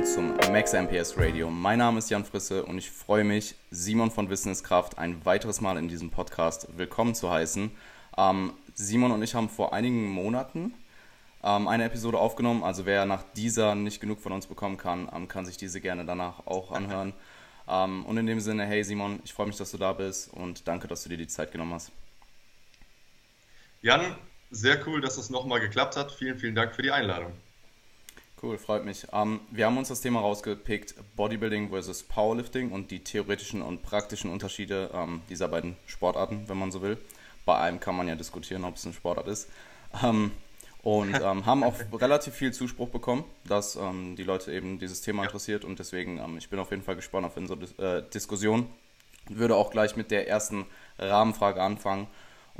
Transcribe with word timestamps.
willkommen 0.00 0.38
zum 0.40 0.52
Max 0.52 0.72
MPS 0.72 1.18
Radio. 1.18 1.50
Mein 1.50 1.78
Name 1.78 1.98
ist 1.98 2.08
Jan 2.08 2.24
Frisse 2.24 2.64
und 2.64 2.78
ich 2.78 2.90
freue 2.90 3.24
mich, 3.24 3.54
Simon 3.70 4.10
von 4.10 4.30
Wissenskraft 4.30 4.96
ein 4.98 5.24
weiteres 5.26 5.60
Mal 5.60 5.76
in 5.76 5.88
diesem 5.88 6.10
Podcast 6.10 6.68
willkommen 6.78 7.14
zu 7.14 7.30
heißen. 7.30 7.70
Ähm, 8.16 8.54
Simon 8.74 9.12
und 9.12 9.22
ich 9.22 9.34
haben 9.34 9.50
vor 9.50 9.74
einigen 9.74 10.08
Monaten 10.08 10.74
ähm, 11.42 11.68
eine 11.68 11.84
Episode 11.84 12.18
aufgenommen, 12.18 12.64
also 12.64 12.86
wer 12.86 13.04
nach 13.04 13.24
dieser 13.36 13.74
nicht 13.74 14.00
genug 14.00 14.20
von 14.20 14.32
uns 14.32 14.46
bekommen 14.46 14.78
kann, 14.78 15.10
ähm, 15.14 15.28
kann 15.28 15.44
sich 15.44 15.58
diese 15.58 15.82
gerne 15.82 16.06
danach 16.06 16.46
auch 16.46 16.72
anhören. 16.72 17.12
Ähm, 17.68 18.06
und 18.06 18.16
in 18.16 18.26
dem 18.26 18.40
Sinne, 18.40 18.64
hey 18.64 18.82
Simon, 18.82 19.20
ich 19.24 19.34
freue 19.34 19.48
mich, 19.48 19.56
dass 19.56 19.70
du 19.70 19.76
da 19.76 19.92
bist 19.92 20.32
und 20.32 20.66
danke, 20.66 20.88
dass 20.88 21.02
du 21.02 21.10
dir 21.10 21.18
die 21.18 21.28
Zeit 21.28 21.52
genommen 21.52 21.74
hast. 21.74 21.92
Jan, 23.82 24.16
sehr 24.50 24.86
cool, 24.86 25.02
dass 25.02 25.18
es 25.18 25.28
nochmal 25.28 25.60
geklappt 25.60 25.96
hat. 25.96 26.10
Vielen, 26.10 26.38
vielen 26.38 26.54
Dank 26.54 26.74
für 26.74 26.82
die 26.82 26.90
Einladung. 26.90 27.32
Cool, 28.42 28.56
freut 28.56 28.86
mich. 28.86 29.06
Ähm, 29.12 29.40
wir 29.50 29.66
haben 29.66 29.76
uns 29.76 29.88
das 29.88 30.00
Thema 30.00 30.20
rausgepickt, 30.20 30.94
Bodybuilding 31.14 31.68
versus 31.68 32.02
Powerlifting 32.02 32.72
und 32.72 32.90
die 32.90 33.04
theoretischen 33.04 33.60
und 33.60 33.82
praktischen 33.82 34.30
Unterschiede 34.30 34.90
ähm, 34.94 35.20
dieser 35.28 35.48
beiden 35.48 35.76
Sportarten, 35.84 36.44
wenn 36.48 36.56
man 36.56 36.72
so 36.72 36.80
will. 36.80 36.96
Bei 37.44 37.58
einem 37.58 37.80
kann 37.80 37.96
man 37.96 38.08
ja 38.08 38.14
diskutieren, 38.14 38.64
ob 38.64 38.76
es 38.76 38.86
eine 38.86 38.94
Sportart 38.94 39.28
ist. 39.28 39.50
Ähm, 40.02 40.30
und 40.82 41.14
ähm, 41.22 41.44
haben 41.44 41.62
auch 41.62 41.74
relativ 41.92 42.32
viel 42.32 42.50
Zuspruch 42.54 42.88
bekommen, 42.88 43.24
dass 43.44 43.76
ähm, 43.76 44.16
die 44.16 44.24
Leute 44.24 44.52
eben 44.52 44.78
dieses 44.78 45.02
Thema 45.02 45.24
interessiert 45.24 45.66
und 45.66 45.78
deswegen, 45.78 46.16
ähm, 46.16 46.38
ich 46.38 46.48
bin 46.48 46.58
auf 46.58 46.70
jeden 46.70 46.82
Fall 46.82 46.96
gespannt 46.96 47.26
auf 47.26 47.36
unsere 47.36 47.58
Dis 47.58 47.72
äh, 47.78 48.02
Diskussion. 48.08 48.70
Würde 49.28 49.54
auch 49.54 49.70
gleich 49.70 49.96
mit 49.96 50.10
der 50.10 50.28
ersten 50.28 50.64
Rahmenfrage 50.98 51.62
anfangen. 51.62 52.06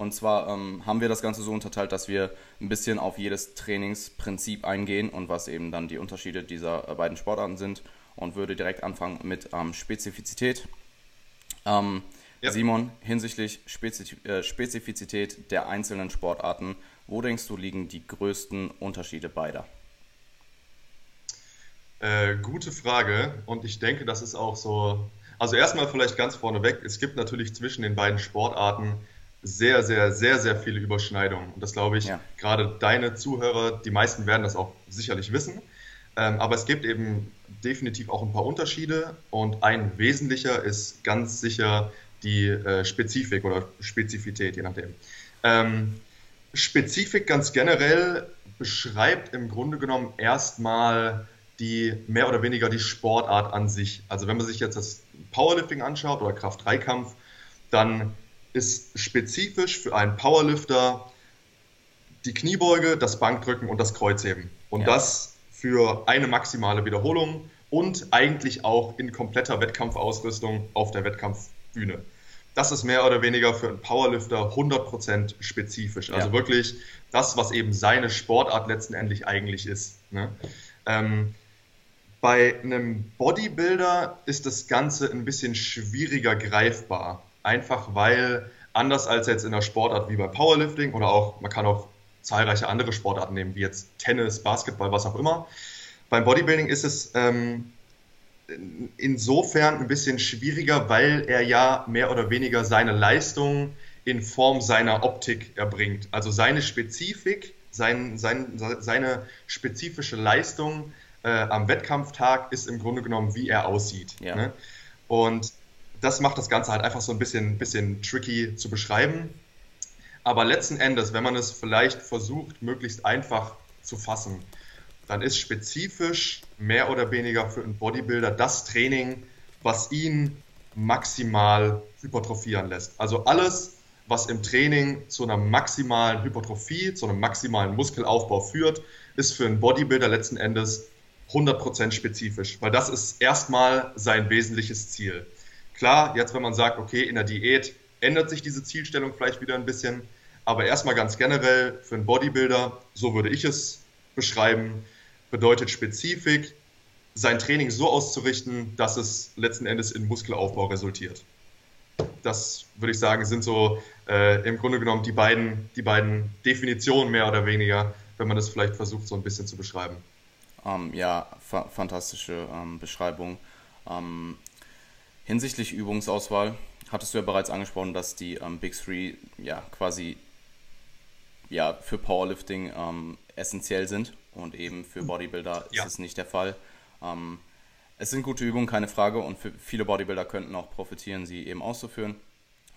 Und 0.00 0.14
zwar 0.14 0.48
ähm, 0.48 0.86
haben 0.86 1.02
wir 1.02 1.10
das 1.10 1.20
Ganze 1.20 1.42
so 1.42 1.52
unterteilt, 1.52 1.92
dass 1.92 2.08
wir 2.08 2.34
ein 2.58 2.70
bisschen 2.70 2.98
auf 2.98 3.18
jedes 3.18 3.54
Trainingsprinzip 3.54 4.64
eingehen 4.64 5.10
und 5.10 5.28
was 5.28 5.46
eben 5.46 5.70
dann 5.70 5.88
die 5.88 5.98
Unterschiede 5.98 6.42
dieser 6.42 6.88
äh, 6.88 6.94
beiden 6.94 7.18
Sportarten 7.18 7.58
sind 7.58 7.82
und 8.16 8.34
würde 8.34 8.56
direkt 8.56 8.82
anfangen 8.82 9.18
mit 9.24 9.50
ähm, 9.52 9.74
Spezifizität. 9.74 10.66
Ähm, 11.66 12.02
ja. 12.40 12.50
Simon, 12.50 12.90
hinsichtlich 13.00 13.60
Spezif 13.66 14.24
äh, 14.24 14.42
Spezifizität 14.42 15.50
der 15.50 15.68
einzelnen 15.68 16.08
Sportarten, 16.08 16.76
wo 17.06 17.20
denkst 17.20 17.46
du 17.46 17.58
liegen 17.58 17.88
die 17.88 18.06
größten 18.06 18.70
Unterschiede 18.70 19.28
beider? 19.28 19.66
Äh, 21.98 22.36
gute 22.36 22.72
Frage 22.72 23.34
und 23.44 23.66
ich 23.66 23.80
denke, 23.80 24.06
das 24.06 24.22
ist 24.22 24.34
auch 24.34 24.56
so. 24.56 25.10
Also 25.38 25.56
erstmal 25.56 25.86
vielleicht 25.88 26.16
ganz 26.16 26.36
vorneweg, 26.36 26.82
es 26.86 27.00
gibt 27.00 27.16
natürlich 27.16 27.54
zwischen 27.54 27.82
den 27.82 27.94
beiden 27.94 28.18
Sportarten 28.18 28.94
sehr, 29.42 29.82
sehr, 29.82 30.12
sehr, 30.12 30.38
sehr 30.38 30.56
viele 30.56 30.80
Überschneidungen. 30.80 31.52
Und 31.52 31.62
das 31.62 31.72
glaube 31.72 31.98
ich, 31.98 32.06
ja. 32.06 32.20
gerade 32.36 32.76
deine 32.78 33.14
Zuhörer, 33.14 33.80
die 33.82 33.90
meisten 33.90 34.26
werden 34.26 34.42
das 34.42 34.56
auch 34.56 34.72
sicherlich 34.88 35.32
wissen. 35.32 35.62
Ähm, 36.16 36.40
aber 36.40 36.54
es 36.54 36.66
gibt 36.66 36.84
eben 36.84 37.30
definitiv 37.64 38.10
auch 38.10 38.22
ein 38.22 38.32
paar 38.32 38.44
Unterschiede 38.44 39.16
und 39.30 39.62
ein 39.62 39.92
wesentlicher 39.96 40.62
ist 40.62 41.04
ganz 41.04 41.40
sicher 41.40 41.92
die 42.22 42.48
äh, 42.48 42.84
Spezifik 42.84 43.44
oder 43.44 43.68
Spezifität, 43.80 44.56
je 44.56 44.62
nachdem. 44.62 44.94
Ähm, 45.42 46.00
Spezifik 46.52 47.26
ganz 47.26 47.52
generell 47.52 48.26
beschreibt 48.58 49.34
im 49.34 49.48
Grunde 49.48 49.78
genommen 49.78 50.12
erstmal 50.18 51.26
die 51.60 51.94
mehr 52.08 52.28
oder 52.28 52.42
weniger 52.42 52.68
die 52.68 52.78
Sportart 52.78 53.52
an 53.52 53.68
sich. 53.68 54.02
Also 54.08 54.26
wenn 54.26 54.36
man 54.36 54.46
sich 54.46 54.60
jetzt 54.60 54.76
das 54.76 55.02
Powerlifting 55.32 55.82
anschaut 55.82 56.20
oder 56.20 56.32
Kraft-3-Kampf, 56.32 57.14
dann 57.70 58.14
ist 58.52 58.98
spezifisch 58.98 59.78
für 59.78 59.94
einen 59.94 60.16
Powerlifter 60.16 61.10
die 62.24 62.34
Kniebeuge, 62.34 62.96
das 62.96 63.18
Bankdrücken 63.18 63.68
und 63.68 63.78
das 63.78 63.94
Kreuzheben. 63.94 64.50
Und 64.68 64.82
ja. 64.82 64.86
das 64.86 65.36
für 65.50 66.04
eine 66.06 66.26
maximale 66.26 66.84
Wiederholung 66.84 67.50
und 67.70 68.08
eigentlich 68.10 68.64
auch 68.64 68.98
in 68.98 69.12
kompletter 69.12 69.60
Wettkampfausrüstung 69.60 70.68
auf 70.74 70.90
der 70.90 71.04
Wettkampfbühne. 71.04 72.00
Das 72.54 72.72
ist 72.72 72.82
mehr 72.82 73.06
oder 73.06 73.22
weniger 73.22 73.54
für 73.54 73.68
einen 73.68 73.80
Powerlifter 73.80 74.54
100% 74.54 75.34
spezifisch. 75.40 76.10
Also 76.10 76.28
ja. 76.28 76.32
wirklich 76.32 76.74
das, 77.12 77.36
was 77.36 77.52
eben 77.52 77.72
seine 77.72 78.10
Sportart 78.10 78.68
letztendlich 78.68 79.26
eigentlich 79.26 79.66
ist. 79.66 79.98
Ne? 80.10 80.30
Ähm, 80.84 81.34
bei 82.20 82.60
einem 82.62 83.04
Bodybuilder 83.18 84.18
ist 84.26 84.46
das 84.46 84.66
Ganze 84.66 85.10
ein 85.10 85.24
bisschen 85.24 85.54
schwieriger 85.54 86.36
greifbar. 86.36 87.22
Einfach 87.42 87.94
weil, 87.94 88.50
anders 88.72 89.06
als 89.06 89.26
jetzt 89.26 89.44
in 89.44 89.52
der 89.52 89.62
Sportart 89.62 90.10
wie 90.10 90.16
bei 90.16 90.28
Powerlifting 90.28 90.92
oder 90.92 91.08
auch, 91.08 91.40
man 91.40 91.50
kann 91.50 91.66
auch 91.66 91.88
zahlreiche 92.22 92.68
andere 92.68 92.92
Sportarten 92.92 93.34
nehmen, 93.34 93.54
wie 93.54 93.60
jetzt 93.60 93.98
Tennis, 93.98 94.42
Basketball, 94.42 94.92
was 94.92 95.06
auch 95.06 95.16
immer. 95.16 95.46
Beim 96.10 96.24
Bodybuilding 96.24 96.68
ist 96.68 96.84
es 96.84 97.12
ähm, 97.14 97.72
insofern 98.96 99.78
ein 99.78 99.86
bisschen 99.86 100.18
schwieriger, 100.18 100.88
weil 100.88 101.24
er 101.28 101.40
ja 101.40 101.84
mehr 101.88 102.10
oder 102.10 102.30
weniger 102.30 102.64
seine 102.64 102.92
Leistung 102.92 103.74
in 104.04 104.22
Form 104.22 104.60
seiner 104.60 105.04
Optik 105.04 105.56
erbringt. 105.56 106.08
Also 106.10 106.30
seine 106.30 106.62
Spezifik, 106.62 107.54
sein, 107.70 108.18
sein, 108.18 108.52
seine 108.56 109.26
spezifische 109.46 110.16
Leistung 110.16 110.92
äh, 111.22 111.28
am 111.28 111.68
Wettkampftag 111.68 112.52
ist 112.52 112.66
im 112.66 112.78
Grunde 112.78 113.02
genommen, 113.02 113.34
wie 113.34 113.48
er 113.48 113.68
aussieht. 113.68 114.16
Ja. 114.20 114.34
Ne? 114.34 114.52
Und 115.06 115.52
das 116.00 116.20
macht 116.20 116.38
das 116.38 116.48
Ganze 116.48 116.72
halt 116.72 116.82
einfach 116.82 117.00
so 117.00 117.12
ein 117.12 117.18
bisschen, 117.18 117.58
bisschen 117.58 118.02
tricky 118.02 118.56
zu 118.56 118.70
beschreiben. 118.70 119.28
Aber 120.24 120.44
letzten 120.44 120.78
Endes, 120.78 121.12
wenn 121.12 121.22
man 121.22 121.36
es 121.36 121.50
vielleicht 121.50 122.00
versucht, 122.02 122.62
möglichst 122.62 123.04
einfach 123.04 123.56
zu 123.82 123.96
fassen, 123.96 124.42
dann 125.06 125.22
ist 125.22 125.38
spezifisch 125.38 126.42
mehr 126.58 126.90
oder 126.90 127.10
weniger 127.10 127.50
für 127.50 127.62
einen 127.62 127.76
Bodybuilder 127.76 128.30
das 128.30 128.64
Training, 128.64 129.22
was 129.62 129.90
ihn 129.90 130.36
maximal 130.74 131.82
hypertrophieren 132.00 132.68
lässt. 132.68 133.00
Also 133.00 133.24
alles, 133.24 133.78
was 134.06 134.26
im 134.26 134.42
Training 134.42 135.08
zu 135.08 135.24
einer 135.24 135.36
maximalen 135.36 136.22
Hypertrophie, 136.22 136.94
zu 136.94 137.08
einem 137.08 137.18
maximalen 137.18 137.74
Muskelaufbau 137.74 138.40
führt, 138.40 138.82
ist 139.16 139.32
für 139.32 139.46
einen 139.46 139.60
Bodybuilder 139.60 140.08
letzten 140.08 140.36
Endes 140.36 140.88
100% 141.32 141.92
spezifisch, 141.92 142.58
weil 142.60 142.70
das 142.70 142.88
ist 142.88 143.20
erstmal 143.20 143.92
sein 143.96 144.30
wesentliches 144.30 144.90
Ziel. 144.90 145.26
Klar, 145.80 146.14
jetzt 146.14 146.34
wenn 146.34 146.42
man 146.42 146.52
sagt, 146.52 146.78
okay, 146.78 147.00
in 147.00 147.14
der 147.14 147.24
Diät 147.24 147.74
ändert 148.02 148.28
sich 148.28 148.42
diese 148.42 148.62
Zielstellung 148.62 149.14
vielleicht 149.14 149.40
wieder 149.40 149.54
ein 149.54 149.64
bisschen, 149.64 150.02
aber 150.44 150.66
erstmal 150.66 150.94
ganz 150.94 151.16
generell 151.16 151.80
für 151.82 151.94
einen 151.94 152.04
Bodybuilder, 152.04 152.78
so 152.92 153.14
würde 153.14 153.30
ich 153.30 153.46
es 153.46 153.80
beschreiben, 154.14 154.84
bedeutet 155.30 155.70
Spezifik, 155.70 156.54
sein 157.14 157.38
Training 157.38 157.70
so 157.70 157.88
auszurichten, 157.88 158.76
dass 158.76 158.98
es 158.98 159.32
letzten 159.36 159.64
Endes 159.64 159.90
in 159.90 160.06
Muskelaufbau 160.06 160.66
resultiert. 160.66 161.24
Das 162.22 162.66
würde 162.76 162.92
ich 162.92 162.98
sagen, 162.98 163.24
sind 163.24 163.42
so 163.42 163.82
äh, 164.06 164.46
im 164.46 164.58
Grunde 164.58 164.80
genommen 164.80 165.02
die 165.02 165.12
beiden, 165.12 165.70
die 165.76 165.82
beiden 165.82 166.28
Definitionen 166.44 167.10
mehr 167.10 167.26
oder 167.26 167.46
weniger, 167.46 167.94
wenn 168.18 168.28
man 168.28 168.36
das 168.36 168.50
vielleicht 168.50 168.76
versucht, 168.76 169.08
so 169.08 169.14
ein 169.14 169.22
bisschen 169.22 169.46
zu 169.46 169.56
beschreiben. 169.56 169.96
Um, 170.62 170.88
ähm, 170.88 170.94
ja, 170.94 171.26
fa 171.40 171.70
fantastische 171.70 172.46
ähm, 172.52 172.78
Beschreibung. 172.78 173.38
Ähm, 173.88 174.36
hinsichtlich 175.30 175.72
Übungsauswahl 175.72 176.56
hattest 176.90 177.14
du 177.14 177.18
ja 177.18 177.22
bereits 177.22 177.50
angesprochen, 177.50 177.94
dass 177.94 178.16
die 178.16 178.34
ähm, 178.34 178.58
Big 178.58 178.76
Three 178.76 179.14
ja 179.38 179.62
quasi 179.70 180.16
ja, 181.48 181.74
für 181.74 181.98
Powerlifting 181.98 182.72
ähm, 182.76 183.16
essentiell 183.36 183.86
sind 183.86 184.12
und 184.32 184.56
eben 184.56 184.84
für 184.84 185.04
Bodybuilder 185.04 185.68
ja. 185.70 185.84
ist 185.84 185.92
es 185.92 185.98
nicht 186.00 186.16
der 186.16 186.26
Fall. 186.26 186.56
Ähm, 187.00 187.38
es 187.98 188.10
sind 188.10 188.22
gute 188.22 188.44
Übungen, 188.44 188.66
keine 188.66 188.88
Frage, 188.88 189.20
und 189.20 189.38
für 189.38 189.52
viele 189.52 189.84
Bodybuilder 189.84 190.24
könnten 190.24 190.54
auch 190.56 190.70
profitieren, 190.70 191.26
sie 191.26 191.46
eben 191.46 191.62
auszuführen. 191.62 192.16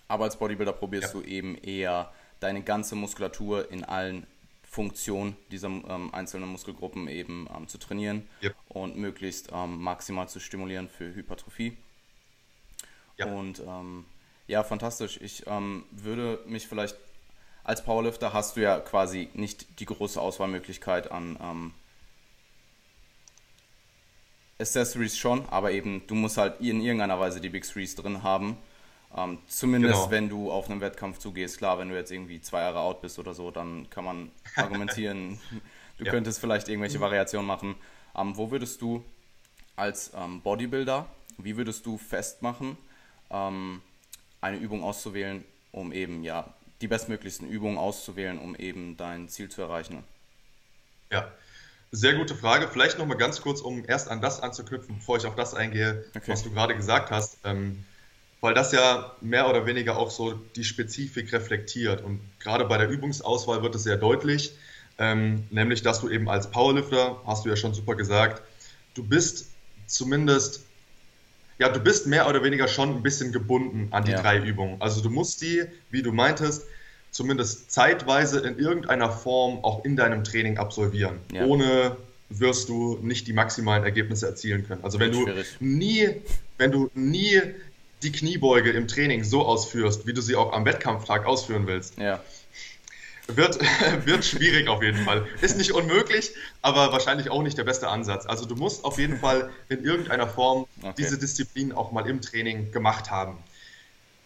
Aber 0.06 0.24
als 0.24 0.38
Bodybuilder 0.38 0.74
probierst 0.74 1.12
ja. 1.14 1.20
du 1.20 1.26
eben 1.26 1.56
eher 1.56 2.12
deine 2.38 2.62
ganze 2.62 2.94
Muskulatur 2.94 3.70
in 3.70 3.82
allen 3.82 4.28
Funktionen 4.62 5.36
dieser 5.50 5.68
ähm, 5.68 6.12
einzelnen 6.12 6.48
Muskelgruppen 6.48 7.08
eben 7.08 7.48
ähm, 7.56 7.66
zu 7.66 7.78
trainieren 7.78 8.28
yep. 8.42 8.54
und 8.68 8.96
möglichst 8.96 9.50
ähm, 9.52 9.82
maximal 9.82 10.28
zu 10.28 10.38
stimulieren 10.38 10.88
für 10.88 11.14
Hypertrophie. 11.14 11.76
Ja. 13.16 13.26
Und 13.26 13.60
ähm, 13.60 14.04
ja, 14.46 14.62
fantastisch. 14.62 15.18
Ich 15.20 15.46
ähm, 15.46 15.84
würde 15.90 16.40
mich 16.46 16.66
vielleicht 16.66 16.96
als 17.64 17.82
Powerlifter 17.82 18.32
hast 18.32 18.56
du 18.56 18.60
ja 18.60 18.78
quasi 18.78 19.30
nicht 19.32 19.80
die 19.80 19.86
große 19.86 20.20
Auswahlmöglichkeit 20.20 21.10
an 21.10 21.38
ähm, 21.40 21.74
Accessories 24.58 25.16
schon, 25.16 25.48
aber 25.48 25.72
eben 25.72 26.06
du 26.06 26.14
musst 26.14 26.36
halt 26.36 26.60
in 26.60 26.80
irgendeiner 26.80 27.18
Weise 27.18 27.40
die 27.40 27.48
Big 27.48 27.66
Threes 27.66 27.96
drin 27.96 28.22
haben. 28.22 28.58
Ähm, 29.16 29.38
zumindest 29.46 29.94
genau. 29.94 30.10
wenn 30.10 30.28
du 30.28 30.50
auf 30.50 30.68
einen 30.68 30.80
Wettkampf 30.80 31.18
zugehst. 31.18 31.58
Klar, 31.58 31.78
wenn 31.78 31.88
du 31.88 31.94
jetzt 31.94 32.10
irgendwie 32.10 32.40
zwei 32.40 32.60
Jahre 32.60 32.80
out 32.80 33.00
bist 33.00 33.18
oder 33.18 33.32
so, 33.32 33.50
dann 33.50 33.88
kann 33.88 34.04
man 34.04 34.30
argumentieren, 34.56 35.40
du 35.98 36.04
ja. 36.04 36.10
könntest 36.10 36.40
vielleicht 36.40 36.68
irgendwelche 36.68 37.00
Variationen 37.00 37.46
machen. 37.46 37.76
Ähm, 38.16 38.36
wo 38.36 38.50
würdest 38.50 38.82
du 38.82 39.04
als 39.76 40.12
ähm, 40.14 40.40
Bodybuilder, 40.42 41.06
wie 41.38 41.56
würdest 41.56 41.86
du 41.86 41.96
festmachen, 41.96 42.76
ähm, 43.34 43.82
eine 44.40 44.58
Übung 44.58 44.82
auszuwählen, 44.82 45.44
um 45.72 45.92
eben 45.92 46.22
ja 46.22 46.54
die 46.80 46.88
bestmöglichsten 46.88 47.48
Übungen 47.48 47.78
auszuwählen, 47.78 48.38
um 48.38 48.54
eben 48.56 48.96
dein 48.96 49.28
Ziel 49.28 49.48
zu 49.48 49.62
erreichen. 49.62 50.04
Ja, 51.10 51.30
Sehr 51.92 52.14
gute 52.14 52.34
Frage. 52.34 52.68
Vielleicht 52.68 52.98
noch 52.98 53.06
mal 53.06 53.14
ganz 53.14 53.40
kurz, 53.40 53.60
um 53.60 53.84
erst 53.86 54.08
an 54.08 54.20
das 54.20 54.40
anzuknüpfen, 54.40 54.96
bevor 54.98 55.16
ich 55.16 55.26
auf 55.26 55.36
das 55.36 55.54
eingehe, 55.54 56.04
okay. 56.16 56.32
was 56.32 56.42
du 56.42 56.50
gerade 56.50 56.74
gesagt 56.74 57.10
hast. 57.10 57.38
Ähm, 57.44 57.84
weil 58.40 58.52
das 58.52 58.72
ja 58.72 59.16
mehr 59.22 59.48
oder 59.48 59.64
weniger 59.64 59.96
auch 59.96 60.10
so 60.10 60.34
die 60.34 60.64
Spezifik 60.64 61.32
reflektiert. 61.32 62.02
Und 62.02 62.20
gerade 62.40 62.66
bei 62.66 62.76
der 62.76 62.90
Übungsauswahl 62.90 63.62
wird 63.62 63.74
es 63.74 63.84
sehr 63.84 63.96
deutlich, 63.96 64.52
ähm, 64.98 65.46
nämlich 65.50 65.82
dass 65.82 66.02
du 66.02 66.10
eben 66.10 66.28
als 66.28 66.50
Powerlifter, 66.50 67.22
hast 67.24 67.46
du 67.46 67.48
ja 67.48 67.56
schon 67.56 67.72
super 67.72 67.94
gesagt, 67.94 68.42
du 68.92 69.02
bist 69.02 69.46
zumindest, 69.86 70.63
ja, 71.58 71.68
du 71.68 71.80
bist 71.80 72.06
mehr 72.06 72.28
oder 72.28 72.42
weniger 72.42 72.68
schon 72.68 72.96
ein 72.96 73.02
bisschen 73.02 73.32
gebunden 73.32 73.88
an 73.90 74.04
die 74.04 74.12
ja. 74.12 74.20
drei 74.20 74.38
Übungen. 74.38 74.80
Also 74.80 75.00
du 75.00 75.10
musst 75.10 75.42
die, 75.42 75.64
wie 75.90 76.02
du 76.02 76.12
meintest, 76.12 76.66
zumindest 77.10 77.70
zeitweise 77.70 78.40
in 78.40 78.58
irgendeiner 78.58 79.10
Form 79.10 79.62
auch 79.64 79.84
in 79.84 79.96
deinem 79.96 80.24
Training 80.24 80.58
absolvieren. 80.58 81.20
Ja. 81.32 81.44
Ohne 81.44 81.96
wirst 82.28 82.68
du 82.68 82.98
nicht 83.02 83.26
die 83.28 83.32
maximalen 83.32 83.84
Ergebnisse 83.84 84.26
erzielen 84.26 84.66
können. 84.66 84.82
Also 84.82 84.98
wenn 84.98 85.12
du 85.12 85.28
nie, 85.60 86.08
wenn 86.58 86.72
du 86.72 86.90
nie 86.94 87.40
die 88.02 88.12
Kniebeuge 88.12 88.70
im 88.70 88.88
Training 88.88 89.24
so 89.24 89.44
ausführst, 89.44 90.06
wie 90.06 90.12
du 90.12 90.20
sie 90.20 90.34
auch 90.34 90.52
am 90.52 90.64
Wettkampftag 90.64 91.26
ausführen 91.26 91.66
willst, 91.66 91.98
ja. 91.98 92.20
Wird, 93.26 93.58
wird 94.06 94.24
schwierig 94.24 94.68
auf 94.68 94.82
jeden 94.82 95.04
Fall. 95.04 95.26
Ist 95.40 95.56
nicht 95.56 95.72
unmöglich, 95.72 96.32
aber 96.62 96.92
wahrscheinlich 96.92 97.30
auch 97.30 97.42
nicht 97.42 97.58
der 97.58 97.64
beste 97.64 97.88
Ansatz. 97.88 98.26
Also 98.26 98.44
du 98.44 98.56
musst 98.56 98.84
auf 98.84 98.98
jeden 98.98 99.18
Fall 99.18 99.50
in 99.68 99.84
irgendeiner 99.84 100.28
Form 100.28 100.66
okay. 100.82 100.94
diese 100.98 101.18
Disziplin 101.18 101.72
auch 101.72 101.92
mal 101.92 102.08
im 102.08 102.20
Training 102.20 102.72
gemacht 102.72 103.10
haben. 103.10 103.38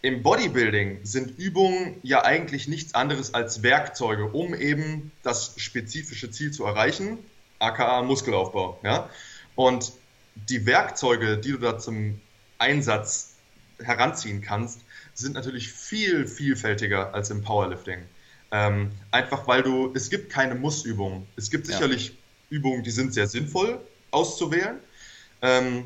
Im 0.01 0.23
Bodybuilding 0.23 0.99
sind 1.03 1.37
Übungen 1.37 1.97
ja 2.03 2.23
eigentlich 2.23 2.69
nichts 2.69 2.93
anderes 2.95 3.33
als 3.33 3.63
Werkzeuge, 3.63 4.25
um 4.25 4.53
eben 4.55 5.11
das 5.23 5.53
spezifische 5.57 6.31
Ziel 6.31 6.51
zu 6.51 6.63
erreichen, 6.63 7.19
aka 7.59 8.01
Muskelaufbau. 8.01 8.79
Ja? 8.83 9.09
Und 9.55 9.91
die 10.35 10.65
Werkzeuge, 10.65 11.37
die 11.37 11.51
du 11.51 11.57
da 11.57 11.77
zum 11.77 12.21
Einsatz 12.59 13.33
heranziehen 13.81 14.41
kannst, 14.41 14.79
sind 15.13 15.33
natürlich 15.33 15.69
viel 15.69 16.27
vielfältiger 16.27 17.13
als 17.13 17.29
im 17.29 17.41
Powerlifting. 17.41 17.99
Ähm, 18.51 18.91
einfach 19.11 19.47
weil 19.47 19.61
du, 19.61 19.91
es 19.93 20.09
gibt 20.09 20.31
keine 20.31 20.55
Mussübungen. 20.55 21.27
Es 21.35 21.49
gibt 21.49 21.67
sicherlich 21.67 22.07
ja. 22.07 22.13
Übungen, 22.49 22.83
die 22.83 22.91
sind 22.91 23.13
sehr 23.13 23.27
sinnvoll 23.27 23.79
auszuwählen. 24.11 24.77
Ähm, 25.41 25.83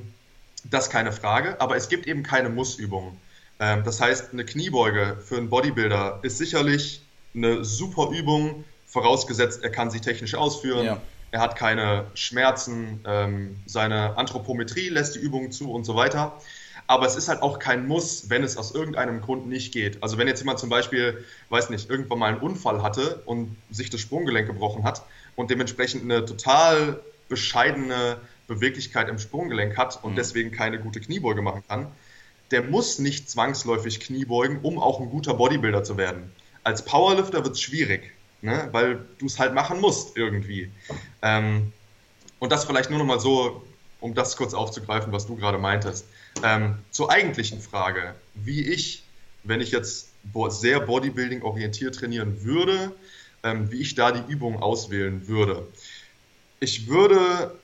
das 0.70 0.90
keine 0.90 1.12
Frage, 1.12 1.60
aber 1.60 1.76
es 1.76 1.90
gibt 1.90 2.08
eben 2.08 2.24
keine 2.24 2.50
Mussübungen. 2.50 3.18
Ähm, 3.60 3.84
das 3.84 4.00
heißt, 4.00 4.32
eine 4.32 4.46
Kniebeuge 4.46 5.18
für 5.24 5.38
einen 5.38 5.50
Bodybuilder 5.50 6.20
ist 6.24 6.38
sicherlich 6.38 7.02
eine 7.36 7.66
super 7.66 8.10
Übung, 8.12 8.64
vorausgesetzt, 8.88 9.64
er 9.64 9.72
kann 9.72 9.92
sie 9.92 10.00
technisch 10.00 10.36
ausführen. 10.36 10.86
Ja. 10.86 11.02
Er 11.32 11.42
hat 11.42 11.56
keine 11.56 12.06
Schmerzen, 12.14 13.02
ähm, 13.06 13.58
seine 13.66 14.18
Anthropometrie 14.18 14.90
lässt 14.90 15.16
die 15.16 15.20
Übungen 15.20 15.52
zu 15.52 15.72
und 15.72 15.84
so 15.84 15.96
weiter 15.96 16.40
aber 16.88 17.06
es 17.06 17.16
ist 17.16 17.28
halt 17.28 17.42
auch 17.42 17.60
kein 17.60 17.88
Muss, 17.88 18.30
wenn 18.30 18.44
es 18.44 18.58
aus 18.58 18.74
irgendeinem 18.74 19.22
Grund 19.22 19.48
nicht 19.48 19.74
geht. 19.74 20.02
Also 20.04 20.18
wenn 20.18 20.28
jetzt 20.28 20.40
jemand 20.40 20.60
zum 20.60 20.70
Beispiel, 20.70 21.24
weiß 21.50 21.70
nicht, 21.70 21.90
irgendwann 21.90 22.20
mal 22.20 22.32
einen 22.34 22.42
Unfall 22.42 22.84
hatte 22.84 23.22
und 23.26 23.56
sich 23.72 23.90
das 23.90 24.02
Sprunggelenk 24.02 24.48
gebrochen 24.48 24.84
hat 24.84 25.04
und 25.36 25.50
dementsprechend 25.50 26.04
eine 26.04 26.26
total 26.26 27.00
bescheidene 27.30 28.18
Beweglichkeit 28.48 29.10
im 29.10 29.18
Sprunggelenk 29.18 29.78
hat 29.78 30.04
und 30.04 30.12
mhm. 30.12 30.16
deswegen 30.18 30.52
keine 30.52 30.80
gute 30.80 31.00
Kniebeuge 31.00 31.42
machen 31.42 31.64
kann, 31.68 31.88
der 32.52 32.64
muss 32.64 33.00
nicht 33.00 33.30
zwangsläufig 33.30 34.00
Kniebeugen, 34.00 34.60
um 34.62 34.78
auch 34.78 35.00
ein 35.00 35.10
guter 35.10 35.34
Bodybuilder 35.34 35.84
zu 35.84 35.98
werden. 35.98 36.32
Als 36.64 36.86
Powerlifter 36.86 37.44
wird 37.44 37.56
es 37.56 37.62
schwierig, 37.62 38.14
ne? 38.42 38.70
weil 38.72 39.06
du 39.18 39.26
es 39.26 39.40
halt 39.40 39.54
machen 39.54 39.80
musst 39.80 40.18
irgendwie. 40.18 40.72
Ähm, 41.22 41.74
und 42.40 42.52
das 42.52 42.66
vielleicht 42.66 42.90
nur 42.90 43.00
noch 43.00 43.06
mal 43.06 43.20
so, 43.20 43.64
um 44.00 44.14
das 44.14 44.36
kurz 44.36 44.54
aufzugreifen, 44.54 45.14
was 45.14 45.26
du 45.26 45.36
gerade 45.36 45.58
meintest. 45.58 46.06
Ähm, 46.42 46.80
zur 46.92 47.12
eigentlichen 47.12 47.62
Frage, 47.62 48.16
wie 48.34 48.62
ich, 48.62 49.04
wenn 49.44 49.62
ich 49.62 49.72
jetzt 49.72 50.10
sehr 50.50 50.80
Bodybuilding 50.80 51.44
orientiert 51.44 51.96
trainieren 51.96 52.44
würde, 52.44 52.94
ähm, 53.44 53.72
wie 53.72 53.82
ich 53.82 53.96
da 53.96 54.12
die 54.12 54.32
Übung 54.32 54.62
auswählen 54.62 55.28
würde. 55.28 55.68
Ich 56.60 56.88
würde 56.88 57.60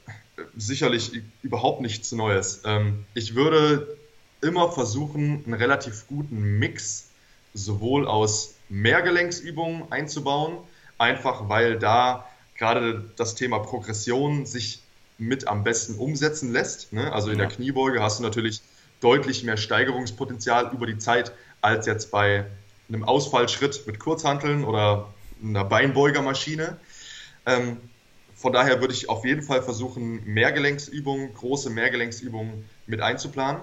sicherlich 0.55 1.21
überhaupt 1.41 1.81
nichts 1.81 2.11
Neues. 2.11 2.61
Ähm, 2.65 3.05
ich 3.13 3.35
würde 3.35 3.97
immer 4.41 4.71
versuchen, 4.71 5.43
einen 5.45 5.53
relativ 5.53 6.07
guten 6.07 6.59
Mix 6.59 7.09
sowohl 7.53 8.07
aus 8.07 8.55
Mehrgelenksübungen 8.69 9.91
einzubauen, 9.91 10.57
einfach 10.97 11.49
weil 11.49 11.79
da 11.79 12.27
gerade 12.57 13.09
das 13.15 13.35
Thema 13.35 13.59
Progression 13.59 14.45
sich 14.45 14.81
mit 15.19 15.47
am 15.47 15.63
besten 15.63 15.95
umsetzen 15.95 16.51
lässt. 16.51 16.93
Ne? 16.93 17.11
Also 17.11 17.29
in 17.29 17.37
ja. 17.37 17.45
der 17.45 17.55
Kniebeuge 17.55 18.01
hast 18.01 18.19
du 18.19 18.23
natürlich 18.23 18.61
deutlich 19.01 19.43
mehr 19.43 19.57
Steigerungspotenzial 19.57 20.71
über 20.73 20.85
die 20.85 20.97
Zeit 20.97 21.31
als 21.61 21.85
jetzt 21.85 22.11
bei 22.11 22.45
einem 22.87 23.03
Ausfallschritt 23.03 23.85
mit 23.85 23.99
Kurzhanteln 23.99 24.63
oder 24.63 25.13
einer 25.43 25.63
Beinbeugermaschine. 25.63 26.77
Ähm, 27.45 27.77
von 28.35 28.53
daher 28.53 28.79
würde 28.79 28.93
ich 28.93 29.09
auf 29.09 29.25
jeden 29.25 29.41
Fall 29.41 29.61
versuchen, 29.61 30.23
Mehrgelenksübungen, 30.25 31.33
große 31.33 31.69
Mehrgelenksübungen 31.69 32.65
mit 32.87 33.01
einzuplanen. 33.01 33.61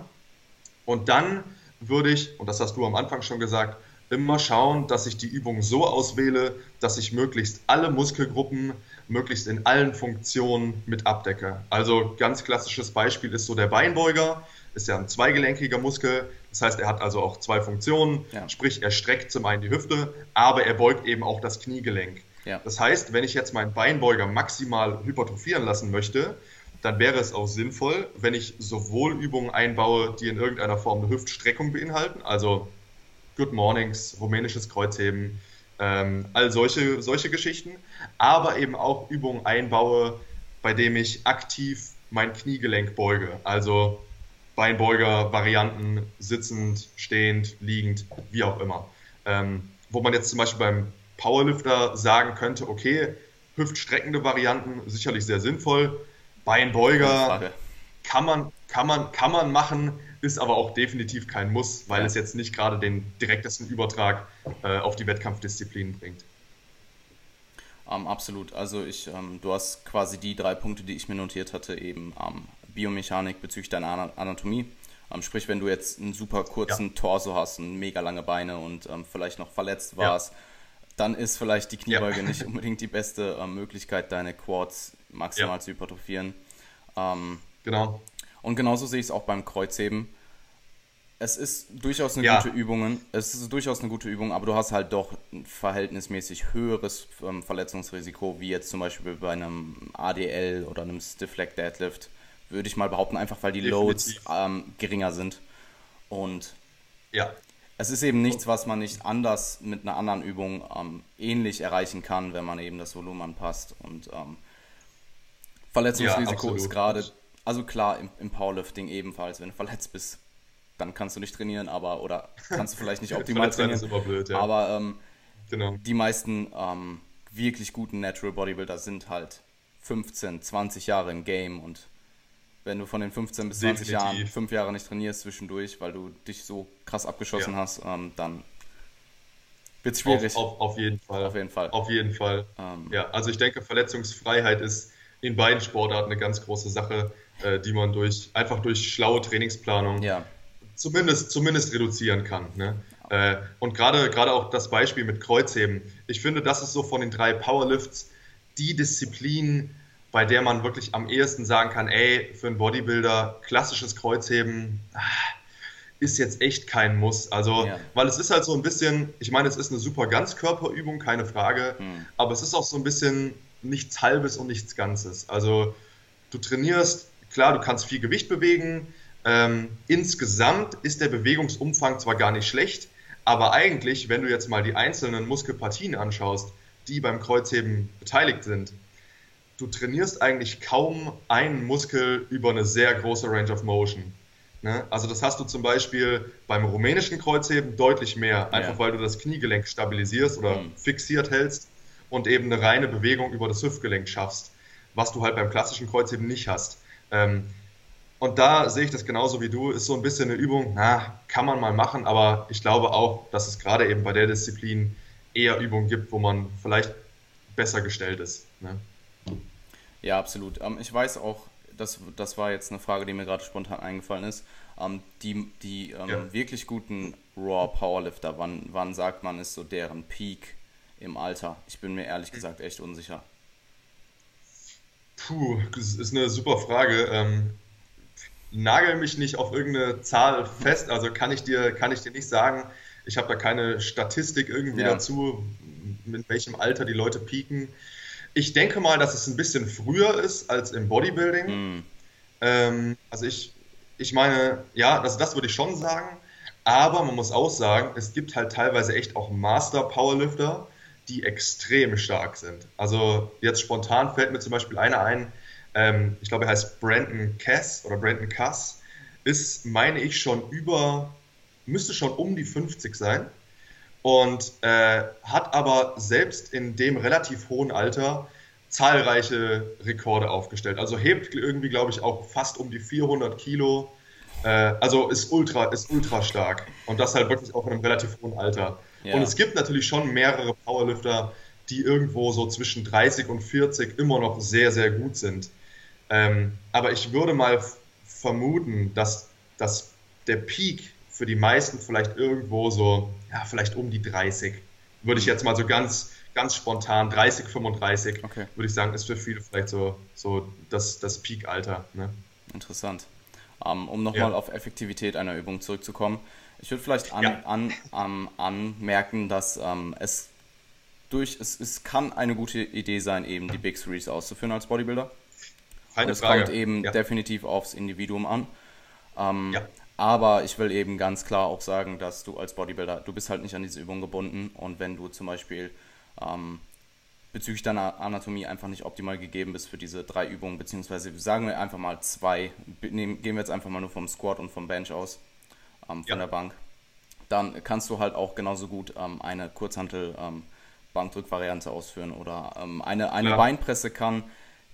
Und 0.84 1.08
dann 1.08 1.42
würde 1.80 2.10
ich, 2.10 2.38
und 2.38 2.46
das 2.46 2.60
hast 2.60 2.76
du 2.76 2.84
am 2.84 2.94
Anfang 2.94 3.22
schon 3.22 3.40
gesagt, 3.40 3.78
immer 4.10 4.38
schauen, 4.38 4.86
dass 4.86 5.06
ich 5.06 5.16
die 5.16 5.26
Übung 5.26 5.62
so 5.62 5.86
auswähle, 5.86 6.54
dass 6.80 6.98
ich 6.98 7.12
möglichst 7.12 7.62
alle 7.66 7.90
Muskelgruppen 7.90 8.72
möglichst 9.08 9.46
in 9.46 9.66
allen 9.66 9.94
Funktionen 9.94 10.82
mit 10.86 11.06
abdecke. 11.06 11.62
Also 11.70 12.14
ganz 12.18 12.44
klassisches 12.44 12.90
Beispiel 12.90 13.32
ist 13.32 13.46
so 13.46 13.54
der 13.54 13.68
Beinbeuger, 13.68 14.46
ist 14.74 14.88
ja 14.88 14.98
ein 14.98 15.08
zweigelenkiger 15.08 15.78
Muskel, 15.78 16.28
das 16.50 16.62
heißt, 16.62 16.80
er 16.80 16.88
hat 16.88 17.02
also 17.02 17.20
auch 17.20 17.38
zwei 17.38 17.60
Funktionen, 17.60 18.24
ja. 18.32 18.48
sprich 18.48 18.82
er 18.82 18.90
streckt 18.90 19.30
zum 19.30 19.46
einen 19.46 19.62
die 19.62 19.70
Hüfte, 19.70 20.14
aber 20.34 20.64
er 20.64 20.74
beugt 20.74 21.06
eben 21.06 21.22
auch 21.22 21.40
das 21.40 21.60
Kniegelenk. 21.60 22.22
Ja. 22.44 22.60
Das 22.64 22.80
heißt, 22.80 23.12
wenn 23.12 23.24
ich 23.24 23.34
jetzt 23.34 23.52
meinen 23.52 23.74
Beinbeuger 23.74 24.26
maximal 24.26 25.04
hypertrophieren 25.04 25.64
lassen 25.64 25.90
möchte, 25.90 26.36
dann 26.82 26.98
wäre 26.98 27.18
es 27.18 27.32
auch 27.32 27.46
sinnvoll, 27.46 28.08
wenn 28.16 28.34
ich 28.34 28.54
sowohl 28.58 29.20
Übungen 29.20 29.50
einbaue, 29.50 30.14
die 30.18 30.28
in 30.28 30.38
irgendeiner 30.38 30.78
Form 30.78 31.00
eine 31.00 31.08
Hüftstreckung 31.08 31.72
beinhalten, 31.72 32.22
also 32.22 32.68
Good 33.36 33.52
Mornings, 33.52 34.16
rumänisches 34.20 34.68
Kreuzheben, 34.68 35.40
ähm, 35.78 36.26
all 36.32 36.50
solche, 36.50 37.02
solche 37.02 37.30
Geschichten, 37.30 37.72
aber 38.18 38.58
eben 38.58 38.74
auch 38.74 39.10
Übungen 39.10 39.44
einbaue, 39.44 40.18
bei 40.62 40.74
denen 40.74 40.96
ich 40.96 41.26
aktiv 41.26 41.90
mein 42.10 42.32
Kniegelenk 42.32 42.94
beuge. 42.94 43.40
Also 43.44 44.04
Beinbeuger-Varianten, 44.56 46.10
sitzend, 46.18 46.88
stehend, 46.96 47.56
liegend, 47.60 48.06
wie 48.30 48.42
auch 48.42 48.58
immer. 48.60 48.88
Ähm, 49.26 49.70
wo 49.90 50.00
man 50.00 50.12
jetzt 50.12 50.30
zum 50.30 50.38
Beispiel 50.38 50.58
beim 50.58 50.92
Powerlifter 51.18 51.96
sagen 51.96 52.34
könnte, 52.34 52.68
okay, 52.68 53.14
hüftstreckende 53.56 54.24
Varianten 54.24 54.88
sicherlich 54.88 55.26
sehr 55.26 55.40
sinnvoll. 55.40 56.00
Beinbeuger 56.44 57.52
kann 58.02 58.24
man, 58.24 58.52
kann, 58.68 58.86
man, 58.86 59.12
kann 59.12 59.32
man 59.32 59.52
machen, 59.52 59.92
ist 60.26 60.38
aber 60.38 60.56
auch 60.56 60.74
definitiv 60.74 61.28
kein 61.28 61.52
Muss, 61.52 61.88
weil 61.88 62.04
es 62.04 62.14
jetzt 62.14 62.34
nicht 62.34 62.54
gerade 62.54 62.78
den 62.78 63.10
direktesten 63.20 63.68
Übertrag 63.68 64.28
äh, 64.62 64.78
auf 64.78 64.96
die 64.96 65.06
Wettkampfdisziplinen 65.06 65.98
bringt. 65.98 66.24
Ähm, 67.90 68.06
absolut. 68.06 68.52
Also 68.52 68.84
ich, 68.84 69.06
ähm, 69.06 69.38
du 69.40 69.52
hast 69.52 69.84
quasi 69.84 70.18
die 70.18 70.34
drei 70.34 70.54
Punkte, 70.54 70.82
die 70.82 70.96
ich 70.96 71.08
mir 71.08 71.14
notiert 71.14 71.52
hatte, 71.52 71.80
eben 71.80 72.12
ähm, 72.20 72.44
Biomechanik 72.74 73.40
bezüglich 73.40 73.68
deiner 73.68 74.12
Anatomie. 74.16 74.66
Ähm, 75.12 75.22
sprich, 75.22 75.46
wenn 75.46 75.60
du 75.60 75.68
jetzt 75.68 76.00
einen 76.00 76.12
super 76.12 76.42
kurzen 76.44 76.88
ja. 76.88 76.92
Torso 76.94 77.34
hast 77.34 77.60
und 77.60 77.76
mega 77.76 78.00
lange 78.00 78.22
Beine 78.22 78.58
und 78.58 78.86
ähm, 78.86 79.04
vielleicht 79.10 79.38
noch 79.38 79.50
verletzt 79.50 79.96
warst, 79.96 80.32
ja. 80.32 80.38
dann 80.96 81.14
ist 81.14 81.38
vielleicht 81.38 81.70
die 81.70 81.76
Kniebeuge 81.76 82.18
ja. 82.18 82.22
nicht 82.22 82.42
unbedingt 82.46 82.80
die 82.80 82.88
beste 82.88 83.38
ähm, 83.40 83.54
Möglichkeit, 83.54 84.10
deine 84.10 84.34
Quads 84.34 84.96
maximal 85.10 85.60
zu 85.60 85.70
hypertrophieren. 85.70 86.34
genau. 87.62 88.00
Und 88.42 88.54
genauso 88.54 88.86
sehe 88.86 89.00
ich 89.00 89.06
es 89.06 89.10
auch 89.10 89.22
beim 89.22 89.44
Kreuzheben. 89.44 90.08
Es 91.18 91.38
ist 91.38 91.68
durchaus 91.70 92.16
eine 92.16 92.26
ja. 92.26 92.42
gute 92.42 92.54
Übung. 92.54 93.00
Es 93.12 93.34
ist 93.34 93.50
durchaus 93.50 93.80
eine 93.80 93.88
gute 93.88 94.08
Übung, 94.08 94.32
aber 94.32 94.44
du 94.44 94.54
hast 94.54 94.72
halt 94.72 94.92
doch 94.92 95.12
ein 95.32 95.46
verhältnismäßig 95.46 96.52
höheres 96.52 97.08
ähm, 97.22 97.42
Verletzungsrisiko, 97.42 98.36
wie 98.38 98.50
jetzt 98.50 98.68
zum 98.68 98.80
Beispiel 98.80 99.14
bei 99.14 99.32
einem 99.32 99.90
ADL 99.94 100.64
oder 100.64 100.82
einem 100.82 101.00
Stiff 101.00 101.36
Leg 101.38 101.56
Deadlift, 101.56 102.10
würde 102.50 102.68
ich 102.68 102.76
mal 102.76 102.90
behaupten, 102.90 103.16
einfach 103.16 103.38
weil 103.40 103.52
die 103.52 103.62
Definitiv. 103.62 103.86
Loads 103.86 104.20
ähm, 104.30 104.74
geringer 104.76 105.12
sind. 105.12 105.40
Und 106.10 106.52
ja. 107.12 107.32
es 107.78 107.88
ist 107.88 108.02
eben 108.02 108.20
nichts, 108.20 108.46
was 108.46 108.66
man 108.66 108.78
nicht 108.78 109.06
anders 109.06 109.60
mit 109.62 109.82
einer 109.82 109.96
anderen 109.96 110.22
Übung 110.22 110.64
ähm, 110.76 111.02
ähnlich 111.18 111.62
erreichen 111.62 112.02
kann, 112.02 112.34
wenn 112.34 112.44
man 112.44 112.58
eben 112.58 112.76
das 112.76 112.94
Volumen 112.94 113.22
anpasst. 113.22 113.74
Und 113.78 114.10
ähm, 114.12 114.36
Verletzungsrisiko 115.72 116.50
ja, 116.50 116.56
ist 116.56 116.68
gerade 116.68 117.04
also 117.46 117.62
klar, 117.62 117.98
im, 118.00 118.10
im 118.18 118.28
Powerlifting 118.28 118.88
ebenfalls, 118.88 119.40
wenn 119.40 119.50
du 119.50 119.54
verletzt 119.54 119.92
bist, 119.92 120.18
dann 120.78 120.94
kannst 120.94 121.16
du 121.16 121.20
nicht 121.20 121.34
trainieren, 121.34 121.68
aber 121.68 122.02
oder 122.02 122.30
kannst 122.48 122.74
du 122.74 122.78
vielleicht 122.78 123.02
nicht 123.02 123.14
optimal 123.16 123.50
trainieren. 123.50 123.80
Blöd, 124.04 124.28
ja. 124.28 124.38
Aber 124.38 124.76
ähm, 124.76 124.98
genau. 125.50 125.76
die 125.78 125.94
meisten 125.94 126.52
ähm, 126.56 127.00
wirklich 127.30 127.72
guten 127.72 128.00
Natural 128.00 128.32
Bodybuilder 128.32 128.78
sind 128.78 129.08
halt 129.08 129.42
15, 129.80 130.42
20 130.42 130.86
Jahre 130.86 131.10
im 131.10 131.24
Game 131.24 131.60
und 131.60 131.88
wenn 132.64 132.80
du 132.80 132.86
von 132.86 133.00
den 133.00 133.12
15 133.12 133.48
bis 133.48 133.60
20 133.60 133.86
Definitiv. 133.86 133.92
Jahren 133.92 134.26
fünf 134.26 134.50
Jahre 134.50 134.72
nicht 134.72 134.86
trainierst 134.86 135.20
zwischendurch, 135.20 135.80
weil 135.80 135.92
du 135.92 136.10
dich 136.26 136.44
so 136.44 136.66
krass 136.84 137.06
abgeschossen 137.06 137.52
ja. 137.52 137.60
hast, 137.60 137.80
ähm, 137.84 138.12
dann 138.16 138.42
wird 139.84 139.94
es 139.94 140.00
schwierig. 140.00 140.34
Auf, 140.34 140.54
auf, 140.54 140.72
auf, 140.72 140.78
jeden 140.78 140.98
Fall. 140.98 141.24
Auf 141.24 141.36
jeden 141.36 141.48
Fall. 141.48 141.70
Auf 141.70 141.88
jeden 141.88 142.12
Fall. 142.12 142.44
Ähm, 142.58 142.90
ja, 142.92 143.08
also 143.10 143.30
ich 143.30 143.38
denke, 143.38 143.62
Verletzungsfreiheit 143.62 144.60
ist 144.60 144.90
in 145.20 145.36
beiden 145.36 145.60
Sportarten 145.60 146.10
eine 146.10 146.20
ganz 146.20 146.44
große 146.44 146.68
Sache, 146.68 147.12
äh, 147.42 147.60
die 147.60 147.72
man 147.72 147.92
durch 147.92 148.30
einfach 148.34 148.60
durch 148.60 148.92
schlaue 148.92 149.20
Trainingsplanung 149.20 150.02
ja. 150.02 150.26
Zumindest, 150.76 151.30
zumindest 151.30 151.74
reduzieren 151.74 152.22
kann. 152.22 152.46
Ne? 152.54 152.76
Äh, 153.10 153.36
und 153.58 153.74
gerade 153.74 154.10
gerade 154.10 154.32
auch 154.32 154.50
das 154.50 154.70
Beispiel 154.70 155.04
mit 155.04 155.20
Kreuzheben. 155.20 155.82
Ich 156.06 156.20
finde, 156.20 156.42
das 156.42 156.62
ist 156.62 156.72
so 156.72 156.82
von 156.82 157.00
den 157.00 157.10
drei 157.10 157.32
Powerlifts 157.32 158.10
die 158.58 158.76
Disziplin, 158.76 159.74
bei 160.12 160.24
der 160.24 160.42
man 160.42 160.62
wirklich 160.62 160.94
am 160.94 161.08
ehesten 161.08 161.44
sagen 161.44 161.70
kann, 161.70 161.88
ey, 161.88 162.32
für 162.34 162.46
einen 162.46 162.58
Bodybuilder 162.58 163.40
klassisches 163.42 163.96
Kreuzheben 163.96 164.80
ah, 164.94 165.00
ist 166.00 166.18
jetzt 166.18 166.40
echt 166.40 166.66
kein 166.66 166.96
Muss. 166.96 167.32
Also, 167.32 167.66
ja. 167.66 167.78
weil 167.94 168.06
es 168.06 168.18
ist 168.18 168.30
halt 168.30 168.44
so 168.44 168.54
ein 168.54 168.62
bisschen, 168.62 169.12
ich 169.18 169.30
meine, 169.30 169.48
es 169.48 169.56
ist 169.56 169.70
eine 169.70 169.80
super 169.80 170.06
Ganzkörperübung, 170.06 170.98
keine 170.98 171.26
Frage, 171.26 171.74
hm. 171.78 172.06
aber 172.16 172.32
es 172.32 172.42
ist 172.42 172.54
auch 172.54 172.64
so 172.64 172.76
ein 172.76 172.84
bisschen 172.84 173.34
nichts 173.62 174.00
Halbes 174.02 174.36
und 174.36 174.46
nichts 174.46 174.76
Ganzes. 174.76 175.28
Also, 175.28 175.74
du 176.30 176.38
trainierst, 176.38 177.10
klar, 177.30 177.52
du 177.52 177.60
kannst 177.60 177.86
viel 177.86 178.00
Gewicht 178.00 178.28
bewegen. 178.28 178.86
Ähm, 179.26 179.68
insgesamt 179.88 180.74
ist 180.82 181.00
der 181.00 181.08
Bewegungsumfang 181.08 181.98
zwar 181.98 182.14
gar 182.14 182.30
nicht 182.30 182.46
schlecht, 182.46 182.88
aber 183.24 183.52
eigentlich, 183.52 184.08
wenn 184.08 184.22
du 184.22 184.30
jetzt 184.30 184.48
mal 184.48 184.62
die 184.62 184.76
einzelnen 184.76 185.26
Muskelpartien 185.26 185.96
anschaust, 185.96 186.52
die 186.86 187.00
beim 187.00 187.18
Kreuzheben 187.18 187.88
beteiligt 187.98 188.44
sind, 188.44 188.72
du 189.58 189.66
trainierst 189.66 190.22
eigentlich 190.22 190.60
kaum 190.60 191.12
einen 191.26 191.66
Muskel 191.66 192.24
über 192.30 192.50
eine 192.50 192.64
sehr 192.64 192.94
große 192.94 193.28
Range 193.28 193.52
of 193.52 193.64
Motion. 193.64 194.14
Ne? 194.62 194.84
Also 194.90 195.08
das 195.08 195.24
hast 195.24 195.40
du 195.40 195.44
zum 195.44 195.60
Beispiel 195.60 196.32
beim 196.46 196.64
rumänischen 196.64 197.18
Kreuzheben 197.18 197.76
deutlich 197.76 198.14
mehr, 198.14 198.54
einfach 198.54 198.74
ja. 198.74 198.78
weil 198.78 198.92
du 198.92 198.98
das 198.98 199.18
Kniegelenk 199.18 199.66
stabilisierst 199.66 200.38
oder 200.38 200.58
mhm. 200.58 200.72
fixiert 200.76 201.32
hältst 201.32 201.68
und 202.10 202.28
eben 202.28 202.52
eine 202.52 202.62
reine 202.62 202.86
Bewegung 202.86 203.32
über 203.32 203.48
das 203.48 203.60
Hüftgelenk 203.60 204.08
schaffst, 204.08 204.52
was 204.94 205.10
du 205.10 205.22
halt 205.22 205.34
beim 205.34 205.50
klassischen 205.50 205.88
Kreuzheben 205.88 206.28
nicht 206.28 206.46
hast. 206.46 206.78
Ähm, 207.10 207.46
und 208.18 208.38
da 208.38 208.70
sehe 208.70 208.84
ich 208.84 208.90
das 208.90 209.04
genauso 209.04 209.40
wie 209.40 209.48
du, 209.48 209.70
ist 209.70 209.86
so 209.86 209.94
ein 209.94 210.02
bisschen 210.02 210.30
eine 210.30 210.38
Übung, 210.38 210.72
na, 210.74 211.20
kann 211.28 211.44
man 211.44 211.60
mal 211.60 211.72
machen, 211.72 212.06
aber 212.06 212.46
ich 212.50 212.62
glaube 212.62 212.92
auch, 212.92 213.30
dass 213.30 213.46
es 213.46 213.58
gerade 213.58 213.88
eben 213.88 214.02
bei 214.02 214.12
der 214.12 214.26
Disziplin 214.26 214.96
eher 215.34 215.58
Übungen 215.58 215.88
gibt, 215.88 216.10
wo 216.12 216.18
man 216.18 216.50
vielleicht 216.62 216.94
besser 217.56 217.82
gestellt 217.82 218.20
ist. 218.20 218.46
Ne? 218.60 218.78
Ja, 220.02 220.18
absolut. 220.18 220.60
Ähm, 220.60 220.78
ich 220.80 220.92
weiß 220.92 221.18
auch, 221.18 221.46
das, 221.76 221.98
das 222.16 222.38
war 222.38 222.52
jetzt 222.52 222.70
eine 222.70 222.80
Frage, 222.80 223.04
die 223.04 223.12
mir 223.12 223.24
gerade 223.24 223.44
spontan 223.44 223.80
eingefallen 223.80 224.24
ist. 224.24 224.44
Ähm, 224.78 225.02
die 225.22 225.50
die 225.62 225.92
ähm, 225.92 226.08
ja. 226.08 226.32
wirklich 226.32 226.66
guten 226.66 227.14
Raw 227.36 227.68
Powerlifter, 227.68 228.38
wann, 228.38 228.66
wann 228.70 228.94
sagt 228.94 229.22
man, 229.22 229.38
ist 229.38 229.54
so 229.54 229.64
deren 229.64 230.04
Peak 230.04 230.54
im 231.00 231.16
Alter? 231.16 231.56
Ich 231.66 231.80
bin 231.80 231.94
mir 231.94 232.04
ehrlich 232.04 232.30
gesagt 232.32 232.60
echt 232.60 232.80
unsicher. 232.80 233.22
Puh, 235.16 235.60
das 235.74 235.94
ist 235.94 236.14
eine 236.14 236.28
super 236.30 236.58
Frage. 236.58 237.08
Nagel 238.50 238.96
mich 238.96 239.18
nicht 239.18 239.36
auf 239.36 239.52
irgendeine 239.52 240.02
Zahl 240.02 240.46
fest, 240.46 240.90
also 240.90 241.12
kann 241.12 241.32
ich 241.32 241.42
dir, 241.42 241.72
kann 241.72 241.92
ich 241.92 242.00
dir 242.00 242.12
nicht 242.12 242.28
sagen. 242.28 242.64
Ich 243.04 243.16
habe 243.16 243.28
da 243.28 243.34
keine 243.34 243.80
Statistik 243.80 244.48
irgendwie 244.48 244.82
ja. 244.82 244.90
dazu, 244.90 245.44
mit 246.04 246.28
welchem 246.28 246.54
Alter 246.54 246.84
die 246.84 246.92
Leute 246.92 247.18
pieken. 247.18 247.68
Ich 248.34 248.52
denke 248.52 248.80
mal, 248.80 248.98
dass 248.98 249.14
es 249.14 249.26
ein 249.26 249.36
bisschen 249.36 249.66
früher 249.66 250.22
ist 250.22 250.50
als 250.50 250.72
im 250.72 250.88
Bodybuilding. 250.88 251.46
Mhm. 251.46 251.82
Ähm, 252.40 252.96
also 253.10 253.26
ich, 253.26 253.54
ich 253.98 254.12
meine, 254.12 254.64
ja, 254.74 255.00
das, 255.00 255.16
das 255.16 255.34
würde 255.34 255.46
ich 255.46 255.54
schon 255.54 255.76
sagen. 255.76 256.16
Aber 256.64 257.04
man 257.04 257.14
muss 257.14 257.30
auch 257.30 257.48
sagen, 257.48 257.92
es 257.96 258.12
gibt 258.12 258.34
halt 258.34 258.52
teilweise 258.52 258.94
echt 258.94 259.14
auch 259.14 259.30
Master 259.30 259.84
Powerlifter, 259.84 260.66
die 261.08 261.22
extrem 261.22 261.96
stark 261.96 262.36
sind. 262.36 262.66
Also 262.76 263.30
jetzt 263.40 263.60
spontan 263.60 264.14
fällt 264.14 264.32
mir 264.32 264.40
zum 264.40 264.50
Beispiel 264.50 264.76
einer 264.76 265.00
ein, 265.00 265.32
ähm, 265.76 266.16
ich 266.22 266.28
glaube, 266.28 266.46
er 266.46 266.50
heißt 266.50 266.80
Brandon 266.80 267.36
Cass 267.38 267.84
oder 267.84 267.98
Brandon 267.98 268.28
Cass, 268.28 268.80
ist, 269.24 269.66
meine 269.66 270.00
ich, 270.00 270.18
schon 270.18 270.48
über, 270.50 271.14
müsste 271.66 271.92
schon 271.92 272.10
um 272.10 272.34
die 272.34 272.44
50 272.44 272.96
sein 272.96 273.26
und 274.02 274.52
äh, 274.62 275.02
hat 275.22 275.52
aber 275.52 275.94
selbst 275.96 276.54
in 276.54 276.76
dem 276.76 276.96
relativ 276.96 277.50
hohen 277.50 277.70
Alter 277.70 278.26
zahlreiche 278.68 279.66
Rekorde 279.84 280.30
aufgestellt. 280.30 280.78
Also 280.78 280.98
hebt 280.98 281.34
irgendwie, 281.34 281.68
glaube 281.68 281.90
ich, 281.90 282.02
auch 282.02 282.24
fast 282.24 282.58
um 282.58 282.70
die 282.70 282.78
400 282.78 283.36
Kilo. 283.38 283.92
Äh, 284.44 284.48
also 284.48 285.10
ist 285.10 285.30
ultra, 285.30 285.66
ist 285.66 285.90
ultra 285.90 286.22
stark. 286.22 286.66
Und 286.86 287.00
das 287.00 287.14
halt 287.14 287.28
wirklich 287.28 287.54
auch 287.54 287.66
in 287.66 287.72
einem 287.72 287.82
relativ 287.82 288.16
hohen 288.22 288.38
Alter. 288.38 288.78
Ja. 289.04 289.14
Und 289.14 289.22
es 289.22 289.36
gibt 289.36 289.54
natürlich 289.54 289.86
schon 289.86 290.12
mehrere 290.12 290.54
Powerlifter, 290.64 291.32
die 291.68 291.80
irgendwo 291.80 292.32
so 292.32 292.46
zwischen 292.46 292.84
30 292.84 293.28
und 293.28 293.40
40 293.40 293.98
immer 293.98 294.20
noch 294.20 294.40
sehr, 294.40 294.72
sehr 294.72 294.90
gut 294.90 295.16
sind. 295.16 295.50
Ähm, 296.10 296.56
aber 296.72 296.92
ich 296.92 297.12
würde 297.12 297.34
mal 297.34 297.62
vermuten, 298.04 298.92
dass, 298.94 299.28
dass 299.58 299.92
der 300.26 300.36
Peak 300.36 300.92
für 301.08 301.26
die 301.26 301.36
meisten 301.36 301.78
vielleicht 301.78 302.16
irgendwo 302.16 302.70
so, 302.70 303.14
ja, 303.32 303.44
vielleicht 303.44 303.74
um 303.74 303.90
die 303.90 304.02
30. 304.02 304.54
Würde 305.02 305.20
ich 305.20 305.26
jetzt 305.26 305.44
mal 305.44 305.56
so 305.56 305.66
ganz, 305.66 306.12
ganz 306.34 306.54
spontan, 306.54 307.10
30, 307.10 307.46
35, 307.46 308.24
okay. 308.24 308.46
würde 308.54 308.66
ich 308.66 308.74
sagen, 308.74 308.92
ist 308.92 309.04
für 309.04 309.16
viele 309.16 309.40
vielleicht 309.40 309.68
so, 309.68 309.98
so 310.14 310.52
das, 310.68 310.98
das 310.98 311.22
Peak-Alter. 311.22 311.84
Ne? 311.94 312.10
Interessant. 312.52 313.06
Um, 313.58 313.82
ähm, 313.82 313.88
um 313.88 314.02
nochmal 314.02 314.32
ja. 314.32 314.36
auf 314.36 314.48
Effektivität 314.48 315.16
einer 315.16 315.34
Übung 315.34 315.60
zurückzukommen. 315.60 316.20
Ich 316.58 316.70
würde 316.70 316.82
vielleicht 316.82 317.12
an, 317.12 317.22
ja. 317.22 317.42
an, 317.44 317.72
an, 317.90 318.28
anmerken, 318.36 319.28
dass 319.28 319.56
ähm, 319.56 319.94
es 319.98 320.28
durch, 321.08 321.38
es, 321.40 321.60
es 321.60 321.84
kann 321.84 322.12
eine 322.12 322.34
gute 322.34 322.60
Idee 322.60 322.98
sein, 322.98 323.24
eben 323.24 323.48
die 323.48 323.58
Big 323.58 323.80
Threes 323.80 324.08
auszuführen 324.08 324.52
als 324.52 324.66
Bodybuilder. 324.66 325.10
Keine 325.96 326.12
es 326.12 326.20
Frage. 326.20 326.44
kommt 326.44 326.54
eben 326.54 326.84
ja. 326.84 326.92
definitiv 326.92 327.44
aufs 327.44 327.74
Individuum 327.74 328.26
an. 328.26 328.46
Ähm, 329.18 329.52
ja. 329.52 329.62
Aber 329.96 330.44
ich 330.44 330.58
will 330.58 330.70
eben 330.70 330.98
ganz 330.98 331.24
klar 331.24 331.46
auch 331.46 331.62
sagen, 331.62 331.98
dass 331.98 332.22
du 332.22 332.38
als 332.38 332.54
Bodybuilder, 332.54 333.00
du 333.00 333.12
bist 333.12 333.30
halt 333.30 333.42
nicht 333.42 333.54
an 333.54 333.62
diese 333.62 333.80
Übung 333.80 334.00
gebunden 334.00 334.50
und 334.54 334.78
wenn 334.78 334.96
du 334.96 335.08
zum 335.08 335.26
Beispiel 335.26 335.70
ähm, 336.20 336.60
bezüglich 337.32 337.62
deiner 337.62 337.98
Anatomie 337.98 338.46
einfach 338.46 338.68
nicht 338.68 338.84
optimal 338.84 339.16
gegeben 339.16 339.54
bist 339.54 339.68
für 339.68 339.78
diese 339.78 340.04
drei 340.04 340.26
Übungen, 340.26 340.58
beziehungsweise 340.58 341.18
sagen 341.18 341.46
wir 341.46 341.58
einfach 341.58 341.78
mal 341.78 342.00
zwei, 342.00 342.50
nehmen, 342.82 343.22
gehen 343.22 343.36
wir 343.36 343.40
jetzt 343.40 343.50
einfach 343.50 343.70
mal 343.70 343.80
nur 343.80 343.90
vom 343.90 344.06
Squat 344.06 344.38
und 344.38 344.50
vom 344.50 344.68
Bench 344.68 344.92
aus, 344.92 345.18
ähm, 345.88 346.04
von 346.04 346.06
ja. 346.06 346.16
der 346.16 346.26
Bank, 346.26 346.54
dann 347.30 347.64
kannst 347.64 347.88
du 347.88 347.98
halt 347.98 348.14
auch 348.14 348.34
genauso 348.34 348.68
gut 348.68 348.92
ähm, 348.98 349.22
eine 349.22 349.48
Kurzhantel 349.48 350.14
ähm, 350.18 350.42
Bankdrückvariante 350.92 351.70
ausführen 351.70 352.12
oder 352.12 352.54
ähm, 352.56 352.82
eine, 352.82 353.12
eine. 353.12 353.36
Beinpresse 353.36 353.90
kann 353.90 354.24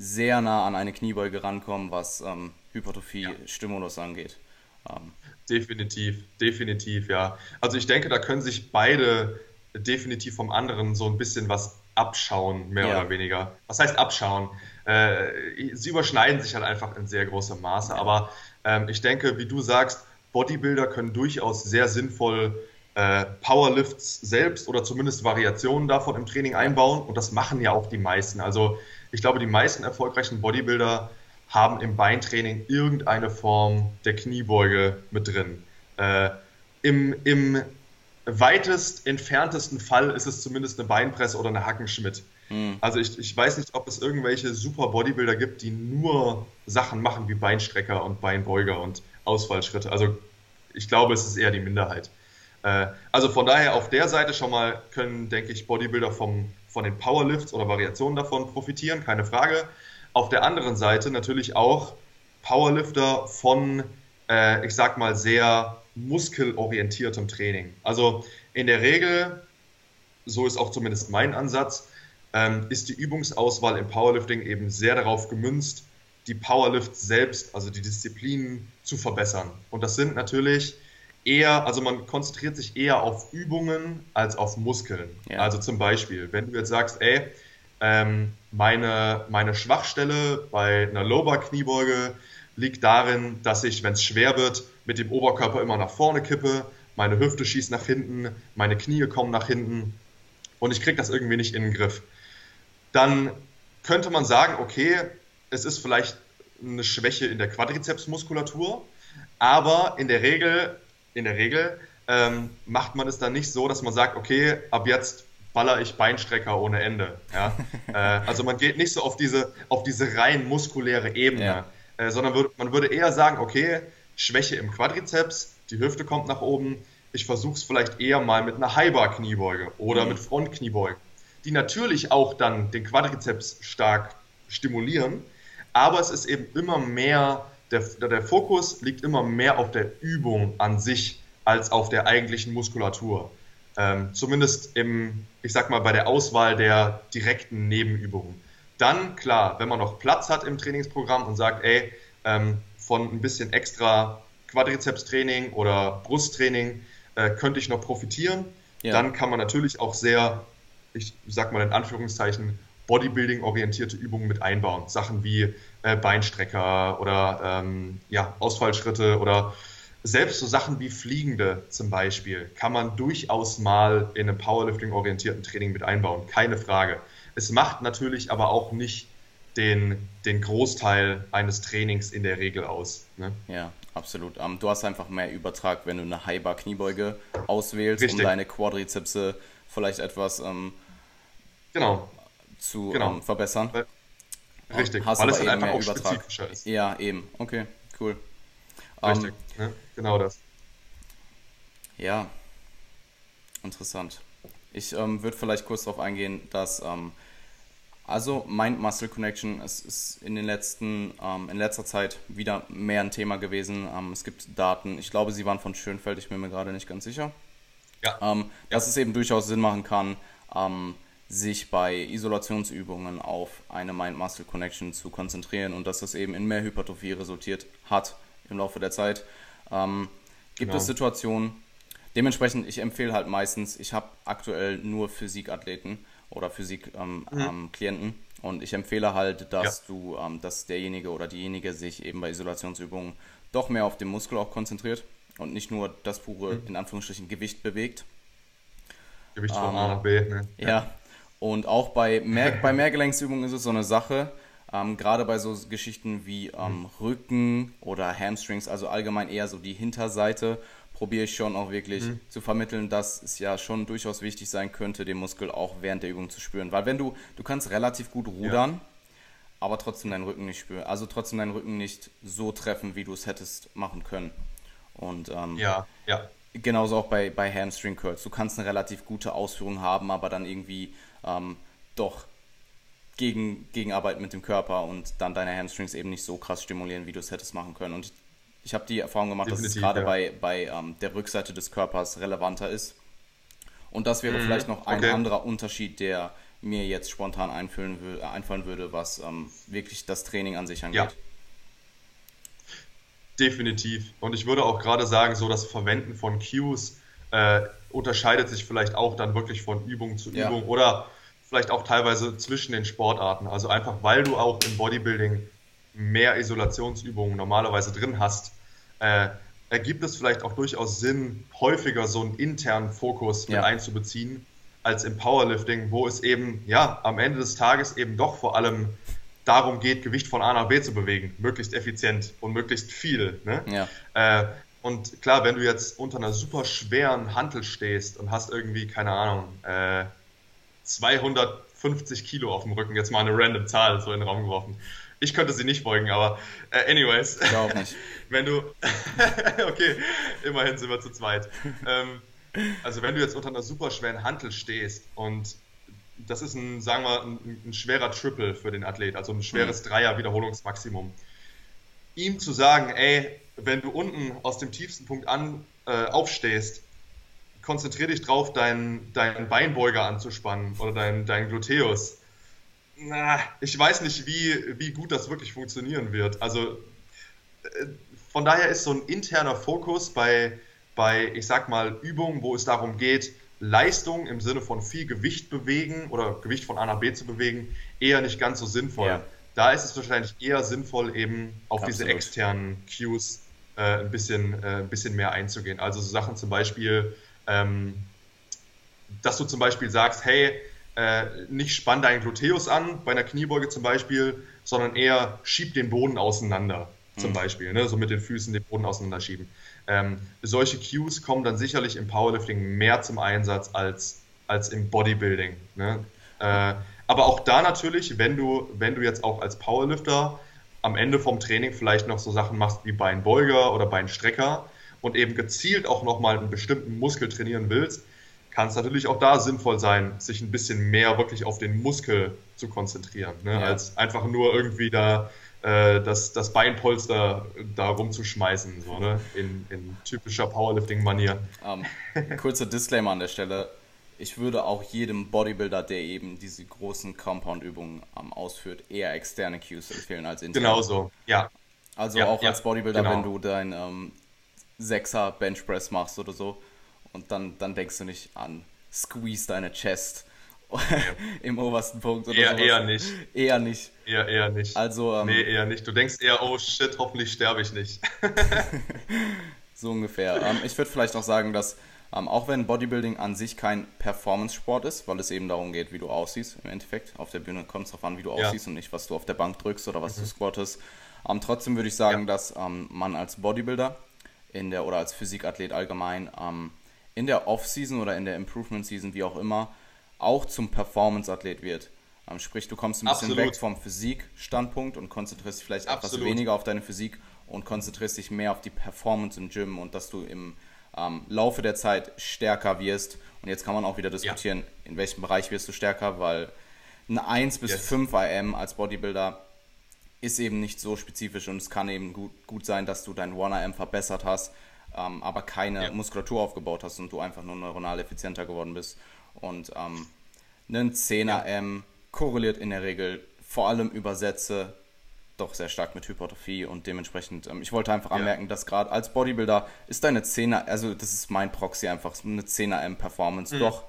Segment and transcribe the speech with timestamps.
[0.03, 4.37] sehr nah an eine Kniebeuge rankommen, was ähm, Hypertrophie-Stimulus angeht.
[4.91, 5.13] Ähm,
[5.49, 7.39] definitiv, definitiv, ja.
[7.61, 9.41] Also ich denke, da können sich beide
[9.75, 13.01] definitiv vom anderen so ein bisschen was abschauen, mehr ja.
[13.01, 13.57] oder weniger.
[13.69, 14.51] Was heißt abschauen?
[14.87, 18.31] Äh, sie überschneiden sich halt einfach in sehr großem Maße, aber
[18.65, 22.59] ähm, ich denke, wie du sagst, Bodybuilder können durchaus sehr sinnvoll
[22.95, 27.89] äh, Powerlifts selbst oder zumindest Variationen davon im Training einbauen und das machen ja auch
[27.89, 28.41] die meisten.
[28.41, 28.79] Also
[29.13, 31.11] ich glaube, die meisten erfolgreichen Bodybuilder
[31.49, 35.63] haben im Beintraining irgendeine Form der Kniebeuge mit drin.
[35.99, 36.31] Äh,
[36.81, 37.63] im, Im
[38.25, 42.23] weitest entferntesten Fall ist es zumindest eine Beinpresse oder eine Hackenschmidt.
[42.49, 42.77] Mhm.
[42.81, 47.29] Also ich, ich weiß nicht, ob es irgendwelche super Bodybuilder gibt, die nur Sachen machen
[47.29, 49.93] wie Beinstrecker und Beinbeuger und Ausfallschritte.
[49.93, 50.17] Also
[50.73, 52.11] ich glaube, es ist eher die Minderheit.
[52.63, 56.85] Äh, also von daher auf der Seite schon mal können, denke ich, Bodybuilder vom, von
[56.85, 59.65] den Powerlifts oder Variationen davon profitieren, keine Frage.
[60.13, 61.95] Auf der anderen Seite natürlich auch
[62.43, 63.85] Powerlifter von,
[64.29, 67.75] äh, ich sag mal, sehr muskelorientiertem Training.
[67.83, 69.43] Also in der Regel,
[70.27, 71.89] so ist auch zumindest mein Ansatz,
[72.33, 75.85] ähm, ist die Übungsauswahl im Powerlifting eben sehr darauf gemünzt,
[76.27, 79.51] die Powerlifts selbst, also die Disziplinen zu verbessern.
[79.71, 80.77] Und das sind natürlich
[81.25, 85.09] eher, also man konzentriert sich eher auf Übungen als auf Muskeln.
[85.29, 85.39] Ja.
[85.39, 87.23] Also zum Beispiel, wenn du jetzt sagst, ey,
[87.81, 92.15] ähm, meine, meine Schwachstelle bei einer Lower-Kniebeuge
[92.57, 96.67] liegt darin, dass ich, wenn es schwer wird, mit dem Oberkörper immer nach vorne kippe,
[96.97, 99.95] meine Hüfte schießt nach hinten, meine Knie kommen nach hinten
[100.59, 102.03] und ich kriege das irgendwie nicht in den Griff.
[102.93, 103.31] Dann
[103.83, 104.97] könnte man sagen, okay,
[105.51, 106.17] es ist vielleicht
[106.63, 108.87] eine Schwäche in der Quadrizepsmuskulatur,
[109.39, 110.79] aber in der Regel,
[111.15, 111.79] in der Regel
[112.09, 115.95] ähm, macht man es dann nicht so, dass man sagt, okay, ab jetzt baller ich
[115.95, 117.21] Beinstrecker ohne Ende.
[117.33, 117.57] Ja?
[117.93, 121.65] äh, also man geht nicht so auf diese, auf diese rein muskuläre Ebene, ja.
[121.97, 123.81] äh, sondern würd, man würde eher sagen, okay,
[124.17, 126.79] Schwäche im Quadrizeps, die Hüfte kommt nach oben,
[127.13, 130.11] ich versuche es vielleicht eher mal mit einer High-Bar-Kniebeuge oder mhm.
[130.11, 130.97] mit Frontkniebeugen,
[131.45, 134.15] die natürlich auch dann den Quadrizeps stark
[134.49, 135.23] stimulieren,
[135.73, 140.55] aber es ist eben immer mehr, der, der Fokus liegt immer mehr auf der Übung
[140.59, 143.31] an sich als auf der eigentlichen Muskulatur.
[143.77, 148.41] Ähm, zumindest im, ich sag mal, bei der Auswahl der direkten Nebenübungen.
[148.79, 151.93] Dann, klar, wenn man noch Platz hat im Trainingsprogramm und sagt, ey,
[152.25, 158.45] ähm, von ein bisschen extra Quadrizepstraining oder Brusttraining äh, könnte ich noch profitieren,
[158.83, 158.93] ja.
[158.93, 160.45] dann kann man natürlich auch sehr,
[160.93, 164.89] ich sag mal in Anführungszeichen, Bodybuilding-orientierte Übungen mit einbauen.
[164.89, 169.55] Sachen wie äh, Beinstrecker oder ähm, ja, Ausfallschritte oder
[170.05, 175.73] selbst so Sachen wie Fliegende zum Beispiel kann man durchaus mal in einem Powerlifting-orientierten Training
[175.73, 177.01] mit einbauen, keine Frage.
[177.35, 179.07] Es macht natürlich aber auch nicht
[179.57, 183.07] den, den Großteil eines Trainings in der Regel aus.
[183.17, 183.33] Ne?
[183.49, 184.39] Ja, absolut.
[184.39, 188.21] Um, ähm, du hast einfach mehr Übertrag, wenn du eine High-Bar-Kniebeuge auswählst, Richtig.
[188.21, 189.37] um deine Quadrizepse
[189.69, 190.73] vielleicht etwas ähm,
[191.73, 192.11] genau.
[192.63, 193.15] Zu genau.
[193.15, 193.71] Ähm, verbessern.
[194.75, 196.15] Richtig, hast weil es dann einfach auch Übertrag.
[196.15, 196.65] spezifischer ist.
[196.67, 197.29] Ja, eben.
[197.39, 197.67] Okay,
[198.01, 198.17] cool.
[199.03, 199.73] Richtig, um, ne?
[199.97, 200.39] genau das.
[201.99, 202.27] Ja,
[203.63, 204.21] interessant.
[204.73, 207.13] Ich ähm, würde vielleicht kurz darauf eingehen, dass ähm,
[208.07, 213.11] also Mind-Muscle Connection es ist in den letzten, ähm, in letzter Zeit wieder mehr ein
[213.11, 213.89] Thema gewesen.
[213.95, 216.89] Ähm, es gibt Daten, ich glaube, sie waren von Schönfeld, ich bin mir gerade nicht
[216.89, 217.33] ganz sicher.
[218.03, 218.19] Ja.
[218.21, 218.91] Ähm, dass ja.
[218.91, 220.17] es eben durchaus Sinn machen kann,
[220.55, 220.95] ähm,
[221.33, 226.61] sich bei Isolationsübungen auf eine Mind-Muscle Connection zu konzentrieren und dass das eben in mehr
[226.63, 228.17] Hypertrophie resultiert hat
[228.51, 229.25] im Laufe der Zeit.
[229.71, 230.09] Ähm,
[230.57, 230.77] gibt genau.
[230.77, 231.53] es Situationen,
[232.15, 238.07] dementsprechend, ich empfehle halt meistens, ich habe aktuell nur Physikathleten oder Physik-Klienten.
[238.09, 238.15] Mhm.
[238.43, 239.85] und ich empfehle halt, dass ja.
[239.87, 243.15] du, ähm, dass derjenige oder diejenige sich eben bei Isolationsübungen
[243.53, 245.03] doch mehr auf den Muskel auch konzentriert
[245.39, 246.67] und nicht nur das pure, mhm.
[246.67, 248.05] in Anführungsstrichen, Gewicht bewegt.
[249.35, 250.47] Gewicht von ähm, A nach B, ne?
[250.59, 250.91] Ja.
[251.43, 254.31] Und auch bei, Mehr bei Mehrgelenksübungen ist es so eine Sache,
[254.73, 256.89] ähm, gerade bei so Geschichten wie ähm.
[257.01, 262.21] Rücken oder Hamstrings, also allgemein eher so die Hinterseite, probiere ich schon auch wirklich mhm.
[262.29, 266.11] zu vermitteln, dass es ja schon durchaus wichtig sein könnte, den Muskel auch während der
[266.11, 266.71] Übung zu spüren.
[266.71, 268.81] Weil wenn du, du kannst relativ gut rudern, ja.
[269.59, 273.15] aber trotzdem deinen Rücken nicht spüren, also trotzdem deinen Rücken nicht so treffen, wie du
[273.15, 274.31] es hättest machen können.
[274.95, 276.31] Und ähm, ja, ja.
[276.53, 278.23] genauso auch bei, bei Hamstring Curls.
[278.23, 281.57] Du kannst eine relativ gute Ausführung haben, aber dann irgendwie ähm,
[281.97, 282.27] doch
[283.17, 287.13] gegen, gegenarbeiten mit dem Körper und dann deine Hamstrings eben nicht so krass stimulieren, wie
[287.13, 287.95] du es hättest machen können.
[287.95, 288.13] Und ich,
[288.65, 290.07] ich habe die Erfahrung gemacht, Definitiv, dass es gerade ja.
[290.07, 292.95] bei, bei ähm, der Rückseite des Körpers relevanter ist.
[293.91, 295.11] Und das wäre mhm, vielleicht noch ein okay.
[295.11, 296.33] anderer Unterschied, der
[296.63, 301.01] mir jetzt spontan einfallen, einfallen würde, was ähm, wirklich das Training an sich angeht.
[301.01, 301.09] Ja.
[303.39, 304.13] Definitiv.
[304.21, 307.01] Und ich würde auch gerade sagen, so das Verwenden von Cues
[307.33, 310.67] äh, unterscheidet sich vielleicht auch dann wirklich von Übung zu Übung ja.
[310.67, 311.07] oder
[311.49, 313.47] vielleicht auch teilweise zwischen den Sportarten.
[313.47, 315.47] Also einfach, weil du auch im Bodybuilding
[315.95, 318.53] mehr Isolationsübungen normalerweise drin hast,
[319.01, 319.29] äh,
[319.69, 323.65] ergibt es vielleicht auch durchaus Sinn, häufiger so einen internen Fokus mit ja.
[323.65, 324.47] einzubeziehen,
[324.83, 328.91] als im Powerlifting, wo es eben, ja, am Ende des Tages eben doch vor allem
[329.45, 333.41] darum geht, Gewicht von A nach B zu bewegen, möglichst effizient und möglichst viel.
[333.45, 333.63] Ne?
[333.67, 333.89] Ja.
[334.15, 334.47] Äh,
[334.83, 339.13] und klar, wenn du jetzt unter einer super schweren Hantel stehst und hast irgendwie, keine
[339.13, 340.05] Ahnung, äh,
[340.85, 344.77] 250 Kilo auf dem Rücken, jetzt mal eine random Zahl so in den Raum geworfen.
[345.21, 346.39] Ich könnte sie nicht beugen, aber
[346.71, 347.41] äh, anyways.
[347.41, 347.95] Ich auch nicht.
[348.29, 348.59] wenn du,
[349.69, 349.97] okay,
[350.43, 351.49] immerhin sind wir zu zweit.
[351.87, 352.21] Ähm,
[352.83, 355.55] also wenn du jetzt unter einer super schweren Hantel stehst und
[356.27, 359.85] das ist ein, sagen wir, ein, ein schwerer Triple für den Athlet, also ein schweres
[359.85, 359.89] mhm.
[359.91, 361.13] Dreier-Wiederholungsmaximum.
[362.17, 366.83] Ihm zu sagen, ey, wenn du unten aus dem tiefsten Punkt an äh, aufstehst,
[367.63, 372.19] konzentrier dich drauf, deinen dein Beinbeuger anzuspannen oder deinen dein Gluteus
[372.97, 376.41] na, ich weiß nicht, wie, wie gut das wirklich funktionieren wird.
[376.43, 376.79] Also
[377.63, 377.87] äh,
[378.33, 380.59] von daher ist so ein interner Fokus bei,
[380.95, 385.51] bei, ich sag mal, Übungen, wo es darum geht, Leistung im Sinne von viel Gewicht
[385.51, 389.09] bewegen oder Gewicht von A nach B zu bewegen, eher nicht ganz so sinnvoll.
[389.09, 389.25] Ja.
[389.55, 392.01] Da ist es wahrscheinlich eher sinnvoll, eben auf Absolut.
[392.01, 393.43] diese externen Cues
[393.77, 395.81] äh, ein, bisschen, äh, ein bisschen mehr einzugehen.
[395.81, 397.95] Also so Sachen zum Beispiel, ähm,
[399.23, 400.53] dass du zum Beispiel sagst, hey,
[400.97, 405.91] äh, nicht spann deinen Gluteus an, bei einer Kniebeuge zum Beispiel, sondern eher schieb den
[405.91, 407.35] Boden auseinander, zum mhm.
[407.35, 407.89] Beispiel, ne?
[407.89, 409.49] so mit den Füßen den Boden auseinanderschieben.
[409.87, 415.57] Ähm, solche Cues kommen dann sicherlich im Powerlifting mehr zum Einsatz als, als im Bodybuilding.
[415.75, 416.05] Ne?
[416.39, 416.75] Äh,
[417.07, 420.39] aber auch da natürlich, wenn du, wenn du jetzt auch als Powerlifter
[420.83, 424.69] am Ende vom Training vielleicht noch so Sachen machst wie Beinbeuger oder Beinstrecker
[425.01, 428.05] und eben gezielt auch nochmal einen bestimmten Muskel trainieren willst,
[428.51, 432.37] kann es natürlich auch da sinnvoll sein, sich ein bisschen mehr wirklich auf den Muskel
[432.57, 433.53] zu konzentrieren, ne?
[433.53, 433.61] ja.
[433.61, 435.31] als einfach nur irgendwie da
[435.63, 439.21] äh, das, das Beinpolster da rumzuschmeißen, so, ne?
[439.35, 441.39] in, in typischer Powerlifting-Manier.
[441.65, 441.85] Um,
[442.15, 443.71] ähm, kurzer Disclaimer an der Stelle.
[444.19, 449.91] Ich würde auch jedem Bodybuilder, der eben diese großen Compound-Übungen um, ausführt, eher externe Cues
[449.91, 450.67] empfehlen als interne.
[450.67, 451.51] Genau so, ja.
[451.97, 453.15] Also ja, auch ja, als Bodybuilder, genau.
[453.15, 454.13] wenn du dein ähm,
[454.79, 456.63] Sechser Benchpress machst oder so,
[457.13, 460.25] und dann, dann denkst du nicht an Squeeze deine Chest
[461.43, 463.07] im obersten Punkt oder eher, Eher nicht.
[463.35, 463.91] Eher nicht.
[464.07, 464.77] Eher, eher nicht.
[464.77, 465.87] Also, ähm, nee, eher nicht.
[465.87, 468.01] Du denkst eher, oh shit, hoffentlich sterbe ich nicht.
[469.75, 470.41] so ungefähr.
[470.43, 471.77] Ähm, ich würde vielleicht auch sagen, dass
[472.15, 475.99] ähm, auch wenn Bodybuilding an sich kein Performance-Sport ist, weil es eben darum geht, wie
[475.99, 477.19] du aussiehst, im Endeffekt.
[477.19, 478.49] Auf der Bühne kommt es darauf an, wie du ja.
[478.49, 480.23] aussiehst und nicht, was du auf der Bank drückst oder was mhm.
[480.23, 480.81] du squattest.
[481.29, 482.27] Ähm, trotzdem würde ich sagen, ja.
[482.27, 483.97] dass ähm, man als Bodybuilder
[484.53, 486.71] in der oder als Physikathlet allgemein ähm,
[487.15, 489.75] in der Off-Season oder in der Improvement-Season, wie auch immer,
[490.19, 491.91] auch zum Performance-Athlet wird.
[492.29, 493.39] Ähm, sprich, du kommst ein bisschen Absolut.
[493.39, 496.17] weg vom Physik-Standpunkt und konzentrierst dich vielleicht Absolut.
[496.17, 499.95] etwas weniger auf deine Physik und konzentrierst dich mehr auf die Performance im Gym und
[499.95, 500.57] dass du im
[500.97, 503.19] ähm, Laufe der Zeit stärker wirst.
[503.43, 504.91] Und jetzt kann man auch wieder diskutieren, ja.
[504.91, 506.51] in welchem Bereich wirst du stärker, weil
[507.09, 507.89] ein 1 bis yes.
[507.89, 509.45] 5 IM als Bodybuilder
[510.21, 513.39] ist eben nicht so spezifisch und es kann eben gut, gut sein, dass du dein
[513.39, 514.53] 1 IM verbessert hast,
[514.97, 515.91] ähm, aber keine ja.
[515.91, 518.97] Muskulatur aufgebaut hast und du einfach nur neuronal effizienter geworden bist.
[519.35, 520.07] Und ähm,
[520.69, 524.75] ein 10er M korreliert in der Regel vor allem über Sätze
[525.43, 528.17] doch sehr stark mit Hypertrophie und dementsprechend, ähm, ich wollte einfach ja.
[528.17, 532.43] anmerken, dass gerade als Bodybuilder ist deine 10er, also das ist mein Proxy einfach, eine
[532.43, 533.61] 10er M Performance mhm.
[533.61, 533.85] doch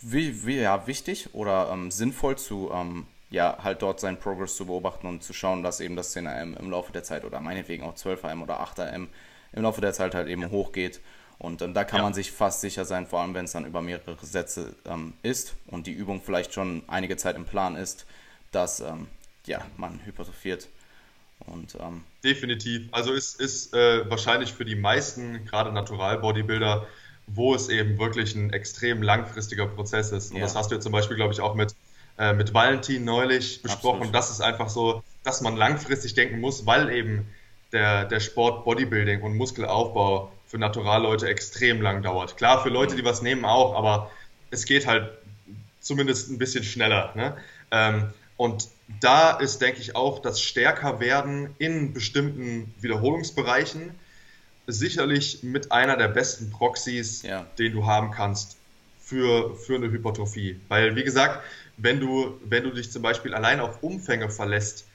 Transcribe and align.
wie, 0.00 0.44
wie, 0.44 0.58
ja, 0.58 0.86
wichtig 0.86 1.34
oder 1.34 1.70
ähm, 1.72 1.90
sinnvoll 1.90 2.36
zu 2.36 2.70
ähm, 2.72 3.06
ja, 3.30 3.58
halt 3.62 3.82
dort 3.82 4.00
seinen 4.00 4.18
Progress 4.18 4.56
zu 4.56 4.66
beobachten 4.66 5.06
und 5.06 5.22
zu 5.22 5.32
schauen, 5.32 5.62
dass 5.62 5.80
eben 5.80 5.96
das 5.96 6.16
10er 6.16 6.34
M 6.40 6.56
im 6.58 6.70
Laufe 6.70 6.92
der 6.92 7.04
Zeit 7.04 7.24
oder 7.24 7.40
meinetwegen 7.40 7.84
auch 7.84 7.94
12er 7.94 8.30
M 8.30 8.42
oder 8.42 8.60
8er 8.60 8.90
M 8.90 9.08
im 9.52 9.62
Laufe 9.62 9.80
der 9.80 9.92
Zeit 9.92 10.14
halt 10.14 10.28
eben 10.28 10.50
hochgeht. 10.50 11.00
Und 11.38 11.62
ähm, 11.62 11.72
da 11.72 11.84
kann 11.84 11.98
ja. 11.98 12.02
man 12.04 12.14
sich 12.14 12.32
fast 12.32 12.60
sicher 12.60 12.84
sein, 12.84 13.06
vor 13.06 13.20
allem 13.20 13.34
wenn 13.34 13.44
es 13.44 13.52
dann 13.52 13.64
über 13.64 13.80
mehrere 13.80 14.16
Sätze 14.22 14.74
ähm, 14.86 15.14
ist 15.22 15.54
und 15.66 15.86
die 15.86 15.92
Übung 15.92 16.20
vielleicht 16.20 16.52
schon 16.52 16.82
einige 16.88 17.16
Zeit 17.16 17.36
im 17.36 17.44
Plan 17.44 17.76
ist, 17.76 18.06
dass 18.50 18.80
ähm, 18.80 19.06
ja, 19.48 19.64
man 19.76 20.00
hypertrophiert. 20.04 20.68
Und, 21.46 21.76
ähm, 21.80 22.04
Definitiv. 22.24 22.88
Also 22.92 23.12
ist, 23.12 23.40
ist 23.40 23.74
äh, 23.74 24.08
wahrscheinlich 24.10 24.52
für 24.52 24.64
die 24.64 24.74
meisten, 24.74 25.44
gerade 25.44 25.72
Natural-Bodybuilder, 25.72 26.86
wo 27.28 27.54
es 27.54 27.68
eben 27.68 27.98
wirklich 27.98 28.34
ein 28.34 28.52
extrem 28.52 29.02
langfristiger 29.02 29.66
Prozess 29.66 30.12
ist. 30.12 30.30
Und 30.30 30.38
ja. 30.38 30.42
das 30.42 30.54
hast 30.54 30.70
du 30.70 30.76
ja 30.76 30.80
zum 30.80 30.92
Beispiel, 30.92 31.16
glaube 31.16 31.32
ich, 31.32 31.40
auch 31.40 31.54
mit, 31.54 31.74
äh, 32.18 32.32
mit 32.32 32.54
Valentin 32.54 33.04
neulich 33.04 33.62
besprochen. 33.62 33.98
Absolut. 33.98 34.14
Das 34.14 34.30
ist 34.30 34.40
einfach 34.40 34.68
so, 34.68 35.02
dass 35.24 35.40
man 35.40 35.56
langfristig 35.56 36.14
denken 36.14 36.40
muss, 36.40 36.66
weil 36.66 36.90
eben 36.90 37.26
der, 37.72 38.04
der 38.04 38.20
Sport 38.20 38.64
Bodybuilding 38.64 39.22
und 39.22 39.36
Muskelaufbau 39.36 40.32
für 40.46 40.58
Naturalleute 40.58 41.28
extrem 41.28 41.82
lang 41.82 42.02
dauert. 42.02 42.36
Klar, 42.36 42.62
für 42.62 42.70
Leute, 42.70 42.96
die 42.96 43.04
was 43.04 43.20
nehmen, 43.20 43.44
auch, 43.44 43.74
aber 43.74 44.10
es 44.50 44.64
geht 44.64 44.86
halt 44.86 45.10
zumindest 45.80 46.30
ein 46.30 46.38
bisschen 46.38 46.64
schneller. 46.64 47.12
Ne? 47.14 47.36
Ähm, 47.70 48.12
und 48.38 48.68
da 49.00 49.32
ist, 49.32 49.60
denke 49.60 49.80
ich, 49.80 49.96
auch 49.96 50.20
das 50.20 50.40
Stärkerwerden 50.40 51.54
in 51.58 51.92
bestimmten 51.92 52.72
Wiederholungsbereichen 52.80 53.90
sicherlich 54.66 55.42
mit 55.42 55.72
einer 55.72 55.96
der 55.96 56.08
besten 56.08 56.50
Proxys, 56.50 57.22
ja. 57.22 57.46
den 57.58 57.72
du 57.72 57.84
haben 57.84 58.12
kannst 58.12 58.56
für, 59.00 59.56
für 59.56 59.74
eine 59.74 59.90
Hypertrophie. 59.90 60.60
Weil, 60.68 60.94
wie 60.94 61.02
gesagt, 61.02 61.42
wenn 61.78 61.98
du, 61.98 62.38
wenn 62.44 62.62
du 62.62 62.70
dich 62.70 62.92
zum 62.92 63.02
Beispiel 63.02 63.34
allein 63.34 63.58
auf 63.60 63.82
Umfänge 63.82 64.30
verlässt, 64.30 64.86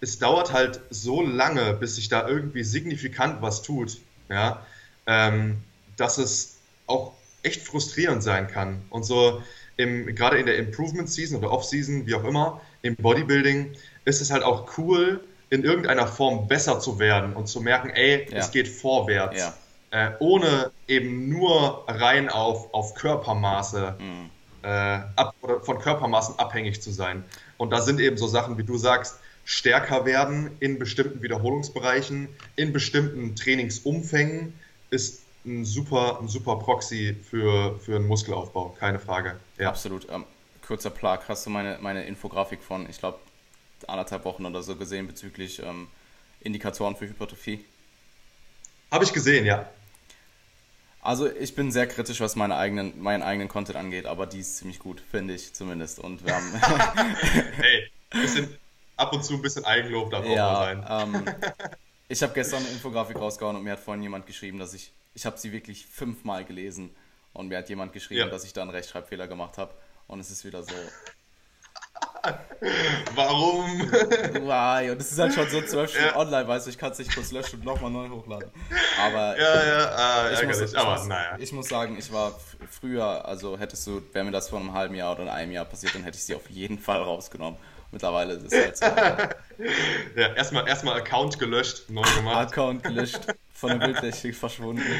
es 0.00 0.18
dauert 0.18 0.52
halt 0.52 0.80
so 0.88 1.22
lange, 1.22 1.74
bis 1.74 1.96
sich 1.96 2.08
da 2.08 2.26
irgendwie 2.26 2.64
signifikant 2.64 3.42
was 3.42 3.60
tut, 3.60 3.98
ja, 4.30 4.64
ähm, 5.06 5.58
dass 5.96 6.16
es 6.16 6.56
auch 6.86 7.12
echt 7.42 7.62
frustrierend 7.62 8.22
sein 8.22 8.48
kann. 8.48 8.80
Und 8.88 9.04
so 9.04 9.42
im, 9.80 10.14
gerade 10.14 10.38
in 10.38 10.46
der 10.46 10.56
Improvement 10.58 11.08
Season 11.08 11.38
oder 11.38 11.50
Off 11.50 11.64
Season, 11.64 12.06
wie 12.06 12.14
auch 12.14 12.24
immer, 12.24 12.60
im 12.82 12.96
Bodybuilding 12.96 13.72
ist 14.04 14.20
es 14.20 14.30
halt 14.30 14.42
auch 14.42 14.76
cool, 14.78 15.20
in 15.48 15.64
irgendeiner 15.64 16.06
Form 16.06 16.46
besser 16.46 16.80
zu 16.80 16.98
werden 16.98 17.34
und 17.34 17.48
zu 17.48 17.60
merken, 17.60 17.90
ey, 17.90 18.26
ja. 18.30 18.38
es 18.38 18.50
geht 18.50 18.68
vorwärts. 18.68 19.38
Ja. 19.38 19.54
Äh, 19.92 20.12
ohne 20.20 20.70
eben 20.86 21.28
nur 21.28 21.84
rein 21.88 22.28
auf, 22.28 22.72
auf 22.72 22.94
Körpermaße 22.94 23.96
mhm. 23.98 24.30
äh, 24.62 24.68
ab, 24.68 25.34
oder 25.40 25.60
von 25.60 25.78
Körpermaßen 25.80 26.38
abhängig 26.38 26.80
zu 26.80 26.92
sein. 26.92 27.24
Und 27.56 27.70
da 27.70 27.80
sind 27.80 27.98
eben 28.00 28.16
so 28.16 28.28
Sachen, 28.28 28.56
wie 28.58 28.62
du 28.62 28.76
sagst, 28.76 29.18
stärker 29.44 30.04
werden 30.04 30.50
in 30.60 30.78
bestimmten 30.78 31.22
Wiederholungsbereichen, 31.22 32.28
in 32.54 32.72
bestimmten 32.72 33.34
Trainingsumfängen, 33.34 34.54
ist 34.90 35.22
ein 35.44 35.64
super, 35.64 36.18
ein 36.20 36.28
super 36.28 36.56
Proxy 36.56 37.14
für, 37.14 37.78
für 37.78 37.96
einen 37.96 38.06
Muskelaufbau, 38.06 38.76
keine 38.78 38.98
Frage. 38.98 39.40
Ja. 39.58 39.68
Absolut. 39.68 40.08
Ähm, 40.10 40.24
kurzer 40.66 40.90
Plag, 40.90 41.28
hast 41.28 41.46
du 41.46 41.50
meine, 41.50 41.78
meine 41.80 42.04
Infografik 42.04 42.62
von, 42.62 42.88
ich 42.88 42.98
glaube, 42.98 43.18
anderthalb 43.86 44.24
Wochen 44.24 44.44
oder 44.46 44.62
so 44.62 44.76
gesehen 44.76 45.06
bezüglich 45.06 45.62
ähm, 45.62 45.88
Indikatoren 46.40 46.96
für 46.96 47.08
Hypertrophie? 47.08 47.64
Habe 48.90 49.04
ich 49.04 49.12
gesehen, 49.12 49.46
ja. 49.46 49.68
Also 51.02 51.30
ich 51.30 51.54
bin 51.54 51.72
sehr 51.72 51.86
kritisch, 51.86 52.20
was 52.20 52.36
meine 52.36 52.56
eigenen, 52.56 53.00
meinen 53.00 53.22
eigenen 53.22 53.48
Content 53.48 53.78
angeht, 53.78 54.04
aber 54.04 54.26
die 54.26 54.40
ist 54.40 54.58
ziemlich 54.58 54.78
gut, 54.78 55.02
finde 55.10 55.34
ich 55.34 55.54
zumindest. 55.54 55.98
Und 55.98 56.24
wir 56.26 56.34
haben 56.34 56.52
hey, 57.56 57.90
bisschen, 58.10 58.56
ab 58.96 59.12
und 59.12 59.24
zu 59.24 59.34
ein 59.34 59.42
bisschen 59.42 59.64
Eigenlob 59.64 60.10
darf 60.10 60.26
ja, 60.26 60.30
auch 60.30 60.52
mal 60.52 61.08
sein. 61.08 61.14
Ähm, 61.14 61.34
ich 62.08 62.22
habe 62.22 62.34
gestern 62.34 62.60
eine 62.60 62.68
Infografik 62.68 63.16
rausgehauen 63.16 63.56
und 63.56 63.64
mir 63.64 63.72
hat 63.72 63.80
vorhin 63.80 64.02
jemand 64.02 64.26
geschrieben, 64.26 64.58
dass 64.58 64.74
ich, 64.74 64.92
ich 65.14 65.26
habe 65.26 65.38
sie 65.38 65.52
wirklich 65.52 65.86
fünfmal 65.86 66.44
gelesen 66.44 66.94
und 67.32 67.48
mir 67.48 67.58
hat 67.58 67.68
jemand 67.68 67.92
geschrieben, 67.92 68.20
ja. 68.20 68.28
dass 68.28 68.44
ich 68.44 68.52
da 68.52 68.62
einen 68.62 68.70
Rechtschreibfehler 68.70 69.28
gemacht 69.28 69.58
habe 69.58 69.74
und 70.06 70.20
es 70.20 70.30
ist 70.30 70.44
wieder 70.44 70.62
so, 70.62 70.74
Warum? 73.14 73.90
Wow, 74.42 74.96
das 74.96 75.12
ist 75.12 75.18
halt 75.18 75.32
schon 75.32 75.48
so 75.48 75.62
zwölf 75.62 75.90
Stunden 75.90 76.08
ja. 76.08 76.16
online, 76.16 76.46
weißt 76.46 76.66
du, 76.66 76.70
ich 76.70 76.78
kann 76.78 76.92
es 76.92 76.98
nicht 76.98 77.14
kurz 77.14 77.32
löschen 77.32 77.60
und 77.60 77.64
nochmal 77.64 77.90
neu 77.90 78.08
hochladen. 78.08 78.50
Aber 79.00 79.38
ja, 79.38 79.66
ja, 79.66 79.88
ah, 79.94 80.30
ich, 80.32 80.46
muss, 80.46 80.60
ich, 80.60 80.76
aber, 80.76 80.92
muss, 80.92 81.06
naja. 81.06 81.36
ich 81.38 81.52
muss 81.52 81.68
sagen, 81.68 81.96
ich 81.98 82.12
war 82.12 82.38
früher, 82.70 83.24
also 83.26 83.58
hättest 83.58 83.86
du, 83.86 84.02
wäre 84.12 84.24
mir 84.24 84.32
das 84.32 84.48
vor 84.50 84.60
einem 84.60 84.74
halben 84.74 84.94
Jahr 84.94 85.18
oder 85.18 85.32
einem 85.32 85.52
Jahr 85.52 85.64
passiert, 85.64 85.94
dann 85.94 86.02
hätte 86.02 86.18
ich 86.18 86.24
sie 86.24 86.34
auf 86.34 86.48
jeden 86.50 86.78
Fall 86.78 87.02
rausgenommen. 87.02 87.58
Mittlerweile 87.92 88.34
ist 88.34 88.52
es 88.52 88.64
halt 88.64 88.76
so. 88.76 88.84
ja, 90.20 90.34
erstmal 90.34 90.68
erstmal 90.68 90.96
Account 90.96 91.38
gelöscht, 91.38 91.88
neu 91.88 92.02
gemacht. 92.16 92.52
Account 92.52 92.84
gelöscht, 92.84 93.20
von 93.60 93.78
der 93.78 93.86
Bildfläche 93.86 94.32
verschwunden. 94.32 94.82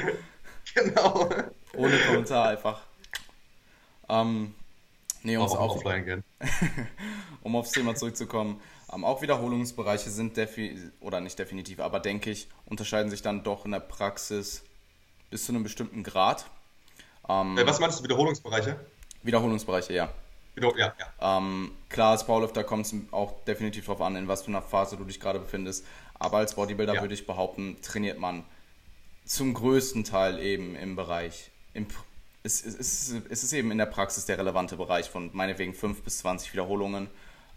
Genau. 0.74 1.28
Ohne 1.74 1.98
Kommentar 2.06 2.50
einfach. 2.50 2.82
Ähm, 4.08 4.54
nee, 5.22 5.36
um, 5.36 5.44
auf, 5.44 5.84
um 7.42 7.56
aufs 7.56 7.72
Thema 7.72 7.96
zurückzukommen. 7.96 8.60
Ähm, 8.92 9.04
auch 9.04 9.20
Wiederholungsbereiche 9.22 10.10
sind 10.10 10.36
definitiv, 10.36 10.92
oder 11.00 11.20
nicht 11.20 11.38
definitiv, 11.38 11.80
aber 11.80 11.98
denke 11.98 12.30
ich, 12.30 12.46
unterscheiden 12.66 13.10
sich 13.10 13.22
dann 13.22 13.42
doch 13.42 13.64
in 13.64 13.72
der 13.72 13.80
Praxis 13.80 14.62
bis 15.30 15.46
zu 15.46 15.52
einem 15.52 15.64
bestimmten 15.64 16.04
Grad. 16.04 16.44
Ähm, 17.28 17.58
äh, 17.58 17.66
was 17.66 17.80
meinst 17.80 17.98
du, 17.98 18.04
Wiederholungsbereiche? 18.04 18.78
Wiederholungsbereiche, 19.22 19.92
ja. 19.92 20.10
Wieder, 20.54 20.76
ja, 20.76 20.94
ja. 20.98 21.38
Ähm, 21.38 21.72
klar, 21.88 22.12
als 22.12 22.26
Powerlifter 22.26 22.64
kommt 22.64 22.86
es 22.86 22.94
auch 23.12 23.44
definitiv 23.44 23.86
darauf 23.86 24.02
an, 24.02 24.14
in 24.14 24.28
was 24.28 24.42
für 24.42 24.48
einer 24.48 24.62
Phase 24.62 24.96
du 24.96 25.04
dich 25.04 25.18
gerade 25.18 25.38
befindest. 25.40 25.84
Aber 26.20 26.36
als 26.38 26.54
Bodybuilder 26.54 26.94
ja. 26.94 27.00
würde 27.00 27.14
ich 27.14 27.26
behaupten, 27.26 27.78
trainiert 27.82 28.18
man 28.18 28.44
zum 29.24 29.54
größten 29.54 30.04
Teil 30.04 30.38
eben 30.38 30.76
im 30.76 30.94
Bereich, 30.94 31.50
im, 31.74 31.86
es, 32.42 32.64
es, 32.64 32.74
es, 32.78 33.14
es 33.28 33.42
ist 33.42 33.52
eben 33.52 33.70
in 33.70 33.78
der 33.78 33.86
Praxis 33.86 34.26
der 34.26 34.38
relevante 34.38 34.76
Bereich 34.76 35.08
von 35.10 35.30
meinetwegen 35.32 35.74
5 35.74 36.02
bis 36.02 36.18
20 36.18 36.52
Wiederholungen. 36.52 37.08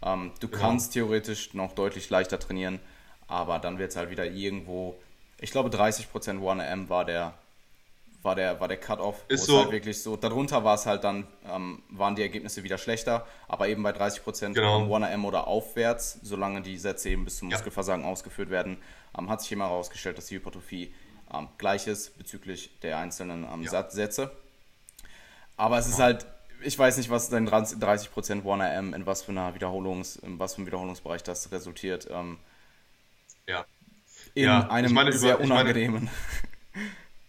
Ähm, 0.02 0.32
du 0.40 0.48
ja. 0.48 0.58
kannst 0.58 0.94
theoretisch 0.94 1.54
noch 1.54 1.74
deutlich 1.74 2.10
leichter 2.10 2.38
trainieren, 2.38 2.80
aber 3.28 3.58
dann 3.58 3.78
wird 3.78 3.90
es 3.90 3.96
halt 3.96 4.10
wieder 4.10 4.26
irgendwo, 4.26 4.98
ich 5.38 5.50
glaube 5.50 5.68
30% 5.68 6.08
1M 6.40 6.88
war 6.88 7.04
der 7.04 7.34
war 8.24 8.34
der, 8.34 8.58
war 8.58 8.68
der 8.68 8.78
Cut-Off. 8.78 9.24
Ist 9.28 9.44
so. 9.44 9.58
Halt 9.60 9.70
wirklich 9.70 10.02
so. 10.02 10.16
Darunter 10.16 10.64
war 10.64 10.74
es 10.74 10.86
halt 10.86 11.04
dann, 11.04 11.26
ähm, 11.46 11.82
waren 11.90 12.16
die 12.16 12.22
Ergebnisse 12.22 12.64
wieder 12.64 12.78
schlechter, 12.78 13.26
aber 13.48 13.68
eben 13.68 13.82
bei 13.82 13.90
30% 13.90 14.54
genau. 14.54 14.84
1M 14.84 15.24
oder 15.24 15.46
aufwärts, 15.46 16.18
solange 16.22 16.62
die 16.62 16.78
Sätze 16.78 17.10
eben 17.10 17.24
bis 17.24 17.38
zum 17.38 17.48
Muskelversagen 17.48 18.04
ja. 18.04 18.10
ausgeführt 18.10 18.50
werden, 18.50 18.78
ähm, 19.16 19.28
hat 19.28 19.42
sich 19.42 19.52
immer 19.52 19.68
herausgestellt, 19.68 20.16
dass 20.16 20.26
die 20.26 20.36
Hypertrophie 20.36 20.94
ähm, 21.32 21.48
gleich 21.58 21.86
ist 21.86 22.16
bezüglich 22.16 22.78
der 22.80 22.98
einzelnen 22.98 23.44
ähm, 23.44 23.62
ja. 23.62 23.90
Sätze. 23.90 24.30
Aber 25.56 25.78
es 25.78 25.86
ist 25.86 25.98
halt, 25.98 26.26
ich 26.62 26.78
weiß 26.78 26.96
nicht, 26.96 27.10
was 27.10 27.28
denn 27.28 27.48
30% 27.48 28.08
1RM, 28.42 28.94
in 28.94 29.06
was 29.06 29.22
für 29.22 29.32
einer 29.32 29.54
Wiederholungs, 29.54 30.16
in 30.16 30.38
was 30.38 30.54
für 30.54 30.58
einem 30.58 30.66
Wiederholungsbereich 30.66 31.22
das 31.22 31.52
resultiert. 31.52 32.08
Ähm, 32.10 32.38
ja. 33.46 33.66
In 34.32 34.44
ja, 34.44 34.68
einem 34.70 34.94
meine, 34.94 35.12
sehr 35.12 35.40
unangenehmen. 35.40 36.08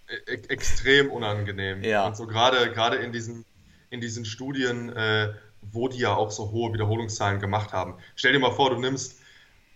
E-, 0.07 0.33
e 0.33 0.33
extrem 0.49 1.11
unangenehm. 1.11 1.83
Ja. 1.83 2.05
Und 2.07 2.15
so 2.15 2.27
gerade 2.27 2.71
gerade 2.71 2.97
in 2.97 3.11
diesen 3.11 3.45
in 3.89 4.01
diesen 4.01 4.25
Studien, 4.25 4.89
äh, 4.89 5.33
wo 5.61 5.87
die 5.87 5.99
ja 5.99 6.13
auch 6.13 6.31
so 6.31 6.51
hohe 6.51 6.73
Wiederholungszahlen 6.73 7.39
gemacht 7.39 7.73
haben. 7.73 7.95
Stell 8.15 8.33
dir 8.33 8.39
mal 8.39 8.51
vor, 8.51 8.69
du 8.71 8.79
nimmst, 8.79 9.19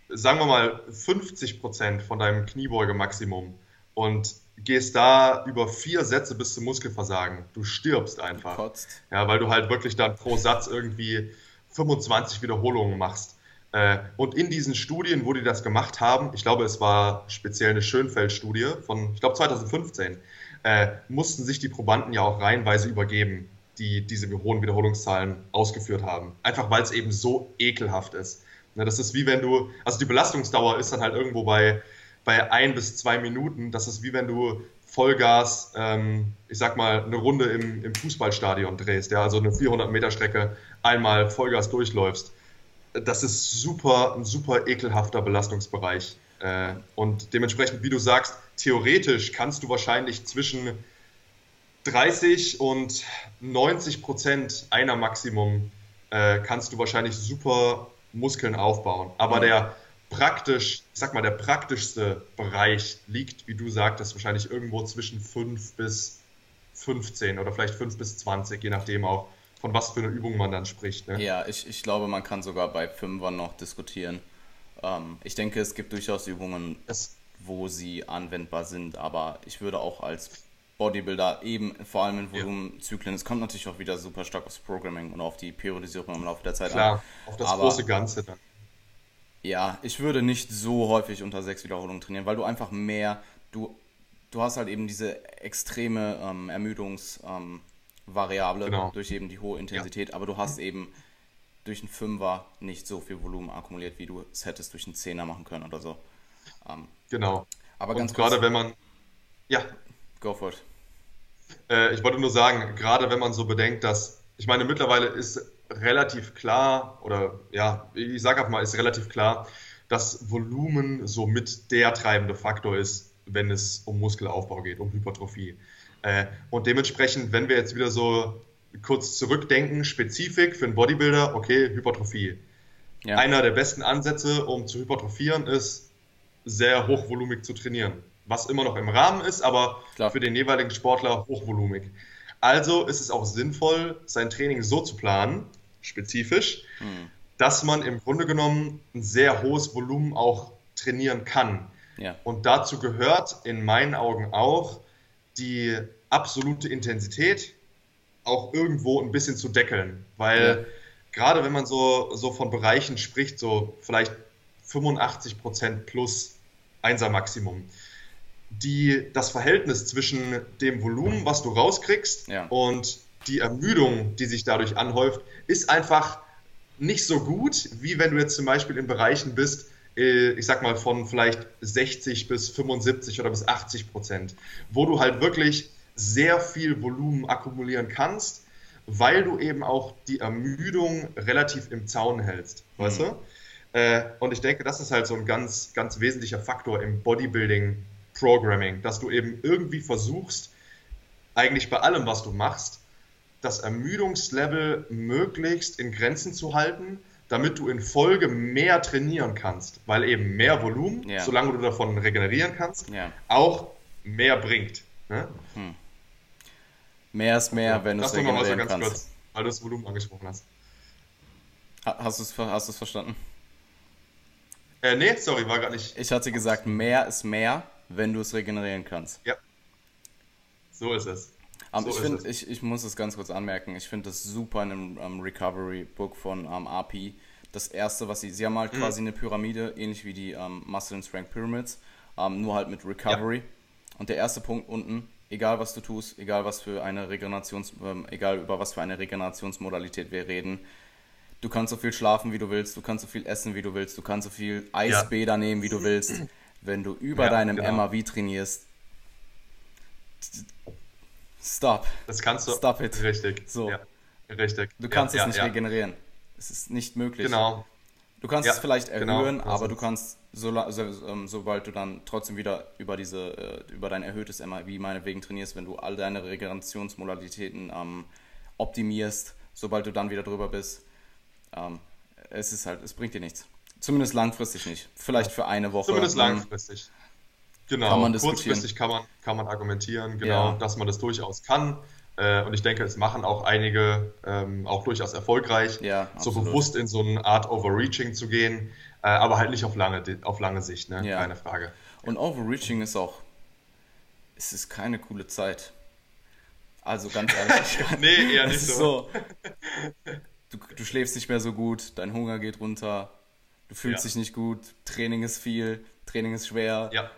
sagen 0.10 0.40
wir 0.40 0.46
mal, 0.46 0.82
50% 0.90 2.02
von 2.02 2.20
deinem 2.20 2.46
Kniebeuge-Maximum 2.46 3.58
und 3.94 4.36
gehst 4.58 4.96
da 4.96 5.46
über 5.46 5.68
vier 5.68 6.04
Sätze 6.04 6.36
bis 6.36 6.54
zum 6.54 6.66
Muskelversagen. 6.66 7.46
Du 7.54 7.64
stirbst 7.64 8.20
einfach. 8.20 8.58
Kotzt. 8.58 9.02
Ja, 9.12 9.28
weil 9.28 9.40
du 9.40 9.50
halt 9.50 9.70
wirklich 9.70 9.96
dann 9.96 10.16
pro 10.16 10.38
Satz 10.38 10.68
irgendwie 10.68 11.32
25 11.70 12.42
Wiederholungen 12.42 12.98
machst. 12.98 13.39
Äh, 13.72 14.00
und 14.18 14.36
in 14.36 14.50
diesen 14.50 14.76
Studien, 14.76 15.26
wo 15.26 15.34
die 15.34 15.44
das 15.44 15.64
gemacht 15.64 16.02
haben, 16.02 16.32
ich 16.34 16.44
glaube, 16.44 16.64
es 16.64 16.82
war 16.82 17.26
speziell 17.28 17.72
eine 17.72 17.82
Schönfeld-Studie 17.82 18.68
von, 18.86 19.14
ich 19.14 19.20
glaube, 19.20 19.36
2015, 19.36 20.18
äh, 20.64 20.88
mussten 21.08 21.44
sich 21.44 21.60
die 21.60 21.70
Probanden 21.70 22.14
ja 22.14 22.22
auch 22.22 22.42
reihenweise 22.42 22.90
übergeben, 22.90 23.50
die 23.78 24.06
diese 24.06 24.30
hohen 24.44 24.62
Wiederholungszahlen 24.62 25.38
ausgeführt 25.52 26.04
haben. 26.04 26.34
Einfach 26.44 26.70
weil 26.70 26.82
es 26.82 26.92
eben 26.92 27.12
so 27.12 27.54
ekelhaft 27.60 28.14
ist. 28.14 28.44
Ne, 28.76 28.86
das 28.86 29.00
ist 29.00 29.14
wie 29.14 29.26
wenn 29.26 29.42
du, 29.42 29.70
also 29.86 30.00
die 30.00 30.06
Belastungsdauer 30.06 30.80
ist 30.80 30.92
dann 30.92 31.02
halt 31.02 31.14
irgendwo 31.14 31.44
bei 31.44 31.82
bei 32.26 32.52
ein 32.52 32.76
bis 32.76 32.98
zwei 32.98 33.18
Minuten. 33.18 33.72
Das 33.72 33.88
ist 33.88 34.04
wie 34.04 34.14
wenn 34.14 34.28
du 34.28 34.62
Vollgas, 34.86 35.74
ähm, 35.76 36.34
ich 36.48 36.58
sag 36.58 36.78
mal, 36.78 37.04
eine 37.04 37.16
Runde 37.16 37.46
im, 37.46 37.84
im 37.84 37.96
Fußballstadion 37.96 38.78
drehst, 38.78 39.12
ja, 39.12 39.24
also 39.24 39.38
eine 39.38 39.52
400 39.52 39.92
Meter 39.92 40.12
Strecke 40.12 40.56
einmal 40.82 41.30
Vollgas 41.30 41.70
durchläufst. 41.70 42.34
Das 42.94 43.24
ist 43.24 43.52
super, 43.52 44.16
ein 44.16 44.26
super 44.26 44.68
ekelhafter 44.68 45.22
Belastungsbereich. 45.22 46.18
Äh, 46.40 46.76
und 46.96 47.34
dementsprechend, 47.34 47.84
wie 47.84 47.90
du 47.90 48.00
sagst, 48.00 48.36
theoretisch 48.58 49.32
kannst 49.32 49.64
du 49.64 49.70
wahrscheinlich 49.70 50.26
zwischen 50.26 50.78
30 51.84 52.60
und 52.60 53.04
90 53.42 54.02
Prozent 54.02 54.68
einer 54.70 54.96
Maximum 54.96 55.72
äh, 56.10 56.40
kannst 56.40 56.74
du 56.74 56.78
wahrscheinlich 56.78 57.16
super 57.16 57.88
Muskeln 58.14 58.56
aufbauen. 58.56 59.12
Aber 59.18 59.38
mhm. 59.38 59.42
der 59.42 59.76
praktisch, 60.10 60.82
ich 60.94 61.00
sag 61.00 61.14
mal, 61.14 61.22
der 61.22 61.32
praktischste 61.32 62.26
Bereich 62.36 62.98
liegt, 63.08 63.48
wie 63.48 63.56
du 63.56 63.70
sagtest, 63.70 64.16
wahrscheinlich 64.16 64.50
irgendwo 64.50 64.84
zwischen 64.84 65.20
5 65.20 65.74
bis 65.74 66.20
15 66.74 67.40
oder 67.40 67.52
vielleicht 67.52 67.76
5 67.76 67.98
bis 67.98 68.18
20, 68.18 68.64
je 68.64 68.70
nachdem 68.70 69.06
auch, 69.06 69.28
von 69.60 69.74
was 69.74 69.92
für 69.92 70.00
einer 70.00 70.10
Übung 70.10 70.38
man 70.38 70.52
dann 70.52 70.66
spricht. 70.66 71.08
Ne? 71.08 71.22
Ja, 71.22 71.46
ich, 71.46 71.68
ich 71.68 71.84
glaube, 71.84 72.08
man 72.08 72.24
kann 72.24 72.42
sogar 72.42 72.70
bei 72.70 72.86
5ern 72.86 73.32
noch 73.32 73.56
diskutieren. 73.58 74.22
Ähm, 74.82 75.18
ich 75.24 75.36
denke, 75.36 75.60
es 75.60 75.76
gibt 75.76 75.92
durchaus 75.92 76.28
Übungen, 76.28 76.78
das, 76.88 77.16
wo 77.40 77.68
sie 77.68 78.08
anwendbar 78.08 78.64
sind, 78.66 78.98
aber 78.98 79.40
ich 79.46 79.62
würde 79.62 79.80
auch 79.80 80.02
als 80.02 80.44
Bodybuilder 80.78 81.42
eben 81.44 81.76
vor 81.86 82.06
allem 82.06 82.20
in 82.20 82.32
Volumenzyklen, 82.32 83.14
es 83.14 83.26
kommt 83.26 83.42
natürlich 83.42 83.68
auch 83.68 83.80
wieder 83.80 83.98
super 83.98 84.24
stark 84.24 84.46
aufs 84.46 84.60
Programming 84.60 85.12
und 85.12 85.20
auf 85.20 85.36
die 85.36 85.52
Periodisierung 85.52 86.16
im 86.16 86.24
Laufe 86.24 86.42
der 86.42 86.54
Zeit 86.54 86.72
Klar, 86.72 86.94
an. 86.94 87.02
auf 87.26 87.36
das 87.36 87.50
aber, 87.50 87.64
große 87.64 87.84
Ganze 87.84 88.24
dann. 88.24 88.40
Ja, 89.44 89.78
ich 89.82 90.00
würde 90.00 90.22
nicht 90.22 90.52
so 90.52 90.88
häufig 90.88 91.22
unter 91.22 91.44
sechs 91.44 91.66
Wiederholungen 91.66 92.00
trainieren, 92.00 92.26
weil 92.26 92.38
du 92.38 92.46
einfach 92.46 92.72
mehr, 92.72 93.22
du, 93.52 93.76
du 94.32 94.42
hast 94.42 94.56
halt 94.56 94.70
eben 94.70 94.88
diese 94.88 95.22
extreme 95.42 96.18
ähm, 96.22 96.50
Ermüdungsvariable 96.50 97.38
ähm, 97.38 97.62
genau. 98.66 98.92
durch 98.92 99.12
eben 99.12 99.30
die 99.30 99.40
hohe 99.40 99.60
Intensität, 99.60 100.10
ja. 100.10 100.16
aber 100.16 100.26
du 100.26 100.38
hast 100.38 100.60
eben 100.60 100.92
durch 101.64 101.80
einen 101.80 101.90
Fünfer 101.90 102.46
nicht 102.60 102.88
so 102.88 103.00
viel 103.00 103.22
Volumen 103.22 103.50
akkumuliert, 103.50 104.00
wie 104.00 104.06
du 104.06 104.26
es 104.32 104.46
hättest 104.46 104.74
durch 104.74 104.86
einen 104.88 104.96
Zehner 104.96 105.26
machen 105.26 105.44
können 105.44 105.66
oder 105.66 105.80
so. 105.80 105.98
Ähm, 106.68 106.88
genau. 107.10 107.46
Aber 107.78 107.96
ganz 107.96 108.12
Und 108.12 108.16
gerade 108.18 108.42
wenn 108.42 108.54
man, 108.54 108.74
ja. 109.48 109.64
Go 110.20 110.34
for 110.34 110.50
it. 110.50 110.62
Äh, 111.70 111.94
ich 111.94 112.04
wollte 112.04 112.20
nur 112.20 112.30
sagen, 112.30 112.76
gerade 112.76 113.10
wenn 113.10 113.20
man 113.20 113.34
so 113.34 113.46
bedenkt, 113.46 113.84
dass, 113.84 114.22
ich 114.38 114.48
meine, 114.48 114.66
mittlerweile 114.66 115.08
ist 115.08 115.52
relativ 115.70 116.34
klar, 116.36 117.00
oder 117.04 117.40
ja, 117.52 117.90
ich 117.94 118.22
sage 118.22 118.40
einfach 118.40 118.52
mal, 118.52 118.64
ist 118.64 118.78
relativ 118.78 119.10
klar, 119.10 119.48
dass 119.88 120.30
Volumen 120.30 121.08
somit 121.08 121.72
der 121.72 121.94
treibende 121.94 122.36
Faktor 122.36 122.78
ist, 122.78 123.12
wenn 123.26 123.52
es 123.52 123.84
um 123.86 124.00
Muskelaufbau 124.00 124.62
geht, 124.62 124.80
um 124.80 124.92
Hypertrophie. 124.92 125.58
Äh, 126.02 126.26
und 126.50 126.68
dementsprechend, 126.68 127.32
wenn 127.32 127.50
wir 127.50 127.58
jetzt 127.58 127.76
wieder 127.76 127.92
so 127.92 128.42
kurz 128.82 129.18
zurückdenken, 129.18 129.84
spezifisch 129.84 130.58
für 130.58 130.66
einen 130.66 130.76
Bodybuilder, 130.76 131.36
okay, 131.36 131.70
Hypertrophie. 131.70 132.38
Ja. 133.04 133.18
Einer 133.18 133.42
der 133.42 133.52
besten 133.52 133.82
Ansätze, 133.82 134.46
um 134.46 134.68
zu 134.68 134.80
hypertrophieren, 134.80 135.48
ist 135.48 135.92
sehr 136.46 136.88
hochvolumig 136.88 137.44
zu 137.44 137.54
trainieren. 137.54 137.94
Was 138.26 138.46
immer 138.48 138.64
noch 138.64 138.76
im 138.76 138.90
Rahmen 138.90 139.22
ist, 139.22 139.42
aber 139.42 139.82
Klar. 139.96 140.12
für 140.12 140.20
den 140.20 140.36
jeweiligen 140.36 140.72
Sportler 140.72 141.26
hochvolumig. 141.28 141.84
Also 142.42 142.86
ist 142.86 143.02
es 143.02 143.12
auch 143.12 143.26
sinnvoll, 143.26 144.00
sein 144.06 144.30
Training 144.30 144.62
so 144.62 144.82
zu 144.82 144.96
planen, 144.96 145.46
spezifisch, 145.82 146.64
hm. 146.78 147.10
dass 147.38 147.64
man 147.64 147.82
im 147.82 148.00
Grunde 148.00 148.26
genommen 148.26 148.82
ein 148.94 149.04
sehr 149.04 149.42
hohes 149.42 149.74
Volumen 149.74 150.16
auch 150.16 150.52
trainieren 150.76 151.26
kann. 151.26 151.68
Ja. 151.98 152.16
Und 152.24 152.46
dazu 152.46 152.80
gehört 152.80 153.38
in 153.44 153.66
meinen 153.66 153.96
Augen 153.96 154.34
auch 154.34 154.80
die 155.38 155.78
absolute 156.10 156.68
Intensität 156.68 157.54
auch 158.24 158.54
irgendwo 158.54 159.02
ein 159.02 159.12
bisschen 159.12 159.38
zu 159.38 159.50
deckeln, 159.50 160.06
weil 160.18 160.48
ja. 160.48 160.66
gerade 161.12 161.44
wenn 161.44 161.52
man 161.52 161.66
so, 161.66 162.16
so 162.16 162.32
von 162.32 162.50
Bereichen 162.50 162.98
spricht, 162.98 163.40
so 163.40 163.78
vielleicht 163.82 164.14
85 164.66 165.42
Prozent 165.42 165.86
plus 165.86 166.36
Einser 166.82 167.10
Maximum, 167.10 167.64
die, 168.50 169.08
das 169.14 169.32
Verhältnis 169.32 169.86
zwischen 169.86 170.42
dem 170.62 170.82
Volumen, 170.82 171.26
was 171.26 171.44
du 171.44 171.50
rauskriegst 171.50 172.28
ja. 172.28 172.48
und 172.48 173.00
die 173.28 173.40
Ermüdung, 173.40 174.16
die 174.16 174.26
sich 174.26 174.44
dadurch 174.44 174.78
anhäuft, 174.78 175.22
ist 175.48 175.70
einfach 175.70 176.20
nicht 176.80 177.06
so 177.06 177.20
gut, 177.20 177.70
wie 177.82 178.00
wenn 178.00 178.12
du 178.12 178.18
jetzt 178.18 178.36
zum 178.36 178.46
Beispiel 178.46 178.78
in 178.78 178.88
Bereichen 178.88 179.36
bist, 179.36 179.68
ich 180.00 180.46
sag 180.46 180.62
mal 180.62 180.76
von 180.76 181.08
vielleicht 181.08 181.48
60 181.62 182.28
bis 182.28 182.50
75 182.50 183.20
oder 183.20 183.30
bis 183.30 183.48
80 183.48 183.92
Prozent, 183.92 184.36
wo 184.72 184.86
du 184.86 185.00
halt 185.00 185.22
wirklich 185.22 185.70
sehr 185.96 186.40
viel 186.40 186.82
Volumen 186.82 187.26
akkumulieren 187.30 187.90
kannst 187.90 188.44
weil 188.92 189.24
du 189.24 189.40
eben 189.40 189.64
auch 189.64 189.94
die 190.08 190.20
Ermüdung 190.20 191.10
relativ 191.16 191.72
im 191.72 191.88
Zaun 191.88 192.20
hältst, 192.20 192.64
mhm. 192.78 192.84
weißt 192.84 193.00
du? 193.00 193.16
Äh, 193.74 194.04
und 194.20 194.32
ich 194.32 194.42
denke, 194.42 194.64
das 194.64 194.80
ist 194.80 194.92
halt 194.92 195.06
so 195.06 195.16
ein 195.16 195.26
ganz, 195.26 195.74
ganz 195.74 196.00
wesentlicher 196.00 196.40
Faktor 196.40 196.82
im 196.82 197.02
Bodybuilding 197.04 197.84
Programming, 198.16 198.82
dass 198.82 199.00
du 199.00 199.12
eben 199.12 199.40
irgendwie 199.44 199.80
versuchst, 199.80 200.52
eigentlich 201.36 201.70
bei 201.70 201.78
allem, 201.78 202.06
was 202.06 202.24
du 202.24 202.32
machst, 202.32 202.82
das 203.42 203.60
Ermüdungslevel 203.60 204.88
möglichst 204.90 205.80
in 205.80 205.92
Grenzen 205.92 206.34
zu 206.34 206.54
halten, 206.54 207.00
damit 207.30 207.60
du 207.60 207.70
in 207.70 207.80
Folge 207.80 208.28
mehr 208.28 208.82
trainieren 208.82 209.36
kannst, 209.36 209.80
weil 209.86 210.04
eben 210.04 210.36
mehr 210.36 210.62
Volumen, 210.62 211.08
ja. 211.08 211.22
solange 211.22 211.54
du 211.54 211.60
davon 211.60 211.98
regenerieren 211.98 212.56
kannst, 212.56 212.90
ja. 212.90 213.12
auch 213.28 213.70
mehr 214.04 214.38
bringt. 214.38 214.84
Ne? 215.08 215.28
Hm. 215.54 215.76
Mehr 217.14 217.38
ist 217.38 217.54
mehr, 217.54 217.76
ja, 217.76 217.84
wenn 217.84 217.98
du 217.98 218.04
es 218.04 218.14
regenerieren 218.14 218.58
ganz 218.58 218.72
kannst. 218.72 218.88
Kurz, 218.88 219.10
weil 219.34 219.44
du 219.44 219.50
das 219.50 219.64
Volumen 219.64 219.88
angesprochen 219.88 220.28
hast. 220.28 220.44
Hast 221.86 222.20
du 222.20 222.24
es 222.24 222.38
hast 222.38 222.76
verstanden? 222.76 223.16
Äh, 224.82 224.96
nee, 224.96 225.16
sorry, 225.16 225.48
war 225.48 225.60
gar 225.60 225.70
nicht. 225.70 225.98
Ich 225.98 226.12
hatte 226.12 226.32
gesagt, 226.32 226.66
mehr 226.66 227.08
ist 227.08 227.24
mehr, 227.24 227.64
wenn 227.90 228.14
du 228.14 228.22
es 228.22 228.34
regenerieren 228.34 228.86
kannst. 228.86 229.20
Ja. 229.26 229.36
So 230.72 230.94
ist 230.94 231.06
es. 231.06 231.32
Um, 231.72 231.84
so 231.84 231.90
ich, 231.90 231.96
find, 231.98 232.26
ich, 232.26 232.50
ich 232.50 232.62
muss 232.64 232.84
es 232.84 232.96
ganz 232.96 233.16
kurz 233.16 233.30
anmerken, 233.30 233.76
ich 233.76 233.88
finde 233.88 234.10
das 234.10 234.24
super 234.24 234.64
in 234.64 234.72
einem 234.72 234.98
um, 234.98 235.20
Recovery-Book 235.22 236.16
von 236.16 236.46
um, 236.46 236.68
RP. 236.68 237.14
Das 237.52 237.68
erste, 237.68 238.08
was 238.08 238.22
sie, 238.22 238.32
sie 238.32 238.46
haben 238.46 238.58
halt 238.58 238.74
mhm. 238.74 238.78
quasi 238.78 239.02
eine 239.02 239.12
Pyramide, 239.12 239.74
ähnlich 239.78 240.06
wie 240.06 240.14
die 240.14 240.36
Muscle 240.66 240.96
and 240.96 241.06
Strength 241.06 241.32
Pyramids, 241.32 241.80
nur 242.30 242.54
halt 242.54 242.70
mit 242.70 242.86
Recovery. 242.86 243.38
Ja. 243.38 243.44
Und 243.98 244.10
der 244.10 244.18
erste 244.18 244.40
Punkt 244.40 244.70
unten, 244.70 245.08
egal 245.30 245.60
was 245.60 245.74
du 245.74 245.82
tust, 245.82 246.20
egal 246.20 246.46
was 246.46 246.62
für 246.62 246.84
eine 246.84 247.10
Regenerations, 247.10 247.74
ähm, 247.84 248.06
egal 248.10 248.40
über 248.40 248.60
was 248.60 248.74
für 248.74 248.82
eine 248.82 249.00
Regenerationsmodalität 249.00 250.12
wir 250.12 250.28
reden, 250.28 250.60
du 251.42 251.50
kannst 251.50 251.72
so 251.72 251.78
viel 251.78 251.94
schlafen, 251.94 252.32
wie 252.32 252.38
du 252.38 252.50
willst, 252.50 252.76
du 252.78 252.82
kannst 252.82 253.04
so 253.04 253.08
viel 253.08 253.26
essen, 253.26 253.56
wie 253.56 253.62
du 253.62 253.74
willst, 253.74 253.98
du 253.98 254.02
kannst 254.02 254.26
so 254.26 254.32
viel 254.32 254.68
Eisbäder 254.72 255.34
ja. 255.34 255.38
nehmen, 255.38 255.62
wie 255.62 255.70
du 255.70 255.84
willst. 255.84 256.24
Wenn 256.62 256.84
du 256.84 256.94
über 256.96 257.26
ja, 257.26 257.30
deinem 257.30 257.56
genau. 257.56 257.72
MAV 257.72 258.04
trainierst, 258.04 258.66
stop. 261.42 261.88
Das 262.08 262.22
kannst 262.22 262.48
du. 262.48 262.52
Stop 262.52 262.82
it. 262.82 263.02
Richtig. 263.02 263.44
So. 263.48 263.70
Ja, 263.70 263.80
richtig. 264.30 264.72
Du 264.80 264.90
kannst 264.90 265.16
es 265.16 265.26
nicht 265.26 265.42
regenerieren. 265.42 265.94
Es 266.38 266.52
ist 266.52 266.70
nicht 266.70 266.96
möglich. 266.96 267.28
Genau. 267.28 267.66
Du 268.22 268.28
kannst 268.28 268.50
es 268.50 268.60
vielleicht 268.60 268.92
genau. 268.92 269.20
erhöhen, 269.20 269.40
genau. 269.40 269.50
aber 269.50 269.68
du 269.68 269.76
kannst, 269.76 270.18
so, 270.34 270.52
so, 270.72 270.82
ähm, 271.08 271.28
sobald 271.28 271.68
du 271.68 271.72
dann 271.72 272.02
trotzdem 272.06 272.36
wieder 272.36 272.68
über 272.78 272.98
diese, 272.98 273.66
äh, 273.70 273.74
über 273.74 273.90
dein 273.90 274.04
erhöhtes 274.04 274.46
MAV 274.46 274.68
meinetwegen 274.78 275.22
trainierst, 275.22 275.56
wenn 275.56 275.66
du 275.66 275.78
all 275.78 275.96
deine 275.96 276.24
Regenerationsmodalitäten 276.24 277.72
ähm, 277.74 278.06
optimierst, 278.58 279.36
sobald 279.54 279.86
du 279.86 279.94
dann 279.94 280.10
wieder 280.10 280.24
drüber 280.24 280.50
bist, 280.50 280.84
ähm, 281.54 281.80
es 282.30 282.52
ist 282.52 282.66
halt, 282.66 282.84
es 282.84 282.94
bringt 282.94 283.14
dir 283.14 283.22
nichts. 283.22 283.46
Zumindest 283.80 284.14
langfristig 284.14 284.66
nicht. 284.66 284.90
Vielleicht 284.96 285.32
für 285.32 285.46
eine 285.46 285.72
Woche. 285.72 285.88
Zumindest 285.88 286.18
langfristig. 286.18 286.90
Genau, 287.70 287.90
kann 287.90 288.02
man 288.02 288.18
kurzfristig 288.18 288.76
kann 288.76 288.90
man, 288.90 289.04
kann 289.22 289.38
man 289.38 289.48
argumentieren, 289.48 290.18
genau, 290.18 290.50
ja. 290.50 290.58
dass 290.58 290.76
man 290.76 290.88
das 290.88 290.98
durchaus 290.98 291.44
kann. 291.44 291.78
Äh, 292.18 292.44
und 292.44 292.54
ich 292.54 292.62
denke, 292.62 292.84
es 292.84 292.98
machen 292.98 293.24
auch 293.24 293.44
einige 293.44 294.14
ähm, 294.26 294.68
auch 294.68 294.84
durchaus 294.84 295.14
erfolgreich, 295.14 295.80
ja, 295.82 296.10
so 296.18 296.32
bewusst 296.34 296.76
in 296.76 296.88
so 296.88 297.00
eine 297.00 297.24
Art 297.24 297.50
Overreaching 297.50 298.14
zu 298.14 298.28
gehen, 298.28 298.72
äh, 299.04 299.08
aber 299.08 299.38
halt 299.38 299.52
nicht 299.52 299.64
auf 299.64 299.76
lange, 299.76 300.04
auf 300.24 300.40
lange 300.40 300.62
Sicht, 300.62 300.90
ne? 300.90 301.08
Ja. 301.08 301.20
keine 301.20 301.38
Frage. 301.38 301.72
Und 302.02 302.18
Overreaching 302.18 302.82
ist 302.82 302.96
auch, 302.96 303.14
es 304.36 304.52
ist 304.52 304.70
keine 304.70 305.00
coole 305.00 305.28
Zeit. 305.28 305.72
Also 306.82 307.10
ganz 307.10 307.34
ehrlich. 307.34 307.78
nee, 308.00 308.36
eher 308.36 308.48
nicht 308.48 308.60
so. 308.60 308.74
so 308.74 309.10
du, 310.50 310.58
du 310.76 310.86
schläfst 310.86 311.16
nicht 311.16 311.30
mehr 311.30 311.40
so 311.40 311.54
gut, 311.54 311.94
dein 311.96 312.14
Hunger 312.14 312.40
geht 312.40 312.60
runter, 312.60 313.12
du 313.68 313.76
fühlst 313.76 314.04
ja. 314.04 314.08
dich 314.08 314.16
nicht 314.16 314.34
gut, 314.34 314.60
Training 314.86 315.24
ist 315.24 315.38
viel, 315.38 315.86
Training 316.06 316.34
ist 316.34 316.48
schwer. 316.48 316.90
Ja. 316.92 317.12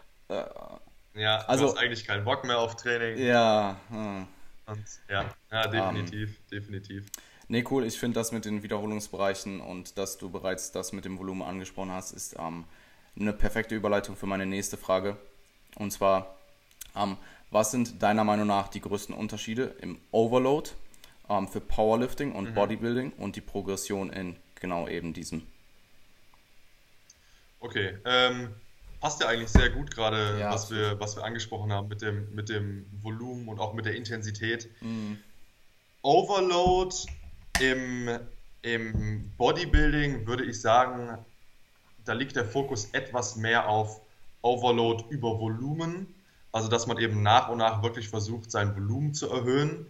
Ja, 1.14 1.38
also, 1.48 1.66
du 1.66 1.72
hast 1.72 1.78
eigentlich 1.78 2.06
keinen 2.06 2.24
Bock 2.24 2.44
mehr 2.46 2.60
auf 2.60 2.76
Training. 2.76 3.18
Ja. 3.18 3.78
Hm. 3.90 4.28
Und, 4.68 4.86
ja, 5.10 5.26
ja, 5.52 5.68
definitiv, 5.68 6.30
um, 6.30 6.48
definitiv. 6.52 7.06
Nee, 7.48 7.66
cool. 7.70 7.86
Ich 7.86 8.00
finde 8.00 8.16
das 8.20 8.32
mit 8.32 8.46
den 8.46 8.64
Wiederholungsbereichen 8.64 9.60
und 9.60 9.98
dass 9.98 10.18
du 10.18 10.30
bereits 10.30 10.72
das 10.72 10.94
mit 10.94 11.04
dem 11.04 11.20
Volumen 11.20 11.42
angesprochen 11.42 11.92
hast, 11.92 12.14
ist 12.14 12.38
ähm, 12.40 12.64
eine 13.20 13.34
perfekte 13.34 13.76
Überleitung 13.76 14.16
für 14.16 14.26
meine 14.26 14.46
nächste 14.46 14.78
Frage. 14.78 15.18
Und 15.76 15.92
zwar, 15.92 16.38
ähm, 16.96 17.18
was 17.50 17.72
sind 17.72 18.02
deiner 18.02 18.24
Meinung 18.24 18.48
nach 18.48 18.70
die 18.70 18.80
größten 18.80 19.14
Unterschiede 19.14 19.76
im 19.82 20.00
Overload 20.12 20.70
ähm, 21.30 21.50
für 21.50 21.60
Powerlifting 21.60 22.32
und 22.32 22.52
mhm. 22.52 22.54
Bodybuilding 22.54 23.14
und 23.18 23.36
die 23.36 23.42
Progression 23.42 24.12
in 24.12 24.38
genau 24.56 24.88
eben 24.88 25.12
diesem? 25.12 25.46
Okay, 27.60 27.98
ähm, 28.06 28.56
passt 29.02 29.20
ja 29.20 29.28
eigentlich 29.28 29.50
sehr 29.50 29.72
gut 29.72 29.94
gerade, 29.94 30.40
ja, 30.40 30.52
was, 30.52 30.72
wir, 30.72 30.98
was 31.00 31.18
wir 31.18 31.26
angesprochen 31.26 31.74
haben 31.74 31.90
mit 31.90 32.02
dem, 32.02 32.34
mit 32.34 32.48
dem 32.48 32.86
Volumen 33.02 33.50
und 33.50 33.60
auch 33.60 33.74
mit 33.74 33.86
der 33.86 33.96
Intensität. 33.96 34.70
Mhm. 34.82 35.18
Overload 36.04 36.96
im, 37.60 38.10
im 38.62 39.32
Bodybuilding 39.38 40.28
würde 40.28 40.46
ich 40.46 40.62
sagen, 40.62 41.18
da 42.06 42.14
liegt 42.14 42.36
der 42.36 42.46
Fokus 42.46 42.90
etwas 42.94 43.36
mehr 43.36 43.68
auf 43.68 44.02
Overload 44.44 45.06
über 45.10 45.40
Volumen. 45.40 46.16
Also, 46.52 46.68
dass 46.68 46.86
man 46.86 46.98
eben 46.98 47.24
nach 47.24 47.50
und 47.50 47.60
nach 47.60 47.82
wirklich 47.82 48.10
versucht, 48.10 48.52
sein 48.52 48.76
Volumen 48.76 49.14
zu 49.14 49.30
erhöhen. 49.30 49.88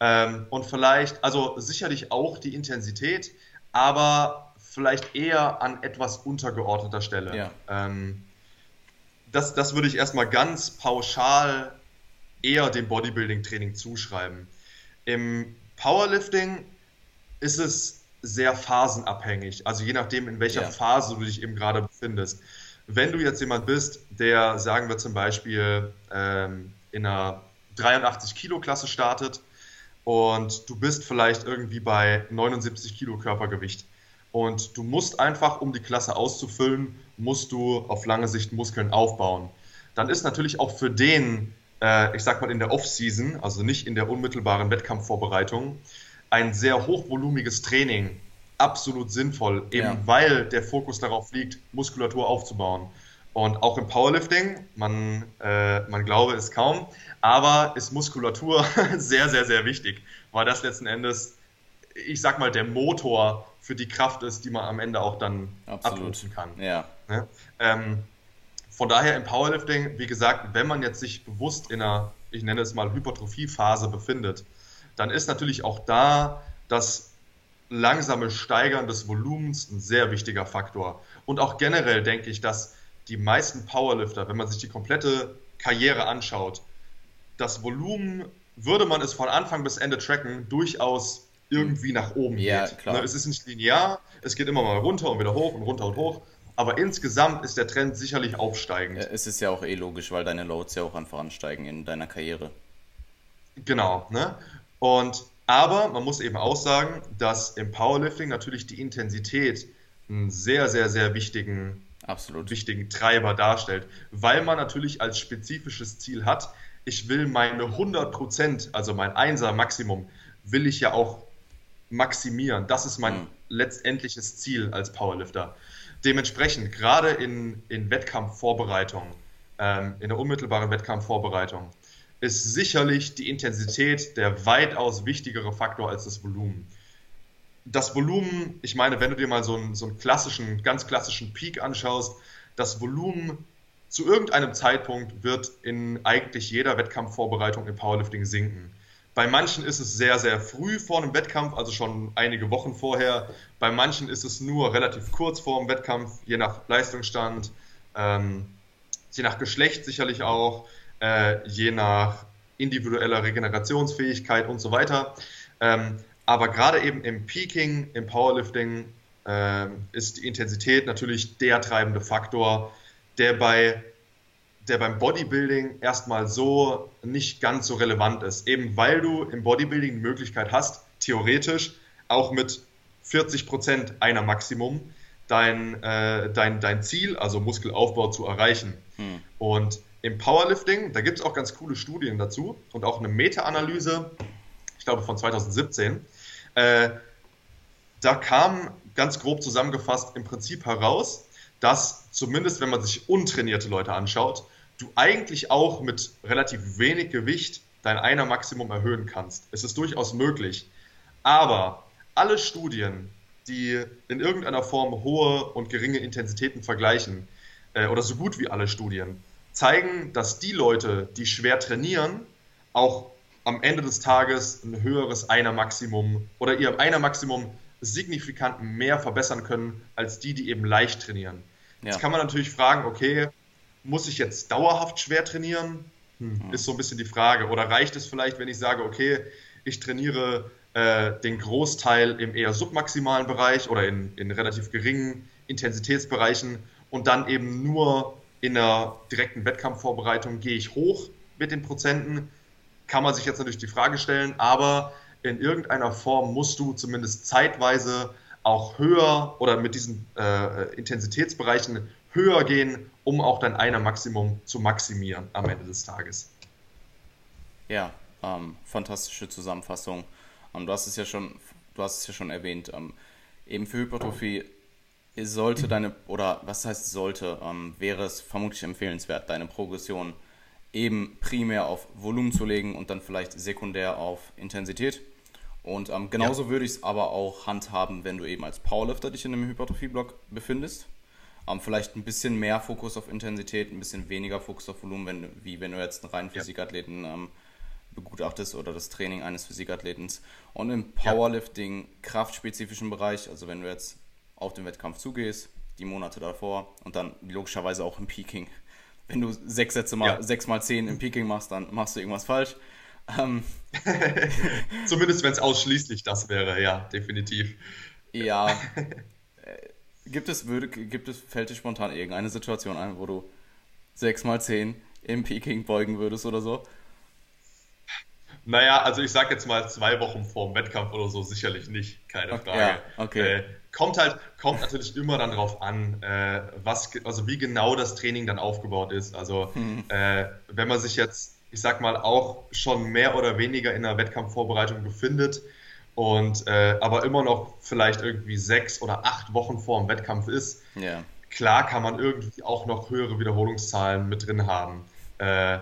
Ähm, 0.00 0.46
und 0.50 0.64
vielleicht, 0.64 1.24
also 1.24 1.58
sicherlich 1.58 2.12
auch 2.12 2.38
die 2.38 2.54
Intensität, 2.54 3.32
aber 3.72 4.54
vielleicht 4.58 5.16
eher 5.16 5.60
an 5.60 5.82
etwas 5.82 6.18
untergeordneter 6.18 7.00
Stelle. 7.00 7.36
Ja. 7.36 7.50
Ähm, 7.68 8.27
das, 9.32 9.54
das 9.54 9.74
würde 9.74 9.88
ich 9.88 9.96
erstmal 9.96 10.28
ganz 10.28 10.70
pauschal 10.70 11.72
eher 12.42 12.70
dem 12.70 12.88
Bodybuilding-Training 12.88 13.74
zuschreiben. 13.74 14.46
Im 15.04 15.56
Powerlifting 15.76 16.64
ist 17.40 17.58
es 17.58 18.00
sehr 18.22 18.54
phasenabhängig, 18.54 19.66
also 19.66 19.84
je 19.84 19.92
nachdem, 19.92 20.28
in 20.28 20.40
welcher 20.40 20.62
ja. 20.62 20.70
Phase 20.70 21.14
du 21.14 21.24
dich 21.24 21.42
eben 21.42 21.54
gerade 21.54 21.82
befindest. 21.82 22.40
Wenn 22.86 23.12
du 23.12 23.18
jetzt 23.18 23.40
jemand 23.40 23.66
bist, 23.66 24.00
der, 24.10 24.58
sagen 24.58 24.88
wir 24.88 24.98
zum 24.98 25.14
Beispiel, 25.14 25.92
ähm, 26.10 26.72
in 26.90 27.06
einer 27.06 27.42
83 27.76 28.34
Kilo 28.34 28.60
Klasse 28.60 28.88
startet 28.88 29.40
und 30.04 30.68
du 30.68 30.74
bist 30.74 31.04
vielleicht 31.04 31.44
irgendwie 31.44 31.80
bei 31.80 32.24
79 32.30 32.96
Kilo 32.96 33.18
Körpergewicht 33.18 33.86
und 34.32 34.76
du 34.76 34.82
musst 34.82 35.20
einfach, 35.20 35.60
um 35.60 35.72
die 35.72 35.80
Klasse 35.80 36.16
auszufüllen, 36.16 36.96
musst 37.18 37.52
du 37.52 37.84
auf 37.88 38.06
lange 38.06 38.28
Sicht 38.28 38.52
Muskeln 38.52 38.92
aufbauen. 38.92 39.50
Dann 39.94 40.08
ist 40.08 40.22
natürlich 40.22 40.60
auch 40.60 40.76
für 40.78 40.90
den, 40.90 41.52
äh, 41.82 42.16
ich 42.16 42.22
sag 42.22 42.40
mal 42.40 42.50
in 42.50 42.58
der 42.58 42.72
Off-Season, 42.72 43.40
also 43.42 43.62
nicht 43.62 43.86
in 43.86 43.94
der 43.94 44.08
unmittelbaren 44.08 44.70
Wettkampfvorbereitung, 44.70 45.78
ein 46.30 46.54
sehr 46.54 46.86
hochvolumiges 46.86 47.62
Training 47.62 48.20
absolut 48.58 49.10
sinnvoll, 49.10 49.66
eben 49.70 49.86
ja. 49.86 49.98
weil 50.04 50.44
der 50.46 50.62
Fokus 50.62 50.98
darauf 50.98 51.32
liegt, 51.32 51.58
Muskulatur 51.72 52.28
aufzubauen. 52.28 52.88
Und 53.32 53.62
auch 53.62 53.78
im 53.78 53.86
Powerlifting, 53.86 54.66
man, 54.74 55.24
äh, 55.40 55.80
man 55.88 56.04
glaube 56.04 56.34
es 56.34 56.50
kaum, 56.50 56.86
aber 57.20 57.74
ist 57.76 57.92
Muskulatur 57.92 58.64
sehr, 58.96 59.28
sehr, 59.28 59.44
sehr 59.44 59.64
wichtig, 59.64 60.02
weil 60.32 60.44
das 60.44 60.62
letzten 60.62 60.86
Endes, 60.86 61.36
ich 61.94 62.20
sag 62.20 62.38
mal, 62.40 62.50
der 62.50 62.64
Motor 62.64 63.46
für 63.60 63.76
die 63.76 63.86
Kraft 63.86 64.22
ist, 64.22 64.44
die 64.44 64.50
man 64.50 64.64
am 64.64 64.80
Ende 64.80 65.00
auch 65.00 65.18
dann 65.18 65.48
Absolut. 65.66 65.98
abrufen 66.00 66.32
kann. 66.32 66.50
Ja. 66.58 66.88
Ne? 67.08 67.26
Ähm, 67.58 68.04
von 68.70 68.88
daher 68.88 69.16
im 69.16 69.24
Powerlifting, 69.24 69.98
wie 69.98 70.06
gesagt, 70.06 70.54
wenn 70.54 70.66
man 70.66 70.82
jetzt 70.82 71.00
sich 71.00 71.24
bewusst 71.24 71.70
in 71.70 71.82
einer, 71.82 72.12
ich 72.30 72.42
nenne 72.42 72.60
es 72.60 72.74
mal 72.74 72.92
Hypertrophiephase 72.92 73.88
befindet, 73.88 74.44
dann 74.96 75.10
ist 75.10 75.26
natürlich 75.26 75.64
auch 75.64 75.80
da 75.80 76.42
das 76.68 77.12
langsame 77.70 78.30
Steigern 78.30 78.86
des 78.86 79.08
Volumens 79.08 79.70
ein 79.70 79.80
sehr 79.80 80.10
wichtiger 80.10 80.46
Faktor. 80.46 81.02
Und 81.26 81.40
auch 81.40 81.58
generell 81.58 82.02
denke 82.02 82.30
ich, 82.30 82.40
dass 82.40 82.74
die 83.08 83.16
meisten 83.16 83.66
Powerlifter, 83.66 84.28
wenn 84.28 84.36
man 84.36 84.48
sich 84.48 84.58
die 84.58 84.68
komplette 84.68 85.34
Karriere 85.58 86.06
anschaut, 86.06 86.62
das 87.36 87.62
Volumen, 87.62 88.24
würde 88.56 88.86
man 88.86 89.00
es 89.00 89.12
von 89.12 89.28
Anfang 89.28 89.62
bis 89.64 89.76
Ende 89.76 89.98
tracken, 89.98 90.48
durchaus 90.48 91.28
irgendwie 91.50 91.92
nach 91.92 92.16
oben 92.16 92.38
ja, 92.38 92.66
geht. 92.66 92.78
Klar. 92.78 92.96
Ne, 92.96 93.02
es 93.02 93.14
ist 93.14 93.26
nicht 93.26 93.46
linear, 93.46 94.00
es 94.22 94.34
geht 94.34 94.48
immer 94.48 94.62
mal 94.62 94.78
runter 94.78 95.10
und 95.10 95.18
wieder 95.18 95.34
hoch 95.34 95.54
und 95.54 95.62
runter 95.62 95.86
und 95.86 95.96
hoch. 95.96 96.22
Aber 96.58 96.76
insgesamt 96.76 97.44
ist 97.44 97.56
der 97.56 97.68
Trend 97.68 97.96
sicherlich 97.96 98.36
aufsteigend. 98.36 98.98
Es 99.12 99.28
ist 99.28 99.38
ja 99.38 99.48
auch 99.48 99.62
eh 99.62 99.76
logisch, 99.76 100.10
weil 100.10 100.24
deine 100.24 100.42
Loads 100.42 100.74
ja 100.74 100.82
auch 100.82 100.96
einfach 100.96 101.20
ansteigen 101.20 101.66
in 101.66 101.84
deiner 101.84 102.08
Karriere. 102.08 102.50
Genau, 103.64 104.08
ne? 104.10 104.34
Und 104.80 105.22
aber 105.46 105.86
man 105.86 106.02
muss 106.02 106.18
eben 106.18 106.36
auch 106.36 106.56
sagen, 106.56 107.00
dass 107.16 107.50
im 107.50 107.70
Powerlifting 107.70 108.28
natürlich 108.28 108.66
die 108.66 108.80
Intensität 108.80 109.68
einen 110.08 110.32
sehr, 110.32 110.68
sehr, 110.68 110.88
sehr 110.88 111.14
wichtigen 111.14 111.86
Absolut. 112.04 112.50
wichtigen 112.50 112.90
Treiber 112.90 113.34
darstellt, 113.34 113.86
weil 114.10 114.42
man 114.42 114.56
natürlich 114.56 115.00
als 115.00 115.16
spezifisches 115.16 116.00
Ziel 116.00 116.24
hat, 116.24 116.52
ich 116.84 117.08
will 117.08 117.28
meine 117.28 117.62
100%, 117.62 118.70
also 118.72 118.94
mein 118.94 119.14
Einser 119.14 119.52
Maximum, 119.52 120.08
will 120.42 120.66
ich 120.66 120.80
ja 120.80 120.92
auch 120.92 121.22
maximieren. 121.88 122.66
Das 122.66 122.84
ist 122.84 122.98
mein 122.98 123.14
mhm. 123.14 123.26
letztendliches 123.48 124.38
Ziel 124.38 124.70
als 124.72 124.92
Powerlifter. 124.92 125.54
Dementsprechend, 126.04 126.72
gerade 126.72 127.10
in, 127.10 127.62
in 127.68 127.90
Wettkampfvorbereitung, 127.90 129.14
ähm, 129.58 129.96
in 130.00 130.08
der 130.08 130.18
unmittelbaren 130.18 130.70
Wettkampfvorbereitung, 130.70 131.70
ist 132.20 132.54
sicherlich 132.54 133.14
die 133.14 133.28
Intensität 133.28 134.16
der 134.16 134.44
weitaus 134.46 135.04
wichtigere 135.04 135.52
Faktor 135.52 135.88
als 135.90 136.04
das 136.04 136.22
Volumen. 136.22 136.66
Das 137.64 137.94
Volumen, 137.94 138.58
ich 138.62 138.74
meine, 138.74 139.00
wenn 139.00 139.10
du 139.10 139.16
dir 139.16 139.28
mal 139.28 139.44
so 139.44 139.56
einen, 139.56 139.74
so 139.74 139.86
einen 139.86 139.98
klassischen, 139.98 140.62
ganz 140.62 140.86
klassischen 140.86 141.32
Peak 141.32 141.62
anschaust, 141.62 142.16
das 142.56 142.80
Volumen 142.80 143.44
zu 143.88 144.06
irgendeinem 144.06 144.54
Zeitpunkt 144.54 145.22
wird 145.22 145.50
in 145.62 146.04
eigentlich 146.04 146.50
jeder 146.50 146.76
Wettkampfvorbereitung 146.76 147.66
im 147.66 147.76
Powerlifting 147.76 148.24
sinken. 148.24 148.70
Bei 149.18 149.26
manchen 149.26 149.64
ist 149.64 149.80
es 149.80 149.94
sehr, 149.94 150.20
sehr 150.20 150.40
früh 150.40 150.78
vor 150.78 151.02
einem 151.02 151.12
Wettkampf, 151.12 151.54
also 151.54 151.72
schon 151.72 152.12
einige 152.14 152.52
Wochen 152.52 152.76
vorher. 152.76 153.28
Bei 153.58 153.72
manchen 153.72 154.08
ist 154.08 154.22
es 154.22 154.40
nur 154.40 154.72
relativ 154.72 155.10
kurz 155.10 155.40
vor 155.40 155.58
dem 155.58 155.68
Wettkampf, 155.68 156.20
je 156.24 156.36
nach 156.36 156.60
Leistungsstand, 156.68 157.50
ähm, 157.96 158.46
je 159.10 159.24
nach 159.24 159.38
Geschlecht 159.38 159.84
sicherlich 159.84 160.22
auch, 160.22 160.68
äh, 161.00 161.44
je 161.48 161.72
nach 161.72 162.26
individueller 162.58 163.24
Regenerationsfähigkeit 163.24 164.48
und 164.48 164.60
so 164.60 164.70
weiter. 164.70 165.16
Ähm, 165.58 165.96
aber 166.24 166.46
gerade 166.46 166.78
eben 166.82 167.02
im 167.02 167.26
Peaking, 167.26 167.90
im 167.94 168.06
Powerlifting 168.06 168.84
äh, 169.26 169.66
ist 169.90 170.18
die 170.18 170.28
Intensität 170.28 170.86
natürlich 170.86 171.38
der 171.38 171.60
treibende 171.60 172.00
Faktor, 172.00 172.72
der 173.18 173.32
bei 173.32 173.82
der 174.68 174.78
beim 174.78 174.98
Bodybuilding 174.98 175.80
erstmal 175.80 176.28
so 176.28 176.90
nicht 177.02 177.40
ganz 177.40 177.66
so 177.66 177.74
relevant 177.74 178.22
ist. 178.22 178.46
Eben 178.46 178.76
weil 178.76 179.00
du 179.00 179.24
im 179.24 179.42
Bodybuilding 179.42 179.94
die 179.94 180.00
Möglichkeit 180.00 180.52
hast, 180.52 180.84
theoretisch 181.00 181.74
auch 182.08 182.32
mit 182.32 182.60
40 183.02 183.46
Prozent 183.46 183.94
einer 184.00 184.22
Maximum 184.22 184.80
dein, 185.26 185.82
äh, 185.82 186.32
dein, 186.32 186.60
dein 186.60 186.82
Ziel, 186.82 187.16
also 187.16 187.40
Muskelaufbau, 187.40 188.10
zu 188.10 188.26
erreichen. 188.26 188.74
Hm. 188.96 189.20
Und 189.38 189.80
im 190.02 190.18
Powerlifting, 190.18 190.92
da 190.92 191.00
gibt 191.00 191.18
es 191.18 191.24
auch 191.24 191.34
ganz 191.34 191.54
coole 191.54 191.76
Studien 191.76 192.18
dazu 192.18 192.56
und 192.72 192.84
auch 192.84 192.98
eine 192.98 193.08
Meta-Analyse, 193.08 194.10
ich 194.78 194.84
glaube 194.84 195.02
von 195.02 195.16
2017. 195.16 196.04
Äh, 196.54 196.90
da 198.00 198.14
kam 198.14 198.70
ganz 198.94 199.18
grob 199.20 199.42
zusammengefasst 199.42 200.16
im 200.16 200.24
Prinzip 200.24 200.66
heraus, 200.66 201.24
dass 201.60 202.10
zumindest 202.12 202.60
wenn 202.60 202.70
man 202.70 202.82
sich 202.82 203.08
untrainierte 203.08 203.68
Leute 203.68 203.92
anschaut, 203.92 204.44
du 204.78 204.90
eigentlich 204.94 205.50
auch 205.50 205.80
mit 205.80 206.12
relativ 206.24 206.78
wenig 206.78 207.10
Gewicht 207.10 207.62
dein 207.82 207.98
einer 207.98 208.24
Maximum 208.24 208.70
erhöhen 208.70 209.06
kannst. 209.06 209.48
Es 209.50 209.64
ist 209.64 209.76
durchaus 209.76 210.14
möglich. 210.14 210.68
Aber 211.22 211.84
alle 212.14 212.38
Studien, 212.38 213.10
die 213.46 213.82
in 214.08 214.20
irgendeiner 214.20 214.62
Form 214.62 215.02
hohe 215.02 215.52
und 215.52 215.70
geringe 215.70 215.98
Intensitäten 215.98 216.62
vergleichen, 216.62 217.28
äh, 217.74 217.86
oder 217.86 218.02
so 218.02 218.16
gut 218.16 218.38
wie 218.38 218.48
alle 218.48 218.68
Studien, 218.68 219.22
zeigen, 219.52 220.12
dass 220.12 220.38
die 220.38 220.52
Leute, 220.52 221.08
die 221.16 221.26
schwer 221.26 221.58
trainieren, 221.58 222.26
auch 222.72 223.10
am 223.44 223.62
Ende 223.62 223.82
des 223.82 224.00
Tages 224.00 224.62
ein 224.64 224.82
höheres 224.82 225.30
einer 225.30 225.52
Maximum 225.52 226.28
oder 226.38 226.58
ihr 226.58 226.78
einer 226.78 226.98
Maximum 226.98 227.50
signifikant 227.80 228.62
mehr 228.62 228.98
verbessern 228.98 229.44
können 229.44 229.80
als 229.96 230.18
die, 230.18 230.34
die 230.34 230.50
eben 230.50 230.64
leicht 230.64 231.02
trainieren. 231.02 231.42
Ja. 231.82 231.90
Jetzt 231.90 232.00
kann 232.00 232.10
man 232.10 232.20
natürlich 232.20 232.50
fragen, 232.50 232.84
okay, 232.84 233.28
muss 233.88 234.06
ich 234.06 234.18
jetzt 234.18 234.52
dauerhaft 234.52 235.00
schwer 235.00 235.24
trainieren? 235.24 235.84
Hm, 236.18 236.52
ist 236.52 236.64
so 236.64 236.72
ein 236.72 236.76
bisschen 236.76 236.98
die 236.98 237.04
Frage. 237.04 237.48
Oder 237.48 237.70
reicht 237.70 237.96
es 237.96 238.06
vielleicht, 238.06 238.38
wenn 238.38 238.48
ich 238.48 238.58
sage, 238.58 238.84
okay, 238.84 239.20
ich 239.64 239.80
trainiere 239.80 240.50
äh, 240.74 241.12
den 241.20 241.38
Großteil 241.38 242.20
im 242.20 242.34
eher 242.36 242.52
submaximalen 242.52 243.26
Bereich 243.26 243.68
oder 243.70 243.86
in, 243.86 244.12
in 244.16 244.30
relativ 244.30 244.70
geringen 244.70 245.28
Intensitätsbereichen 245.46 246.58
und 246.90 247.06
dann 247.06 247.28
eben 247.28 247.62
nur 247.62 248.18
in 248.40 248.54
der 248.54 248.96
direkten 249.10 249.44
Wettkampfvorbereitung 249.44 250.40
gehe 250.40 250.56
ich 250.56 250.74
hoch 250.74 251.08
mit 251.38 251.50
den 251.50 251.62
Prozenten? 251.62 252.28
Kann 252.86 253.02
man 253.02 253.14
sich 253.14 253.24
jetzt 253.24 253.38
natürlich 253.38 253.58
die 253.58 253.66
Frage 253.66 253.98
stellen, 253.98 254.34
aber 254.38 254.92
in 255.22 255.40
irgendeiner 255.40 255.92
Form 255.92 256.34
musst 256.34 256.58
du 256.58 256.74
zumindest 256.74 257.26
zeitweise 257.26 258.14
auch 258.42 258.78
höher 258.78 259.36
oder 259.40 259.56
mit 259.56 259.74
diesen 259.74 260.06
äh, 260.16 260.74
Intensitätsbereichen 260.74 261.88
höher 262.12 262.44
gehen, 262.44 262.90
um 263.08 263.22
auch 263.22 263.38
dein 263.38 263.56
einer 263.56 263.78
Maximum 263.78 264.38
zu 264.44 264.60
maximieren 264.60 265.28
am 265.32 265.48
Ende 265.48 265.64
des 265.64 265.82
Tages. 265.82 266.30
Ja, 267.66 267.90
ähm, 268.22 268.58
fantastische 268.66 269.30
Zusammenfassung. 269.30 270.04
Ähm, 270.54 270.66
du 270.66 270.72
hast 270.72 270.86
es 270.86 270.96
ja 270.96 271.06
schon, 271.06 271.40
du 271.74 271.82
hast 271.82 272.00
es 272.00 272.06
ja 272.06 272.12
schon 272.12 272.28
erwähnt. 272.28 272.70
Ähm, 272.74 272.92
eben 273.46 273.66
für 273.66 273.78
Hypertrophie 273.78 274.44
sollte 275.16 275.68
deine, 275.68 275.94
oder 276.06 276.42
was 276.44 276.66
heißt 276.66 276.90
sollte, 276.90 277.38
ähm, 277.42 277.74
wäre 277.78 278.04
es 278.04 278.20
vermutlich 278.20 278.62
empfehlenswert, 278.62 279.30
deine 279.30 279.46
Progression 279.46 280.12
eben 280.74 281.16
primär 281.22 281.64
auf 281.64 281.86
Volumen 281.94 282.30
zu 282.30 282.44
legen 282.44 282.76
und 282.76 282.90
dann 282.90 283.00
vielleicht 283.00 283.40
sekundär 283.40 283.96
auf 283.96 284.20
Intensität. 284.36 285.00
Und 285.62 285.88
ähm, 285.88 286.10
genauso 286.10 286.42
ja. 286.42 286.48
würde 286.50 286.66
ich 286.66 286.72
es 286.72 286.82
aber 286.82 287.10
auch 287.12 287.46
handhaben, 287.46 288.04
wenn 288.04 288.18
du 288.18 288.26
eben 288.26 288.44
als 288.44 288.58
Powerlifter 288.58 289.10
dich 289.10 289.24
in 289.24 289.32
einem 289.32 289.48
Hypertrophie-Block 289.48 290.12
befindest. 290.28 290.86
Ähm, 291.48 291.60
vielleicht 291.60 291.96
ein 291.96 292.04
bisschen 292.04 292.38
mehr 292.38 292.60
Fokus 292.60 292.96
auf 292.96 293.08
Intensität, 293.08 293.72
ein 293.72 293.78
bisschen 293.78 294.08
weniger 294.08 294.40
Fokus 294.40 294.68
auf 294.68 294.82
Volumen, 294.82 295.06
wenn, 295.06 295.44
wie 295.44 295.60
wenn 295.60 295.72
du 295.72 295.78
jetzt 295.78 296.04
einen 296.04 296.12
reinen 296.12 296.30
Physikathleten 296.30 297.04
ähm, 297.04 297.28
begutachtest 297.92 298.54
oder 298.54 298.72
das 298.72 298.88
Training 298.90 299.22
eines 299.22 299.46
Physikathletens. 299.46 300.22
Und 300.52 300.70
im 300.70 300.92
Powerlifting, 300.92 301.82
ja. 301.82 301.88
kraftspezifischen 302.02 302.90
Bereich, 302.90 303.28
also 303.28 303.48
wenn 303.48 303.62
du 303.62 303.68
jetzt 303.68 303.98
auf 304.36 304.52
den 304.52 304.64
Wettkampf 304.64 304.98
zugehst, 304.98 305.48
die 305.78 305.84
Monate 305.84 306.20
davor 306.20 306.74
und 306.84 306.96
dann 306.96 307.14
logischerweise 307.22 307.84
auch 307.84 307.98
im 307.98 308.06
Peaking. 308.06 308.48
Wenn 309.06 309.20
du 309.20 309.32
sechs 309.32 309.74
Sätze 309.74 309.96
mal, 309.96 310.06
ja. 310.06 310.22
sechs 310.22 310.46
mal 310.46 310.60
zehn 310.60 310.86
im 310.86 310.98
Peaking 310.98 311.26
machst, 311.26 311.50
dann 311.50 311.72
machst 311.72 311.96
du 311.96 312.00
irgendwas 312.00 312.24
falsch. 312.24 312.56
Ähm, 313.18 313.42
Zumindest 314.86 315.22
wenn 315.22 315.32
es 315.32 315.38
ausschließlich 315.38 316.02
das 316.02 316.28
wäre, 316.28 316.60
ja, 316.60 316.80
definitiv. 316.92 317.54
Ja, 318.12 318.54
Gibt 320.10 320.28
es, 320.28 320.46
würde, 320.46 320.68
gibt 320.68 321.08
es, 321.08 321.18
fällt 321.18 321.50
dir 321.50 321.54
spontan 321.54 321.92
irgendeine 321.92 322.30
Situation 322.30 322.76
ein, 322.76 322.98
wo 322.98 323.06
du 323.06 323.30
6x10 323.98 324.74
im 325.02 325.24
Peking 325.24 325.64
beugen 325.64 325.98
würdest 325.98 326.26
oder 326.26 326.40
so? 326.40 326.62
Naja, 328.44 328.82
also 328.82 329.02
ich 329.02 329.10
sag 329.10 329.30
jetzt 329.30 329.46
mal 329.46 329.68
zwei 329.68 330.00
Wochen 330.00 330.24
vor 330.24 330.46
dem 330.48 330.54
Wettkampf 330.54 330.94
oder 330.94 331.08
so, 331.08 331.22
sicherlich 331.22 331.68
nicht, 331.68 332.08
keine 332.08 332.38
Frage. 332.38 332.58
Ja, 332.58 332.78
okay. 332.96 333.20
Äh, 333.20 333.44
kommt 333.72 333.98
halt, 333.98 334.16
kommt 334.40 334.62
natürlich 334.62 334.96
immer 334.96 335.18
dann 335.18 335.32
drauf 335.32 335.60
an, 335.60 336.02
äh, 336.02 336.40
was, 336.64 336.90
also 337.04 337.26
wie 337.26 337.36
genau 337.36 337.76
das 337.76 337.94
Training 337.94 338.26
dann 338.26 338.38
aufgebaut 338.38 338.90
ist. 338.90 339.14
Also 339.14 339.54
hm. 339.54 339.84
äh, 339.88 340.26
wenn 340.48 340.66
man 340.66 340.80
sich 340.80 340.96
jetzt, 340.96 341.36
ich 341.50 341.60
sag 341.60 341.82
mal, 341.82 341.96
auch 341.96 342.44
schon 342.50 342.84
mehr 342.84 343.16
oder 343.16 343.36
weniger 343.36 343.74
in 343.74 343.82
der 343.82 343.98
Wettkampfvorbereitung 343.98 344.82
befindet, 344.82 345.42
und 345.98 346.46
äh, 346.46 346.76
aber 346.80 347.04
immer 347.04 347.24
noch 347.24 347.54
vielleicht 347.58 348.02
irgendwie 348.02 348.36
sechs 348.36 348.80
oder 348.80 349.04
acht 349.04 349.34
Wochen 349.34 349.58
vor 349.58 349.80
dem 349.80 349.88
Wettkampf 349.88 350.28
ist, 350.28 350.62
yeah. 350.76 351.02
klar 351.28 351.66
kann 351.66 351.82
man 351.82 351.98
irgendwie 351.98 352.44
auch 352.44 352.66
noch 352.66 352.88
höhere 352.88 353.18
Wiederholungszahlen 353.18 354.08
mit 354.08 354.24
drin 354.24 354.46
haben. 354.46 354.84
Äh, 355.18 355.58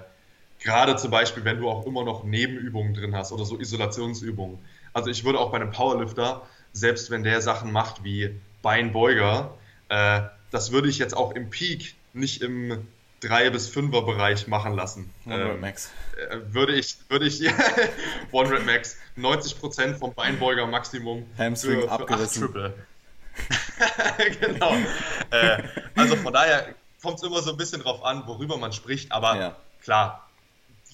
Gerade 0.58 0.96
zum 0.96 1.10
Beispiel, 1.10 1.42
wenn 1.46 1.58
du 1.58 1.70
auch 1.70 1.86
immer 1.86 2.04
noch 2.04 2.22
Nebenübungen 2.22 2.92
drin 2.92 3.16
hast 3.16 3.32
oder 3.32 3.46
so 3.46 3.58
Isolationsübungen. 3.58 4.58
Also 4.92 5.08
ich 5.08 5.24
würde 5.24 5.38
auch 5.38 5.50
bei 5.50 5.56
einem 5.56 5.70
Powerlifter, 5.70 6.42
selbst 6.74 7.10
wenn 7.10 7.22
der 7.22 7.40
Sachen 7.40 7.72
macht 7.72 8.04
wie 8.04 8.38
Beinbeuger, 8.60 9.54
äh, 9.88 10.20
das 10.50 10.70
würde 10.70 10.90
ich 10.90 10.98
jetzt 10.98 11.16
auch 11.16 11.32
im 11.32 11.48
Peak 11.48 11.94
nicht 12.12 12.42
im 12.42 12.86
3 13.20 13.50
bis 13.50 13.74
5er 13.74 14.04
Bereich 14.04 14.46
machen 14.46 14.74
lassen. 14.74 15.12
One 15.24 15.52
ähm, 15.52 15.60
Max. 15.60 15.90
Äh, 16.30 16.38
würde 16.52 16.74
ich, 16.74 16.96
würde 17.08 17.26
ich 17.26 17.42
One 18.32 18.50
Rep 18.50 18.66
Max, 18.66 18.96
90% 19.16 19.94
vom 19.98 20.14
Beinbeuger 20.14 20.66
Maximum 20.66 21.26
Hamstring 21.38 21.80
für, 21.80 21.82
für 21.82 21.90
abgerissen. 21.92 22.42
Triple. 22.42 22.74
genau. 24.40 24.72
äh, 25.30 25.62
also 25.94 26.16
von 26.16 26.32
daher 26.32 26.74
kommt 27.02 27.18
es 27.18 27.22
immer 27.22 27.42
so 27.42 27.50
ein 27.50 27.56
bisschen 27.56 27.82
drauf 27.82 28.04
an, 28.04 28.26
worüber 28.26 28.56
man 28.56 28.72
spricht, 28.72 29.12
aber 29.12 29.36
ja. 29.36 29.56
klar, 29.82 30.28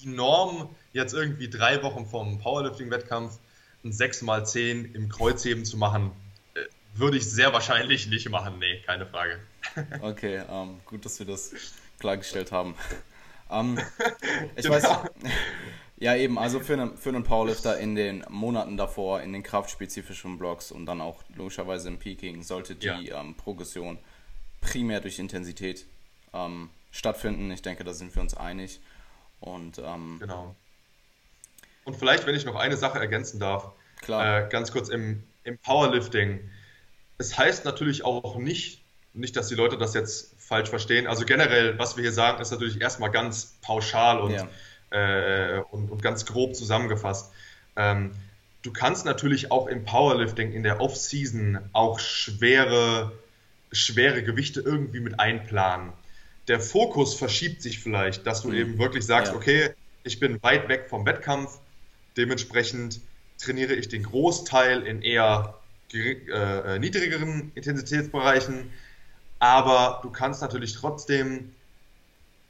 die 0.01 0.07
Norm 0.07 0.69
jetzt 0.91 1.13
irgendwie 1.13 1.49
drei 1.49 1.81
Wochen 1.83 2.05
vom 2.05 2.39
Powerlifting-Wettkampf 2.39 3.37
ein 3.83 3.91
6x10 3.91 4.93
im 4.93 5.09
Kreuzheben 5.09 5.65
zu 5.65 5.77
machen, 5.77 6.11
äh, 6.55 6.59
würde 6.95 7.17
ich 7.17 7.29
sehr 7.29 7.53
wahrscheinlich 7.53 8.07
nicht 8.07 8.29
machen. 8.29 8.59
Nee, 8.59 8.81
keine 8.85 9.05
Frage. 9.05 9.39
Okay, 10.01 10.41
um, 10.49 10.69
ähm, 10.69 10.79
gut, 10.85 11.05
dass 11.05 11.17
wir 11.19 11.25
das 11.25 11.51
klargestellt 12.03 12.51
haben. 12.51 12.75
Ähm, 13.49 13.79
ich 14.55 14.63
genau. 14.63 14.75
weiß, 14.75 14.87
ja 15.97 16.15
eben, 16.15 16.37
also 16.37 16.59
für 16.59 16.73
einen, 16.73 16.97
für 16.97 17.09
einen 17.09 17.23
Powerlifter 17.23 17.79
in 17.79 17.95
den 17.95 18.25
Monaten 18.29 18.77
davor, 18.77 19.21
in 19.21 19.33
den 19.33 19.41
kraftspezifischen 19.41 20.37
Blocks 20.37 20.71
und 20.71 20.85
dann 20.85 21.01
auch 21.01 21.23
logischerweise 21.35 21.87
im 21.87 21.97
Peaking, 21.97 22.43
sollte 22.43 22.75
die 22.75 22.87
ja. 22.87 23.21
ähm, 23.21 23.35
Progression 23.35 23.97
primär 24.61 24.99
durch 24.99 25.17
Intensität 25.19 25.85
ähm, 26.33 26.69
stattfinden. 26.91 27.49
Ich 27.51 27.61
denke, 27.61 27.83
da 27.83 27.93
sind 27.93 28.13
wir 28.13 28.21
uns 28.21 28.35
einig. 28.35 28.81
Und, 29.39 29.79
ähm, 29.79 30.17
genau. 30.19 30.55
Und 31.85 31.95
vielleicht, 31.95 32.25
wenn 32.27 32.35
ich 32.35 32.45
noch 32.45 32.55
eine 32.55 32.77
Sache 32.77 32.99
ergänzen 32.99 33.39
darf, 33.39 33.73
Klar. 34.03 34.45
Äh, 34.45 34.49
ganz 34.49 34.71
kurz 34.71 34.89
im, 34.89 35.23
im 35.43 35.57
Powerlifting. 35.57 36.49
Es 37.17 37.37
heißt 37.37 37.63
natürlich 37.63 38.03
auch 38.03 38.37
nicht, 38.37 38.83
nicht, 39.13 39.35
dass 39.37 39.47
die 39.47 39.55
Leute 39.55 39.77
das 39.77 39.93
jetzt 39.93 40.32
falsch 40.47 40.69
verstehen. 40.69 41.07
Also 41.07 41.25
generell, 41.25 41.77
was 41.79 41.95
wir 41.95 42.03
hier 42.03 42.11
sagen, 42.11 42.41
ist 42.41 42.51
natürlich 42.51 42.81
erstmal 42.81 43.11
ganz 43.11 43.57
pauschal 43.61 44.19
und, 44.19 44.31
ja. 44.31 44.47
äh, 44.91 45.61
und, 45.71 45.89
und, 45.89 46.01
ganz 46.01 46.25
grob 46.25 46.55
zusammengefasst. 46.55 47.31
Ähm, 47.75 48.11
du 48.61 48.71
kannst 48.71 49.05
natürlich 49.05 49.51
auch 49.51 49.67
im 49.67 49.85
Powerlifting 49.85 50.51
in 50.51 50.63
der 50.63 50.81
Off-Season 50.81 51.59
auch 51.71 51.99
schwere, 51.99 53.13
schwere 53.71 54.23
Gewichte 54.23 54.61
irgendwie 54.61 54.99
mit 54.99 55.19
einplanen. 55.19 55.93
Der 56.47 56.59
Fokus 56.59 57.15
verschiebt 57.15 57.61
sich 57.61 57.79
vielleicht, 57.79 58.27
dass 58.27 58.41
du 58.41 58.49
mhm. 58.49 58.55
eben 58.55 58.79
wirklich 58.79 59.05
sagst, 59.05 59.31
ja. 59.31 59.37
okay, 59.37 59.69
ich 60.03 60.19
bin 60.19 60.43
weit 60.43 60.67
weg 60.67 60.87
vom 60.89 61.05
Wettkampf, 61.05 61.57
dementsprechend 62.17 62.99
trainiere 63.37 63.73
ich 63.73 63.87
den 63.87 64.03
Großteil 64.03 64.81
in 64.81 65.01
eher 65.01 65.57
äh, 65.93 66.79
niedrigeren 66.79 67.51
Intensitätsbereichen, 67.55 68.71
aber 69.43 69.99
du 70.01 70.09
kannst 70.09 70.41
natürlich 70.41 70.73
trotzdem 70.73 71.53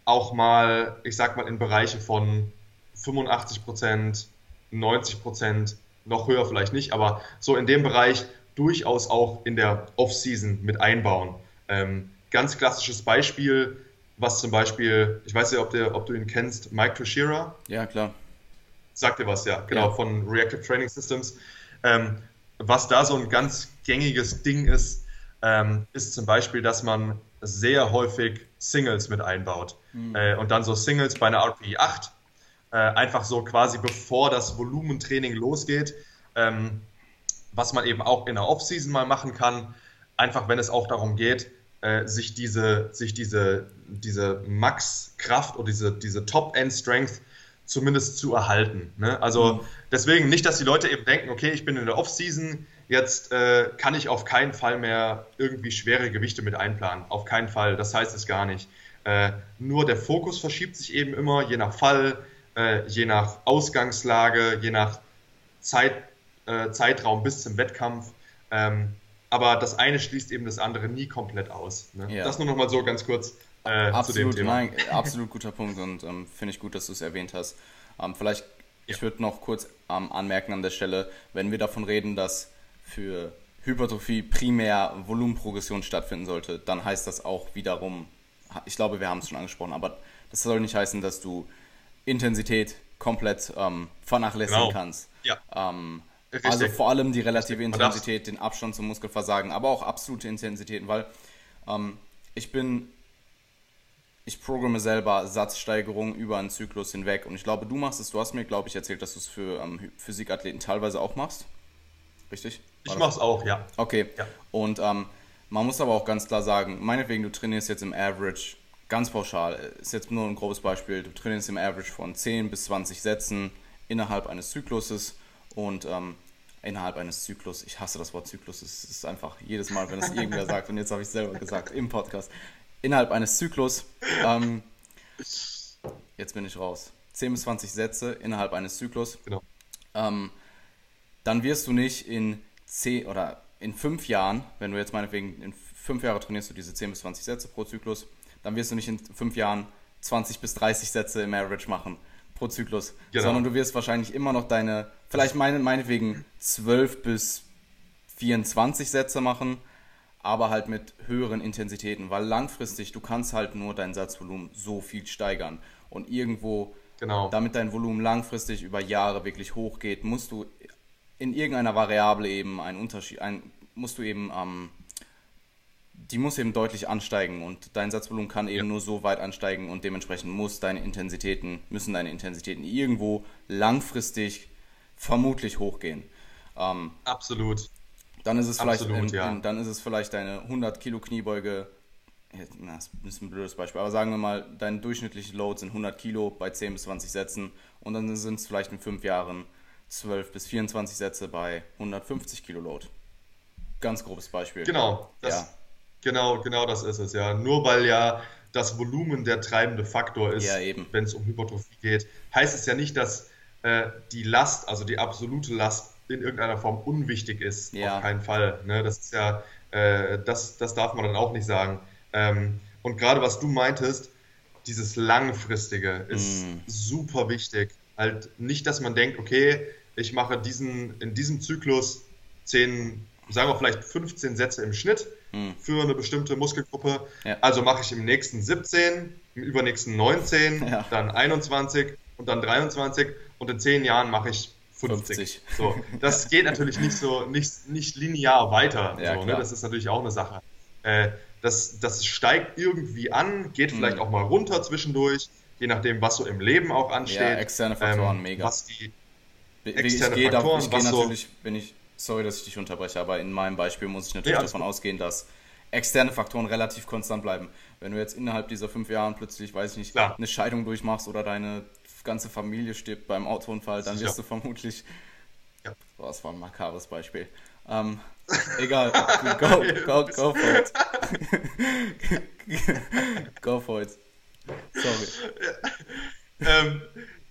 auch 0.06 0.32
mal, 0.32 0.96
ich 1.04 1.16
sag 1.16 1.36
mal, 1.36 1.48
in 1.48 1.58
Bereiche 1.58 1.98
von 1.98 2.54
85 2.94 3.66
Prozent, 3.66 4.28
90 4.70 5.24
Prozent 5.24 5.76
noch 6.06 6.28
höher 6.28 6.46
vielleicht 6.46 6.72
nicht, 6.72 6.94
aber 6.94 7.22
so 7.40 7.56
in 7.56 7.66
dem 7.66 7.82
Bereich 7.82 8.26
durchaus 8.54 9.10
auch 9.10 9.44
in 9.44 9.56
der 9.56 9.88
Off-Season 9.96 10.60
mit 10.62 10.82
einbauen. 10.82 11.34
Ähm, 11.68 12.12
ganz 12.30 12.60
klassisches 12.60 13.02
Beispiel, 13.02 13.76
was 14.18 14.40
zum 14.40 14.52
Beispiel, 14.52 15.20
ich 15.26 15.34
weiß 15.34 15.52
ja, 15.54 15.62
ob, 15.62 15.72
der, 15.72 15.96
ob 15.96 16.06
du 16.06 16.14
ihn 16.14 16.28
kennst, 16.28 16.74
Mike 16.74 16.94
Toshira. 16.94 17.56
Ja, 17.70 17.88
klar. 17.88 18.14
Sagt 18.94 19.18
dir 19.18 19.26
was, 19.26 19.46
ja, 19.46 19.62
genau, 19.62 19.90
ja. 19.90 19.96
von 19.96 20.30
Reactive 20.30 20.62
Training 20.62 20.90
Systems. 20.90 21.38
Ähm, 21.82 22.20
was 22.60 22.88
da 22.88 23.04
so 23.04 23.16
ein 23.16 23.30
ganz 23.30 23.70
gängiges 23.84 24.44
Ding 24.44 24.68
ist, 24.68 25.03
ähm, 25.44 25.86
ist 25.92 26.14
zum 26.14 26.26
Beispiel, 26.26 26.62
dass 26.62 26.82
man 26.82 27.20
sehr 27.42 27.92
häufig 27.92 28.48
Singles 28.58 29.10
mit 29.10 29.22
einbaut. 29.22 29.76
Mhm. 29.92 30.16
Äh, 30.16 30.36
und 30.36 30.50
dann 30.50 30.64
so 30.64 30.74
Singles 30.74 31.16
bei 31.16 31.28
einer 31.28 31.40
RPE 31.40 31.78
8 31.78 32.12
äh, 32.72 32.78
einfach 32.78 33.26
so 33.26 33.44
quasi 33.44 33.78
bevor 33.78 34.30
das 34.30 34.58
Volumentraining 34.58 35.34
losgeht, 35.34 35.94
ähm, 36.36 36.82
was 37.52 37.74
man 37.74 37.86
eben 37.86 38.02
auch 38.02 38.26
in 38.28 38.36
der 38.36 38.48
Offseason 38.48 38.92
mal 38.92 39.06
machen 39.06 39.34
kann, 39.34 39.76
einfach 40.16 40.48
wenn 40.48 40.60
es 40.60 40.70
auch 40.70 40.88
darum 40.88 41.18
geht, 41.18 41.52
äh, 41.82 42.08
sich 42.08 42.34
diese, 42.34 42.90
sich 42.94 43.14
diese, 43.14 43.68
diese 43.88 44.42
Max-Kraft 44.48 45.58
oder 45.58 45.66
diese, 45.66 45.92
diese 45.92 46.26
Top-End-Strength 46.26 47.22
zumindest 47.66 48.18
zu 48.18 48.34
erhalten. 48.34 48.94
Ne? 48.98 49.22
Also 49.22 49.56
mhm. 49.56 49.60
deswegen 49.92 50.30
nicht, 50.30 50.46
dass 50.46 50.58
die 50.58 50.64
Leute 50.64 50.88
eben 50.88 51.04
denken, 51.04 51.30
okay, 51.30 51.52
ich 51.52 51.66
bin 51.66 51.76
in 51.76 51.86
der 51.86 51.98
Offseason, 51.98 52.66
jetzt 52.88 53.32
äh, 53.32 53.70
kann 53.78 53.96
ich 53.96 54.10
auf 54.10 54.26
keinen 54.26 54.54
Fall 54.54 54.78
mehr 54.78 55.26
irgendwie 55.38 55.72
schwere 55.72 56.12
Gewichte 56.12 56.42
mit 56.42 56.56
einplanen. 56.56 57.06
Auf 57.10 57.26
keinen 57.26 57.48
Fall, 57.48 57.76
das 57.76 57.94
heißt 57.94 58.16
es 58.16 58.28
gar 58.28 58.46
nicht. 58.46 58.68
Äh, 59.04 59.32
nur 59.60 59.86
der 59.86 59.98
Fokus 59.98 60.40
verschiebt 60.40 60.76
sich 60.76 60.94
eben 60.94 61.14
immer, 61.14 61.50
je 61.50 61.58
nach 61.58 61.74
Fall, 61.74 62.18
äh, 62.56 62.86
je 62.88 63.06
nach 63.06 63.40
Ausgangslage, 63.46 64.60
je 64.62 64.72
nach 64.72 65.00
Zeit, 65.60 65.94
äh, 66.46 66.72
Zeitraum 66.72 67.24
bis 67.24 67.42
zum 67.42 67.58
Wettkampf. 67.58 68.12
Ähm, 68.52 68.94
aber 69.30 69.56
das 69.56 69.80
eine 69.80 70.00
schließt 70.00 70.32
eben 70.32 70.46
das 70.46 70.60
andere 70.60 70.88
nie 70.88 71.08
komplett 71.08 71.50
aus. 71.50 71.90
Ne? 71.94 72.08
Ja. 72.14 72.24
Das 72.24 72.38
nur 72.38 72.48
noch 72.48 72.56
mal 72.56 72.70
so 72.70 72.84
ganz 72.84 73.06
kurz 73.06 73.36
äh, 73.66 73.70
absolut, 73.70 74.06
zu 74.06 74.14
dem 74.14 74.32
Thema. 74.32 74.56
Nein, 74.58 74.76
absolut 74.92 75.30
guter 75.30 75.52
Punkt 75.52 75.80
und 75.80 76.04
ähm, 76.04 76.28
finde 76.28 76.54
ich 76.54 76.60
gut, 76.60 76.76
dass 76.76 76.86
du 76.86 76.92
es 76.92 77.02
erwähnt 77.02 77.34
hast. 77.34 77.58
Ähm, 78.00 78.14
vielleicht, 78.16 78.42
ja. 78.42 78.48
ich 78.88 79.02
würde 79.02 79.22
noch 79.22 79.42
kurz 79.42 79.68
ähm, 79.90 80.12
anmerken 80.12 80.54
an 80.54 80.62
der 80.62 80.70
Stelle, 80.70 81.10
wenn 81.34 81.50
wir 81.52 81.58
davon 81.58 81.84
reden, 81.84 82.16
dass 82.16 82.53
für 82.94 83.34
Hypertrophie 83.64 84.22
primär 84.22 84.94
Volumenprogression 85.06 85.84
stattfinden 85.84 86.26
sollte, 86.26 86.60
dann 86.60 86.84
heißt 86.84 87.08
das 87.08 87.24
auch 87.24 87.48
wiederum, 87.56 88.08
ich 88.66 88.76
glaube, 88.76 89.00
wir 89.00 89.10
haben 89.10 89.20
es 89.20 89.30
schon 89.30 89.38
angesprochen, 89.38 89.74
aber 89.74 89.98
das 90.30 90.44
soll 90.44 90.60
nicht 90.60 90.76
heißen, 90.76 91.02
dass 91.02 91.22
du 91.22 91.48
Intensität 92.06 92.76
komplett 93.00 93.54
ähm, 93.58 93.88
vernachlässigen 94.02 94.62
genau. 94.62 94.74
kannst. 94.74 95.10
Ja. 95.24 95.38
Ähm, 95.56 96.02
also 96.44 96.68
vor 96.68 96.90
allem 96.90 97.12
die 97.12 97.22
relative 97.22 97.64
Intensität, 97.64 98.28
den 98.28 98.40
Abstand 98.40 98.76
zum 98.76 98.88
Muskelversagen, 98.88 99.52
aber 99.52 99.70
auch 99.70 99.84
absolute 99.84 100.28
Intensitäten, 100.28 100.88
weil 100.88 101.06
ähm, 101.68 101.98
ich 102.34 102.52
bin, 102.52 102.90
ich 104.26 104.42
programme 104.42 104.80
selber 104.80 105.28
Satzsteigerungen 105.28 106.16
über 106.16 106.38
einen 106.38 106.50
Zyklus 106.50 106.92
hinweg 106.92 107.26
und 107.26 107.36
ich 107.36 107.44
glaube, 107.44 107.66
du 107.66 107.76
machst 107.76 108.00
es, 108.00 108.10
du 108.10 108.20
hast 108.20 108.34
mir, 108.34 108.46
glaube 108.46 108.68
ich, 108.68 108.76
erzählt, 108.76 109.02
dass 109.02 109.14
du 109.14 109.20
es 109.20 109.28
für 109.28 109.62
ähm, 109.62 109.92
Physikathleten 109.98 110.60
teilweise 110.60 111.00
auch 111.00 111.16
machst. 111.16 111.46
Richtig? 112.32 112.62
Ich 112.84 112.98
mach's 112.98 113.18
auch, 113.18 113.46
ja. 113.46 113.66
Okay. 113.78 114.10
Ja. 114.18 114.28
Und 114.52 114.80
ähm, 114.80 115.06
man 115.50 115.66
muss 115.66 115.80
aber 115.82 115.94
auch 115.94 116.06
ganz 116.06 116.28
klar 116.28 116.42
sagen, 116.42 116.84
meinetwegen, 116.84 117.24
du 117.24 117.32
trainierst 117.32 117.70
jetzt 117.70 117.84
im 117.84 117.94
Average 117.94 118.58
ganz 118.90 119.10
pauschal, 119.10 119.54
ist 119.80 119.94
jetzt 119.94 120.12
nur 120.12 120.28
ein 120.28 120.36
grobes 120.36 120.60
Beispiel, 120.60 121.04
du 121.04 121.14
trainierst 121.14 121.50
im 121.50 121.58
Average 121.58 121.92
von 121.92 122.16
10 122.16 122.50
bis 122.50 122.66
20 122.66 123.02
Sätzen 123.02 123.52
innerhalb 123.88 124.28
eines 124.28 124.52
Zykluses 124.52 125.16
und 125.56 125.86
ähm, 125.86 126.16
innerhalb 126.64 126.98
eines 126.98 127.24
Zyklus, 127.24 127.64
ich 127.64 127.80
hasse 127.80 127.98
das 127.98 128.14
Wort 128.14 128.28
Zyklus, 128.28 128.62
es 128.62 128.84
ist 128.84 129.06
einfach 129.06 129.36
jedes 129.42 129.70
Mal, 129.70 129.90
wenn 129.92 130.00
es 130.00 130.10
irgendwer 130.16 130.46
sagt, 130.46 130.70
und 130.70 130.78
jetzt 130.78 130.92
habe 130.92 131.02
ich 131.02 131.08
es 131.08 131.12
selber 131.12 131.38
gesagt 131.38 131.72
im 131.72 131.90
Podcast, 131.90 132.32
innerhalb 132.82 133.12
eines 133.12 133.38
Zyklus, 133.38 133.86
ähm, 134.24 134.64
jetzt 136.18 136.34
bin 136.34 136.46
ich 136.46 136.58
raus, 136.58 136.92
10 137.14 137.34
bis 137.34 137.42
20 137.44 137.72
Sätze 137.72 138.14
innerhalb 138.14 138.54
eines 138.54 138.78
Zyklus, 138.78 139.18
genau. 139.26 139.42
ähm, 139.94 140.32
dann 141.24 141.44
wirst 141.44 141.68
du 141.68 141.74
nicht 141.74 142.08
in 142.08 142.42
10 142.74 143.06
oder 143.06 143.44
in 143.60 143.74
5 143.74 144.08
Jahren, 144.08 144.44
wenn 144.60 144.72
du 144.72 144.78
jetzt 144.78 144.94
meinetwegen 144.94 145.42
in 145.42 145.54
5 145.54 146.04
Jahre 146.04 146.20
trainierst 146.20 146.50
du 146.50 146.54
diese 146.54 146.74
10 146.74 146.90
bis 146.90 147.02
20 147.02 147.24
Sätze 147.24 147.48
pro 147.48 147.64
Zyklus, 147.64 148.08
dann 148.42 148.56
wirst 148.56 148.72
du 148.72 148.76
nicht 148.76 148.88
in 148.88 149.00
fünf 149.00 149.36
Jahren 149.36 149.68
20 150.02 150.40
bis 150.40 150.54
30 150.54 150.92
Sätze 150.92 151.24
im 151.24 151.34
Average 151.34 151.70
machen 151.70 151.98
pro 152.36 152.48
Zyklus, 152.48 152.94
genau. 153.12 153.26
sondern 153.26 153.44
du 153.44 153.54
wirst 153.54 153.74
wahrscheinlich 153.74 154.14
immer 154.14 154.34
noch 154.34 154.48
deine, 154.48 154.92
vielleicht 155.08 155.36
meine, 155.36 155.60
meinetwegen 155.60 156.26
12 156.40 157.04
bis 157.04 157.44
24 158.18 158.90
Sätze 158.90 159.22
machen, 159.22 159.58
aber 160.20 160.50
halt 160.50 160.68
mit 160.68 160.94
höheren 161.06 161.42
Intensitäten, 161.42 162.10
weil 162.10 162.26
langfristig 162.26 162.92
du 162.92 163.00
kannst 163.00 163.34
halt 163.34 163.56
nur 163.56 163.74
dein 163.76 163.94
Satzvolumen 163.94 164.50
so 164.54 164.82
viel 164.82 165.06
steigern 165.06 165.60
und 165.90 166.10
irgendwo, 166.10 166.76
genau. 167.00 167.30
damit 167.30 167.56
dein 167.56 167.72
Volumen 167.72 168.02
langfristig 168.02 168.64
über 168.64 168.82
Jahre 168.82 169.26
wirklich 169.26 169.56
hochgeht, 169.56 170.04
musst 170.04 170.32
du 170.32 170.46
in 171.20 171.34
irgendeiner 171.34 171.76
Variable 171.76 172.28
eben 172.28 172.60
einen 172.60 172.80
Unterschied, 172.80 173.22
ein, 173.22 173.44
musst 173.76 173.98
du 173.98 174.02
eben 174.02 174.32
ähm, 174.36 174.70
die 176.12 176.18
muss 176.18 176.38
eben 176.38 176.54
deutlich 176.54 176.90
ansteigen 176.90 177.44
und 177.44 177.76
dein 177.76 177.92
Satzvolumen 177.92 178.28
kann 178.28 178.48
eben 178.48 178.58
ja. 178.58 178.64
nur 178.64 178.82
so 178.82 179.04
weit 179.04 179.20
ansteigen 179.20 179.70
und 179.70 179.84
dementsprechend 179.84 180.32
muss 180.32 180.60
deine 180.60 180.84
Intensitäten, 180.84 181.60
müssen 181.70 181.94
deine 181.94 182.12
Intensitäten 182.12 182.64
irgendwo 182.64 183.26
langfristig 183.48 184.50
vermutlich 184.96 185.60
hochgehen. 185.60 186.04
Ähm, 186.58 186.92
Absolut. 187.06 187.70
Dann 188.24 188.38
ist 188.38 188.48
es 188.48 188.60
vielleicht, 188.60 188.82
Absolut, 188.82 189.12
in, 189.12 189.16
ja. 189.18 189.30
in, 189.30 189.42
dann 189.42 189.58
ist 189.60 189.68
es 189.68 189.82
vielleicht 189.82 190.14
deine 190.14 190.42
100 190.42 190.80
Kilo 190.80 191.00
Kniebeuge, 191.00 191.68
na, 192.60 192.76
das 192.76 192.90
ist 193.04 193.22
ein 193.22 193.30
blödes 193.30 193.56
Beispiel, 193.56 193.82
aber 193.82 193.92
sagen 193.92 194.12
wir 194.12 194.18
mal, 194.18 194.46
dein 194.58 194.82
durchschnittliche 194.82 195.36
Load 195.36 195.60
sind 195.60 195.70
100 195.70 195.98
Kilo 195.98 196.32
bei 196.32 196.50
10 196.50 196.74
bis 196.74 196.84
20 196.84 197.12
Sätzen 197.12 197.52
und 197.80 197.94
dann 197.94 198.16
sind 198.16 198.40
es 198.40 198.48
vielleicht 198.48 198.72
in 198.72 198.80
5 198.80 199.04
Jahren 199.04 199.46
12 199.94 200.32
bis 200.32 200.48
24 200.48 200.98
Sätze 200.98 201.28
bei 201.28 201.64
150 201.78 202.44
Kilo 202.44 202.60
Load. 202.60 202.88
Ganz 203.80 204.04
grobes 204.04 204.28
Beispiel. 204.28 204.64
Genau, 204.64 205.12
das, 205.22 205.34
ja. 205.36 205.48
Genau, 206.02 206.42
genau 206.42 206.66
das 206.66 206.84
ist 206.84 207.00
es, 207.00 207.14
ja. 207.14 207.34
Nur 207.34 207.64
weil 207.64 207.86
ja 207.86 208.22
das 208.52 208.78
Volumen 208.78 209.24
der 209.24 209.42
treibende 209.42 209.86
Faktor 209.86 210.34
ist, 210.34 210.46
ja, 210.46 210.76
wenn 210.92 211.04
es 211.04 211.14
um 211.14 211.26
Hypertrophie 211.26 211.78
geht, 211.82 212.08
heißt 212.34 212.56
es 212.56 212.66
ja 212.66 212.74
nicht, 212.74 212.98
dass 212.98 213.30
äh, 213.62 213.90
die 214.12 214.24
Last, 214.24 214.68
also 214.68 214.84
die 214.84 214.98
absolute 214.98 215.54
Last 215.54 215.94
in 216.08 216.22
irgendeiner 216.22 216.58
Form 216.58 216.80
unwichtig 216.80 217.42
ist. 217.42 217.74
Ja. 217.74 217.98
Auf 217.98 218.02
keinen 218.04 218.22
Fall. 218.22 218.60
Ne? 218.66 218.84
Das 218.84 218.98
ist 218.98 219.14
ja, 219.14 219.44
äh, 219.72 220.20
das, 220.24 220.58
das 220.58 220.74
darf 220.74 220.94
man 220.94 221.06
dann 221.06 221.16
auch 221.16 221.34
nicht 221.34 221.46
sagen. 221.46 221.80
Ähm, 222.14 222.60
und 222.82 222.98
gerade 222.98 223.22
was 223.22 223.40
du 223.40 223.48
meintest, 223.48 224.10
dieses 224.66 224.96
Langfristige 224.96 226.06
ist 226.10 226.46
mm. 226.46 226.60
super 226.68 227.30
wichtig. 227.30 227.72
Halt 227.98 228.30
nicht, 228.40 228.66
dass 228.66 228.82
man 228.82 228.96
denkt, 228.96 229.20
okay, 229.20 229.68
ich 229.96 230.14
mache 230.14 230.38
diesen, 230.38 231.00
in 231.00 231.14
diesem 231.14 231.42
Zyklus 231.42 232.04
10, 232.46 233.06
sagen 233.30 233.50
wir 233.50 233.56
vielleicht 233.58 233.84
15 233.84 234.36
Sätze 234.36 234.64
im 234.64 234.74
Schnitt 234.74 235.08
hm. 235.32 235.54
für 235.60 235.84
eine 235.84 235.96
bestimmte 235.96 236.36
Muskelgruppe. 236.36 237.02
Ja. 237.24 237.38
Also 237.42 237.62
mache 237.62 237.82
ich 237.82 237.92
im 237.92 238.06
nächsten 238.06 238.42
17, 238.42 239.14
im 239.36 239.44
übernächsten 239.44 239.96
19, 239.96 240.68
ja. 240.68 240.86
dann 240.90 241.12
21 241.12 241.98
und 242.18 242.28
dann 242.28 242.42
23 242.42 243.08
und 243.38 243.50
in 243.50 243.60
10 243.60 243.86
Jahren 243.86 244.10
mache 244.10 244.30
ich 244.30 244.54
50. 244.74 245.16
50. 245.16 245.42
So, 245.58 245.76
das 246.02 246.30
geht 246.30 246.46
natürlich 246.46 246.80
nicht 246.80 246.94
so, 246.94 247.26
nicht, 247.26 247.70
nicht 247.70 247.96
linear 247.96 248.52
weiter. 248.52 248.98
Ja, 249.02 249.16
so, 249.16 249.26
ne? 249.26 249.36
Das 249.36 249.52
ist 249.52 249.64
natürlich 249.64 249.90
auch 249.90 250.02
eine 250.02 250.12
Sache. 250.12 250.42
Äh, 250.84 251.10
das, 251.42 251.80
das 251.80 252.06
steigt 252.06 252.58
irgendwie 252.58 253.12
an, 253.12 253.54
geht 253.54 253.72
hm. 253.72 253.78
vielleicht 253.78 254.00
auch 254.00 254.10
mal 254.10 254.24
runter 254.24 254.64
zwischendurch, 254.64 255.30
je 255.60 255.68
nachdem, 255.68 256.02
was 256.02 256.18
so 256.18 256.26
im 256.26 256.40
Leben 256.40 256.72
auch 256.72 256.92
ansteht. 256.92 257.20
Ja, 257.20 257.36
externe 257.36 257.76
Faktoren, 257.76 258.18
ähm, 258.18 258.24
mega. 258.24 258.46
Was 258.46 258.66
die, 258.66 258.92
externe 259.72 260.16
ich 260.16 260.32
Faktoren. 260.32 260.60
Da, 260.60 260.60
ich 260.60 260.70
gehe 260.70 260.84
natürlich, 260.84 261.28
wenn 261.44 261.56
ich, 261.56 261.74
sorry, 261.98 262.24
dass 262.24 262.38
ich 262.38 262.46
dich 262.46 262.58
unterbreche, 262.58 263.00
aber 263.00 263.20
in 263.20 263.32
meinem 263.32 263.56
Beispiel 263.56 263.88
muss 263.88 264.08
ich 264.08 264.16
natürlich 264.16 264.38
ja, 264.38 264.42
davon 264.42 264.62
ausgehen, 264.62 264.98
dass 264.98 265.28
externe 265.72 266.12
Faktoren 266.12 266.46
relativ 266.46 266.86
konstant 266.86 267.24
bleiben. 267.24 267.50
Wenn 267.80 267.92
du 267.92 267.98
jetzt 267.98 268.16
innerhalb 268.16 268.48
dieser 268.48 268.70
fünf 268.70 268.90
Jahren 268.90 269.16
plötzlich, 269.16 269.54
weiß 269.54 269.72
ich 269.72 269.78
nicht, 269.78 269.92
Klar. 269.92 270.16
eine 270.18 270.28
Scheidung 270.28 270.66
durchmachst 270.66 271.08
oder 271.08 271.24
deine 271.24 271.64
ganze 272.04 272.30
Familie 272.30 272.74
stirbt 272.74 273.08
beim 273.08 273.28
Autounfall, 273.28 273.84
dann 273.84 274.00
wirst 274.00 274.18
du 274.18 274.24
vermutlich. 274.24 274.84
Ja. 275.66 275.74
Oh, 275.98 276.06
das 276.06 276.24
war 276.24 276.34
ein 276.34 276.40
makabres 276.40 276.88
Beispiel. 276.88 277.28
Ähm, 277.68 278.00
egal. 278.60 278.92
Go, 279.40 279.64
go, 279.86 280.06
go 280.06 280.34
for 280.34 280.56
it. 280.56 280.74
go 283.42 283.60
for 283.62 283.82
it. 283.82 283.98
Sorry. 284.74 285.08
Ja. 286.40 286.60
Ähm, 286.60 286.82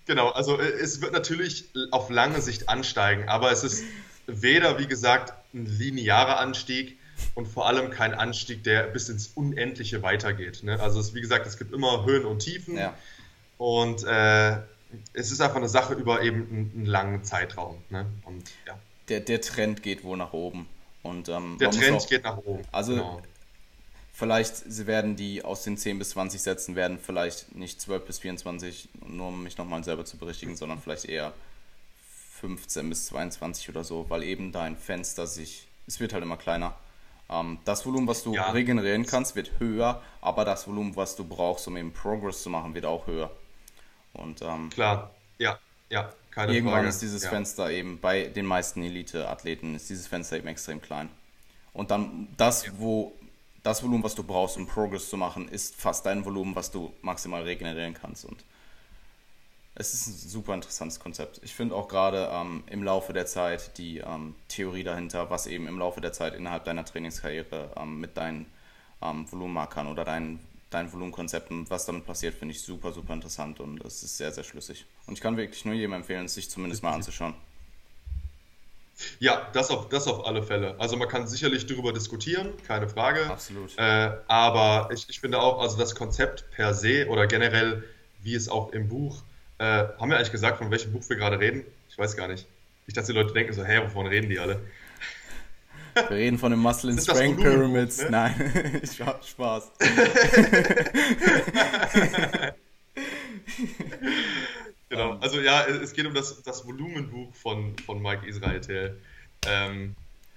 genau, 0.06 0.30
also 0.30 0.58
äh, 0.58 0.64
es 0.64 1.00
wird 1.00 1.12
natürlich 1.12 1.70
auf 1.90 2.10
lange 2.10 2.40
Sicht 2.40 2.68
ansteigen, 2.68 3.28
aber 3.28 3.50
es 3.52 3.64
ist 3.64 3.84
weder, 4.26 4.78
wie 4.78 4.86
gesagt, 4.86 5.34
ein 5.54 5.66
linearer 5.66 6.38
Anstieg 6.38 6.98
und 7.34 7.46
vor 7.46 7.66
allem 7.66 7.90
kein 7.90 8.14
Anstieg, 8.14 8.64
der 8.64 8.84
bis 8.84 9.08
ins 9.08 9.28
Unendliche 9.28 10.02
weitergeht. 10.02 10.62
Ne? 10.62 10.80
Also 10.80 11.00
es, 11.00 11.14
wie 11.14 11.20
gesagt, 11.20 11.46
es 11.46 11.58
gibt 11.58 11.72
immer 11.72 12.04
Höhen 12.04 12.24
und 12.24 12.40
Tiefen 12.40 12.76
ja. 12.76 12.94
und 13.58 14.04
äh, 14.04 14.58
es 15.12 15.30
ist 15.30 15.40
einfach 15.40 15.56
eine 15.56 15.68
Sache 15.68 15.94
über 15.94 16.22
eben 16.22 16.48
einen, 16.48 16.72
einen 16.74 16.86
langen 16.86 17.24
Zeitraum. 17.24 17.78
Ne? 17.90 18.06
Und, 18.24 18.50
ja. 18.66 18.78
der, 19.08 19.20
der 19.20 19.40
Trend 19.40 19.82
geht 19.82 20.04
wohl 20.04 20.16
nach 20.16 20.32
oben. 20.32 20.68
Und, 21.02 21.28
ähm, 21.28 21.56
der 21.60 21.70
Trend 21.70 21.96
auch, 21.96 22.08
geht 22.08 22.24
nach 22.24 22.38
oben. 22.38 22.62
Also 22.70 22.92
genau. 22.92 23.22
Vielleicht 24.22 24.56
sie 24.56 24.86
werden 24.86 25.16
die 25.16 25.44
aus 25.44 25.64
den 25.64 25.76
10 25.76 25.98
bis 25.98 26.10
20 26.10 26.40
Sätzen 26.40 26.76
werden 26.76 27.00
vielleicht 27.00 27.56
nicht 27.56 27.80
12 27.80 28.06
bis 28.06 28.20
24, 28.20 28.88
nur 29.08 29.28
um 29.28 29.42
mich 29.42 29.58
nochmal 29.58 29.82
selber 29.82 30.04
zu 30.04 30.16
berichtigen, 30.16 30.54
sondern 30.54 30.80
vielleicht 30.80 31.06
eher 31.06 31.32
15 32.40 32.88
bis 32.88 33.06
22 33.06 33.68
oder 33.68 33.82
so, 33.82 34.08
weil 34.10 34.22
eben 34.22 34.52
dein 34.52 34.76
Fenster 34.76 35.26
sich, 35.26 35.66
es 35.88 35.98
wird 35.98 36.12
halt 36.12 36.22
immer 36.22 36.36
kleiner. 36.36 36.76
Ähm, 37.28 37.58
das 37.64 37.84
Volumen, 37.84 38.06
was 38.06 38.22
du 38.22 38.32
ja. 38.32 38.52
regenerieren 38.52 39.06
kannst, 39.06 39.34
wird 39.34 39.58
höher, 39.58 40.00
aber 40.20 40.44
das 40.44 40.68
Volumen, 40.68 40.94
was 40.94 41.16
du 41.16 41.24
brauchst, 41.24 41.66
um 41.66 41.76
eben 41.76 41.92
Progress 41.92 42.44
zu 42.44 42.50
machen, 42.50 42.76
wird 42.76 42.84
auch 42.84 43.08
höher. 43.08 43.28
Und, 44.12 44.40
ähm, 44.42 44.70
Klar, 44.70 45.10
ja, 45.38 45.58
ja, 45.90 46.12
keine 46.30 46.54
Irgendwann 46.54 46.76
Frage. 46.76 46.88
ist 46.90 47.02
dieses 47.02 47.24
ja. 47.24 47.28
Fenster 47.28 47.72
eben 47.72 47.98
bei 47.98 48.26
den 48.26 48.46
meisten 48.46 48.84
Elite-Athleten 48.84 49.74
ist 49.74 49.90
dieses 49.90 50.06
Fenster 50.06 50.36
eben 50.36 50.46
extrem 50.46 50.80
klein. 50.80 51.08
Und 51.72 51.90
dann 51.90 52.28
das, 52.36 52.66
ja. 52.66 52.72
wo 52.76 53.12
das 53.62 53.82
Volumen, 53.82 54.02
was 54.02 54.14
du 54.14 54.24
brauchst, 54.24 54.56
um 54.56 54.66
Progress 54.66 55.08
zu 55.08 55.16
machen, 55.16 55.48
ist 55.48 55.76
fast 55.76 56.04
dein 56.06 56.24
Volumen, 56.24 56.56
was 56.56 56.70
du 56.70 56.92
maximal 57.02 57.42
regenerieren 57.42 57.94
kannst. 57.94 58.24
Und 58.24 58.44
es 59.74 59.94
ist 59.94 60.06
ein 60.06 60.28
super 60.28 60.54
interessantes 60.54 61.00
Konzept. 61.00 61.40
Ich 61.42 61.54
finde 61.54 61.74
auch 61.74 61.88
gerade 61.88 62.28
ähm, 62.32 62.64
im 62.66 62.82
Laufe 62.82 63.12
der 63.12 63.26
Zeit 63.26 63.78
die 63.78 63.98
ähm, 63.98 64.34
Theorie 64.48 64.82
dahinter, 64.82 65.30
was 65.30 65.46
eben 65.46 65.66
im 65.66 65.78
Laufe 65.78 66.00
der 66.00 66.12
Zeit 66.12 66.34
innerhalb 66.34 66.64
deiner 66.64 66.84
Trainingskarriere 66.84 67.70
ähm, 67.76 68.00
mit 68.00 68.16
deinen 68.16 68.46
ähm, 69.00 69.30
Volumenmarkern 69.30 69.86
oder 69.86 70.04
deinen, 70.04 70.40
deinen 70.70 70.92
Volumenkonzepten, 70.92 71.70
was 71.70 71.86
damit 71.86 72.04
passiert, 72.04 72.34
finde 72.34 72.54
ich 72.54 72.62
super, 72.62 72.92
super 72.92 73.14
interessant 73.14 73.60
und 73.60 73.82
es 73.84 74.02
ist 74.02 74.16
sehr, 74.18 74.32
sehr 74.32 74.44
schlüssig. 74.44 74.84
Und 75.06 75.14
ich 75.14 75.20
kann 75.20 75.36
wirklich 75.36 75.64
nur 75.64 75.74
jedem 75.74 75.94
empfehlen, 75.94 76.26
es 76.26 76.34
sich 76.34 76.50
zumindest 76.50 76.82
mal 76.82 76.92
anzuschauen. 76.92 77.34
Ja, 79.18 79.48
das 79.52 79.70
auf, 79.70 79.88
das 79.88 80.06
auf 80.06 80.26
alle 80.26 80.42
Fälle. 80.42 80.76
Also 80.78 80.96
man 80.96 81.08
kann 81.08 81.26
sicherlich 81.26 81.66
darüber 81.66 81.92
diskutieren, 81.92 82.52
keine 82.66 82.88
Frage. 82.88 83.26
Absolut. 83.26 83.76
Äh, 83.78 84.10
aber 84.28 84.90
ich, 84.92 85.08
ich 85.08 85.20
finde 85.20 85.40
auch, 85.40 85.60
also 85.60 85.76
das 85.76 85.94
Konzept 85.94 86.50
per 86.50 86.74
se 86.74 87.08
oder 87.08 87.26
generell, 87.26 87.84
wie 88.22 88.34
es 88.34 88.48
auch 88.48 88.72
im 88.72 88.88
Buch 88.88 89.22
äh, 89.62 89.86
haben 89.98 90.10
wir 90.10 90.16
eigentlich 90.16 90.32
gesagt, 90.32 90.58
von 90.58 90.72
welchem 90.72 90.92
Buch 90.92 91.08
wir 91.08 91.16
gerade 91.16 91.38
reden? 91.38 91.64
Ich 91.88 91.96
weiß 91.96 92.16
gar 92.16 92.26
nicht. 92.26 92.48
Ich 92.88 92.94
dachte, 92.94 93.12
die 93.12 93.18
Leute 93.18 93.32
denken 93.32 93.52
so, 93.52 93.64
hä, 93.64 93.82
wovon 93.84 94.08
reden 94.08 94.28
die 94.28 94.40
alle? 94.40 94.60
Wir 95.94 96.16
reden 96.16 96.38
von 96.38 96.50
den 96.50 96.58
Muscle 96.58 96.90
and 96.90 97.02
Strength 97.02 97.42
Pyramids. 97.42 97.98
Ne? 97.98 98.10
Nein, 98.10 98.80
ich 98.82 98.98
hab 99.02 99.22
Spaß. 99.24 99.70
genau, 104.92 105.18
also 105.20 105.40
ja, 105.40 105.64
es 105.64 105.92
geht 105.92 106.06
um 106.06 106.14
das, 106.14 106.42
das 106.42 106.66
Volumenbuch 106.66 107.34
von, 107.34 107.76
von 107.78 108.00
Mike 108.00 108.26
Israel. 108.26 108.96
Ähm, 109.46 109.96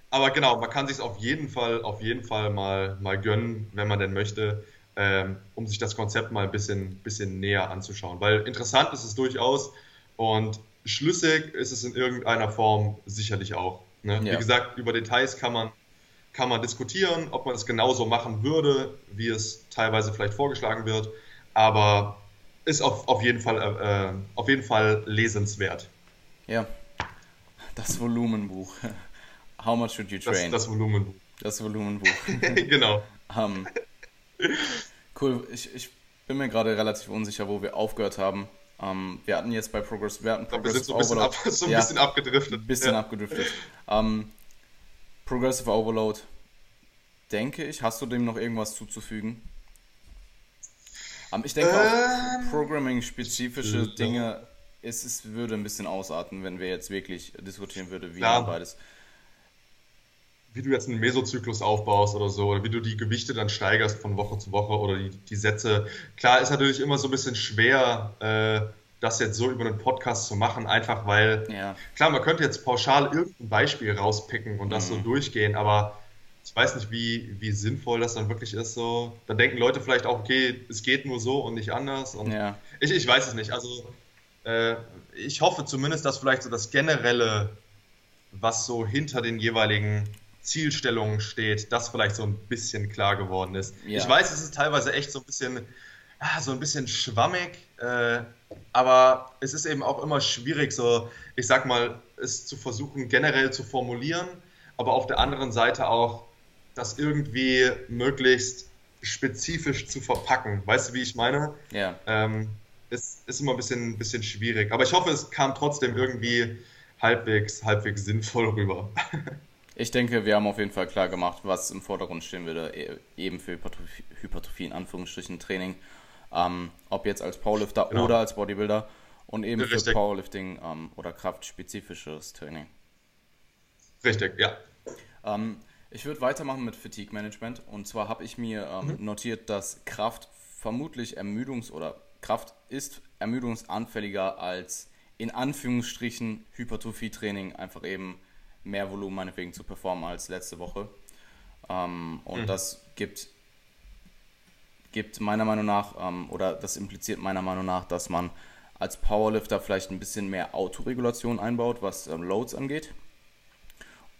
aber 0.10 0.32
genau, 0.32 0.60
man 0.60 0.70
kann 0.70 0.88
sich 0.88 0.98
es 0.98 1.02
auf 1.02 1.18
jeden 1.18 1.50
Fall, 1.50 1.84
auf 1.84 2.02
jeden 2.02 2.24
Fall 2.24 2.50
mal, 2.50 2.98
mal 3.02 3.20
gönnen, 3.20 3.70
wenn 3.74 3.88
man 3.88 4.00
denn 4.00 4.14
möchte 4.14 4.64
ähm, 4.96 5.38
um 5.56 5.68
sich 5.68 5.78
das 5.78 5.96
Konzept 5.96 6.32
mal 6.32 6.46
ein 6.46 6.52
bisschen, 6.52 6.96
bisschen 6.98 7.40
näher 7.40 7.70
anzuschauen. 7.70 8.20
Weil 8.22 8.42
interessant 8.48 8.94
ist 8.94 9.04
es 9.04 9.14
durchaus 9.14 9.74
und 10.16 10.60
schlüssig 10.86 11.54
ist 11.54 11.72
es 11.72 11.84
in 11.84 11.96
irgendeiner 11.96 12.50
Form 12.50 12.98
sicherlich 13.06 13.56
auch. 13.56 13.82
Ne? 14.04 14.22
Ja. 14.24 14.34
Wie 14.34 14.38
gesagt, 14.38 14.78
über 14.78 14.94
Details 14.94 15.38
kann 15.38 15.52
man, 15.52 15.72
kann 16.32 16.48
man 16.48 16.62
diskutieren, 16.62 17.28
ob 17.32 17.46
man 17.46 17.56
es 17.56 17.66
genauso 17.66 18.06
machen 18.06 18.44
würde, 18.44 18.98
wie 19.12 19.28
es 19.28 19.68
teilweise 19.70 20.14
vielleicht 20.14 20.34
vorgeschlagen 20.34 20.86
wird, 20.86 21.10
aber 21.54 22.18
ist 22.66 22.82
auf, 22.82 23.08
auf, 23.08 23.22
jeden, 23.24 23.40
Fall, 23.40 23.58
äh, 23.62 24.14
auf 24.36 24.50
jeden 24.50 24.64
Fall 24.64 25.04
lesenswert. 25.06 25.90
Ja, 26.48 26.68
das 27.76 28.00
Volumenbuch. 28.00 28.74
How 29.66 29.78
much 29.78 29.94
should 29.94 30.12
you 30.12 30.20
train? 30.20 30.52
Das, 30.52 30.64
das 30.64 30.70
Volumenbuch. 30.70 31.16
Das 31.40 31.64
Volumenbuch. 31.64 32.10
genau. 32.28 33.02
Um, 33.36 33.68
Cool, 35.20 35.48
ich, 35.52 35.74
ich 35.74 35.90
bin 36.28 36.38
mir 36.38 36.50
gerade 36.50 36.78
relativ 36.78 37.10
unsicher, 37.10 37.48
wo 37.48 37.62
wir 37.62 37.76
aufgehört 37.76 38.18
haben. 38.18 38.48
Ähm, 38.82 39.22
wir 39.26 39.38
hatten 39.38 39.52
jetzt 39.52 39.72
bei 39.72 39.80
Progress, 39.80 40.24
wir 40.24 40.34
hatten 40.34 40.48
Progressive 40.48 40.74
wir 40.74 40.84
sind 40.84 40.86
so 40.86 40.94
ein 40.94 41.00
bisschen, 41.00 41.20
ab, 41.20 41.34
so 41.46 41.66
ein 41.66 41.72
ja, 41.72 41.80
bisschen 41.80 41.98
abgedriftet. 41.98 42.62
Ein 42.62 42.68
bisschen 42.68 42.94
ja. 42.94 43.00
abgedriftet. 43.00 43.48
Ähm, 43.88 44.32
Progressive 45.24 45.72
Overload, 45.72 46.20
denke 47.32 47.64
ich, 47.64 47.82
hast 47.82 48.02
du 48.02 48.06
dem 48.06 48.26
noch 48.26 48.38
irgendwas 48.38 48.76
zuzufügen? 48.76 49.42
Ähm, 51.36 51.42
ich 51.46 51.54
denke 51.54 51.72
ähm, 51.72 51.78
auch 51.78 52.52
Programming-spezifische 52.52 53.88
Dinge, 53.90 54.48
es, 54.82 55.04
es 55.04 55.26
würde 55.26 55.56
ein 55.56 55.64
bisschen 55.64 55.88
ausarten, 55.88 56.44
wenn 56.44 56.60
wir 56.60 56.68
jetzt 56.68 56.90
wirklich 56.90 57.34
diskutieren 57.40 57.90
würden, 57.90 58.16
wie 58.16 58.22
man 58.22 58.46
beides 58.46 58.78
wie 60.56 60.62
du 60.62 60.70
jetzt 60.70 60.88
einen 60.88 61.02
Mesozyklus 61.02 61.62
aufbaust 61.62 62.16
oder 62.16 62.30
so, 62.30 62.48
oder 62.48 62.64
wie 62.64 62.70
du 62.70 62.80
die 62.80 62.96
Gewichte 62.96 63.34
dann 63.34 63.50
steigerst 63.50 64.00
von 64.00 64.16
Woche 64.16 64.38
zu 64.38 64.54
Woche 64.54 64.80
oder 64.80 64.98
die, 64.98 65.10
die 65.10 65.36
Sätze. 65.36 65.86
Klar, 66.16 66.40
ist 66.40 66.50
natürlich 66.50 66.80
immer 66.80 66.98
so 66.98 67.10
ein 67.10 67.12
bisschen 67.12 67.36
schwer, 67.36 68.14
äh, 68.22 68.74
das 69.02 69.20
jetzt 69.20 69.36
so 69.36 69.52
über 69.52 69.66
einen 69.66 69.78
Podcast 69.78 70.28
zu 70.28 70.36
machen, 70.38 70.66
einfach 70.66 71.06
weil, 71.06 71.46
ja. 71.52 71.76
klar, 71.98 72.10
man 72.10 72.22
könnte 72.22 72.44
jetzt 72.44 72.64
pauschal 72.64 73.14
irgendein 73.14 73.50
Beispiel 73.50 73.92
rauspicken 73.92 74.60
und 74.62 74.70
das 74.70 74.90
mhm. 74.90 74.96
so 74.96 75.02
durchgehen, 75.02 75.56
aber 75.56 76.00
ich 76.46 76.56
weiß 76.56 76.76
nicht, 76.76 76.92
wie, 76.92 77.36
wie 77.40 77.52
sinnvoll 77.52 78.00
das 78.00 78.14
dann 78.14 78.30
wirklich 78.30 78.54
ist. 78.54 78.76
So. 78.76 79.18
Dann 79.26 79.38
denken 79.38 79.58
Leute 79.58 79.82
vielleicht 79.82 80.06
auch, 80.06 80.20
okay, 80.20 80.64
es 80.70 80.84
geht 80.84 81.06
nur 81.06 81.20
so 81.20 81.40
und 81.40 81.56
nicht 81.56 81.72
anders. 81.72 82.14
Und 82.14 82.32
ja. 82.32 82.58
ich, 82.80 82.92
ich 82.92 83.08
weiß 83.08 83.28
es 83.28 83.34
nicht. 83.34 83.52
Also 83.52 83.92
äh, 84.44 84.76
ich 85.16 85.42
hoffe 85.42 85.66
zumindest, 85.66 86.06
dass 86.06 86.20
vielleicht 86.20 86.44
so 86.44 86.50
das 86.50 86.70
Generelle, 86.70 87.58
was 88.32 88.68
so 88.68 88.86
hinter 88.86 89.22
den 89.22 89.40
jeweiligen 89.40 90.08
Zielstellung 90.46 91.20
steht, 91.20 91.72
das 91.72 91.90
vielleicht 91.90 92.16
so 92.16 92.24
ein 92.24 92.36
bisschen 92.36 92.90
klar 92.90 93.16
geworden 93.16 93.56
ist. 93.56 93.74
Ja. 93.86 93.98
Ich 93.98 94.08
weiß, 94.08 94.32
es 94.32 94.44
ist 94.44 94.54
teilweise 94.54 94.94
echt 94.94 95.12
so 95.12 95.20
ein 95.20 95.26
bisschen, 95.26 95.66
ah, 96.20 96.40
so 96.40 96.52
ein 96.52 96.60
bisschen 96.60 96.88
schwammig, 96.88 97.58
äh, 97.78 98.20
aber 98.72 99.32
es 99.40 99.56
ist 99.56 99.66
eben 99.66 99.82
auch 99.82 100.04
immer 100.04 100.22
schwierig, 100.22 100.72
so, 100.72 101.10
ich 101.36 101.48
sag 101.48 101.66
mal, 101.66 102.00
es 102.18 102.46
zu 102.46 102.56
versuchen, 102.56 103.10
generell 103.10 103.52
zu 103.52 103.64
formulieren, 103.64 104.28
aber 104.78 104.94
auf 104.94 105.08
der 105.08 105.18
anderen 105.20 105.52
Seite 105.52 105.88
auch, 105.88 106.25
das 106.76 107.00
irgendwie 107.00 107.72
möglichst 107.88 108.70
spezifisch 109.02 109.88
zu 109.88 110.02
verpacken. 110.02 110.62
Weißt 110.66 110.90
du, 110.90 110.94
wie 110.94 111.02
ich 111.02 111.16
meine? 111.16 111.54
Ja. 111.72 112.00
Ähm, 112.06 112.50
es 112.90 113.24
ist 113.26 113.42
immer 113.42 113.52
ein 113.52 113.58
bisschen, 113.58 113.98
bisschen 113.98 114.24
schwierig. 114.24 114.72
Aber 114.72 114.84
ich 114.84 114.94
hoffe, 114.94 115.10
es 115.10 115.30
kam 115.32 115.56
trotzdem 115.56 115.98
irgendwie 115.98 116.58
halbwegs, 117.02 117.64
halbwegs 117.64 118.06
sinnvoll 118.06 118.50
rüber. 118.50 118.90
Ich 119.78 119.92
denke, 119.92 120.26
wir 120.26 120.38
haben 120.38 120.48
auf 120.48 120.58
jeden 120.58 120.72
Fall 120.72 120.88
klar 120.88 121.10
gemacht, 121.10 121.42
was 121.44 121.70
im 121.70 121.82
Vordergrund 121.82 122.24
stehen 122.24 122.46
würde, 122.46 122.72
e-, 122.74 122.98
eben 123.18 123.42
für 123.42 123.52
Hypertrophie, 123.52 124.06
Hypertrophie 124.22 124.64
in 124.64 124.72
Anführungsstrichen 124.72 125.38
Training. 125.38 125.76
Ähm, 126.32 126.72
ob 126.90 127.06
jetzt 127.06 127.22
als 127.22 127.38
Powerlifter 127.38 127.90
genau. 127.90 128.06
oder 128.06 128.20
als 128.20 128.36
Bodybuilder 128.36 128.88
und 129.28 129.44
eben 129.44 129.60
Richtig. 129.60 129.84
für 129.84 129.92
Powerlifting 129.92 130.62
ähm, 130.64 130.92
oder 130.96 131.12
kraftspezifisches 131.12 132.32
Training. 132.32 132.68
Richtig, 134.06 134.40
ja. 134.40 134.56
Ähm, 135.26 135.58
ich 135.96 136.06
würde 136.06 136.20
weitermachen 136.20 136.66
mit 136.66 136.76
Fatigue 136.76 137.14
Management 137.14 137.62
und 137.72 137.88
zwar 137.88 138.10
habe 138.10 138.26
ich 138.26 138.38
mir 138.38 138.68
ähm, 138.68 138.98
mhm. 138.98 139.06
notiert, 139.06 139.50
dass 139.50 139.86
Kraft 139.86 140.28
vermutlich 140.60 141.18
ermüdungs- 141.18 141.72
oder 141.72 141.96
Kraft 142.20 142.54
ist 142.68 143.02
ermüdungsanfälliger 143.20 144.38
als 144.38 144.90
in 145.18 145.32
Anführungsstrichen 145.32 146.46
Hypertrophie-Training 146.52 147.56
einfach 147.56 147.86
eben 147.86 148.20
mehr 148.66 148.92
Volumen 148.92 149.16
meinetwegen 149.16 149.54
zu 149.54 149.64
performen 149.64 150.04
als 150.04 150.28
letzte 150.28 150.60
Woche. 150.60 150.90
Ähm, 151.70 152.20
und 152.26 152.42
mhm. 152.42 152.48
das 152.48 152.86
gibt, 152.96 153.30
gibt 154.92 155.22
meiner 155.22 155.46
Meinung 155.46 155.66
nach, 155.66 155.96
ähm, 155.98 156.30
oder 156.30 156.54
das 156.56 156.76
impliziert 156.76 157.20
meiner 157.20 157.42
Meinung 157.42 157.66
nach, 157.66 157.86
dass 157.86 158.10
man 158.10 158.32
als 158.78 158.98
Powerlifter 158.98 159.62
vielleicht 159.62 159.92
ein 159.92 160.00
bisschen 160.00 160.30
mehr 160.30 160.54
Autoregulation 160.56 161.40
einbaut, 161.40 161.82
was 161.82 162.08
ähm, 162.08 162.22
Loads 162.22 162.54
angeht. 162.54 162.94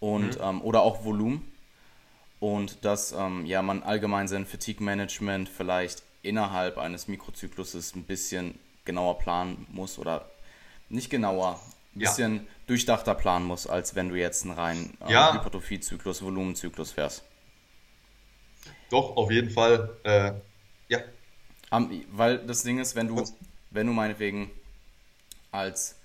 Und, 0.00 0.38
mhm. 0.38 0.42
ähm, 0.42 0.62
oder 0.62 0.80
auch 0.80 1.04
Volumen. 1.04 1.52
Und 2.38 2.84
dass 2.84 3.12
ähm, 3.12 3.46
ja, 3.46 3.62
man 3.62 3.82
allgemein 3.82 4.28
sein 4.28 4.46
Fatigue-Management 4.46 5.48
vielleicht 5.48 6.02
innerhalb 6.22 6.76
eines 6.76 7.08
Mikrozykluses 7.08 7.94
ein 7.94 8.04
bisschen 8.04 8.58
genauer 8.84 9.18
planen 9.18 9.66
muss 9.70 9.98
oder 9.98 10.30
nicht 10.88 11.10
genauer, 11.10 11.60
ein 11.94 12.00
bisschen 12.00 12.36
ja. 12.36 12.42
durchdachter 12.66 13.14
planen 13.14 13.46
muss, 13.46 13.66
als 13.66 13.94
wenn 13.94 14.08
du 14.08 14.16
jetzt 14.16 14.44
einen 14.44 14.52
reinen 14.52 14.96
ähm, 15.00 15.08
ja. 15.08 15.34
Hypertrophie-Zyklus, 15.34 16.22
Volumenzyklus 16.22 16.92
fährst. 16.92 17.24
Doch, 18.90 19.16
auf 19.16 19.30
jeden 19.30 19.50
Fall. 19.50 19.96
Äh, 20.04 20.32
ja. 20.88 21.00
Um, 21.70 22.04
weil 22.12 22.38
das 22.38 22.62
Ding 22.62 22.78
ist, 22.78 22.94
wenn 22.94 23.08
du, 23.08 23.24
wenn 23.70 23.86
du 23.86 23.92
meinetwegen 23.92 24.50
als 25.50 25.95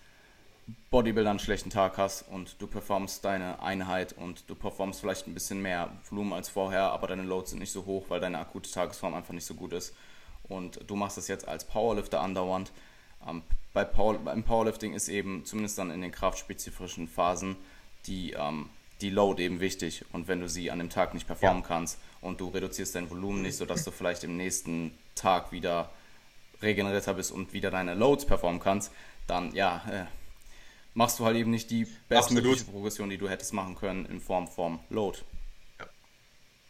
Bodybuilder 0.92 1.30
einen 1.30 1.39
schlechten 1.39 1.70
Tag 1.70 1.98
hast 1.98 2.24
und 2.24 2.62
du 2.62 2.68
performst 2.68 3.24
deine 3.24 3.62
Einheit 3.62 4.12
und 4.12 4.44
du 4.50 4.56
performst 4.56 5.00
vielleicht 5.00 5.26
ein 5.26 5.34
bisschen 5.34 5.62
mehr 5.62 5.89
Volumen 6.10 6.34
als 6.34 6.50
vorher, 6.50 6.92
aber 6.92 7.08
deine 7.08 7.24
Loads 7.24 7.52
sind 7.52 7.60
nicht 7.60 7.72
so 7.72 7.86
hoch, 7.86 8.10
weil 8.10 8.20
deine 8.20 8.39
akute 8.39 8.70
Tagesform 8.70 9.14
einfach 9.14 9.34
nicht 9.34 9.46
so 9.46 9.54
gut 9.54 9.72
ist 9.72 9.96
und 10.50 10.82
du 10.88 10.98
machst 10.98 11.16
das 11.16 11.30
jetzt 11.30 11.48
als 11.48 11.64
Powerlifter 11.64 12.20
andauernd. 12.20 12.74
Ähm, 13.26 13.42
bei 13.72 13.86
Power, 13.86 14.16
beim 14.16 14.44
Powerlifting 14.44 14.94
ist 14.94 15.08
eben 15.08 15.46
zumindest 15.46 15.78
dann 15.78 15.92
in 15.92 16.02
den 16.02 16.12
kraftspezifischen 16.12 17.08
Phasen 17.08 17.56
die, 18.06 18.34
ähm, 18.34 18.68
die 19.00 19.12
Load 19.12 19.42
eben 19.42 19.62
wichtig 19.62 20.04
und 20.12 20.28
wenn 20.28 20.42
du 20.42 20.50
sie 20.50 20.72
an 20.72 20.80
dem 20.80 20.89
Tag 20.89 21.14
nicht 21.14 21.26
performen 21.26 21.62
ja. 21.62 21.68
kannst 21.70 22.00
und 22.20 22.42
du 22.42 22.50
reduzierst 22.50 22.96
dein 22.96 23.10
Volumen 23.10 23.44
nicht, 23.44 23.56
sodass 23.56 23.86
du 23.86 23.92
vielleicht 23.92 24.26
im 24.26 24.36
nächsten 24.36 24.92
Tag 25.16 25.54
wieder 25.54 25.89
regenerierter 26.62 27.14
bist 27.14 27.32
und 27.32 27.54
wieder 27.54 27.72
deine 27.72 27.94
Loads 27.94 28.26
performen 28.26 28.60
kannst, 28.60 28.92
dann 29.26 29.56
ja, 29.56 29.82
äh, 29.89 30.21
machst 30.94 31.20
du 31.20 31.26
halt 31.26 31.38
eben 31.38 31.52
nicht 31.52 31.72
die 31.72 31.88
bestmögliche 32.10 32.66
Progression, 32.66 33.10
die 33.10 33.18
du 33.18 33.30
hättest 33.30 33.54
machen 33.54 33.76
können 33.76 34.06
in 34.06 34.20
Form 34.20 34.48
vom 34.48 34.80
Load. 34.89 35.20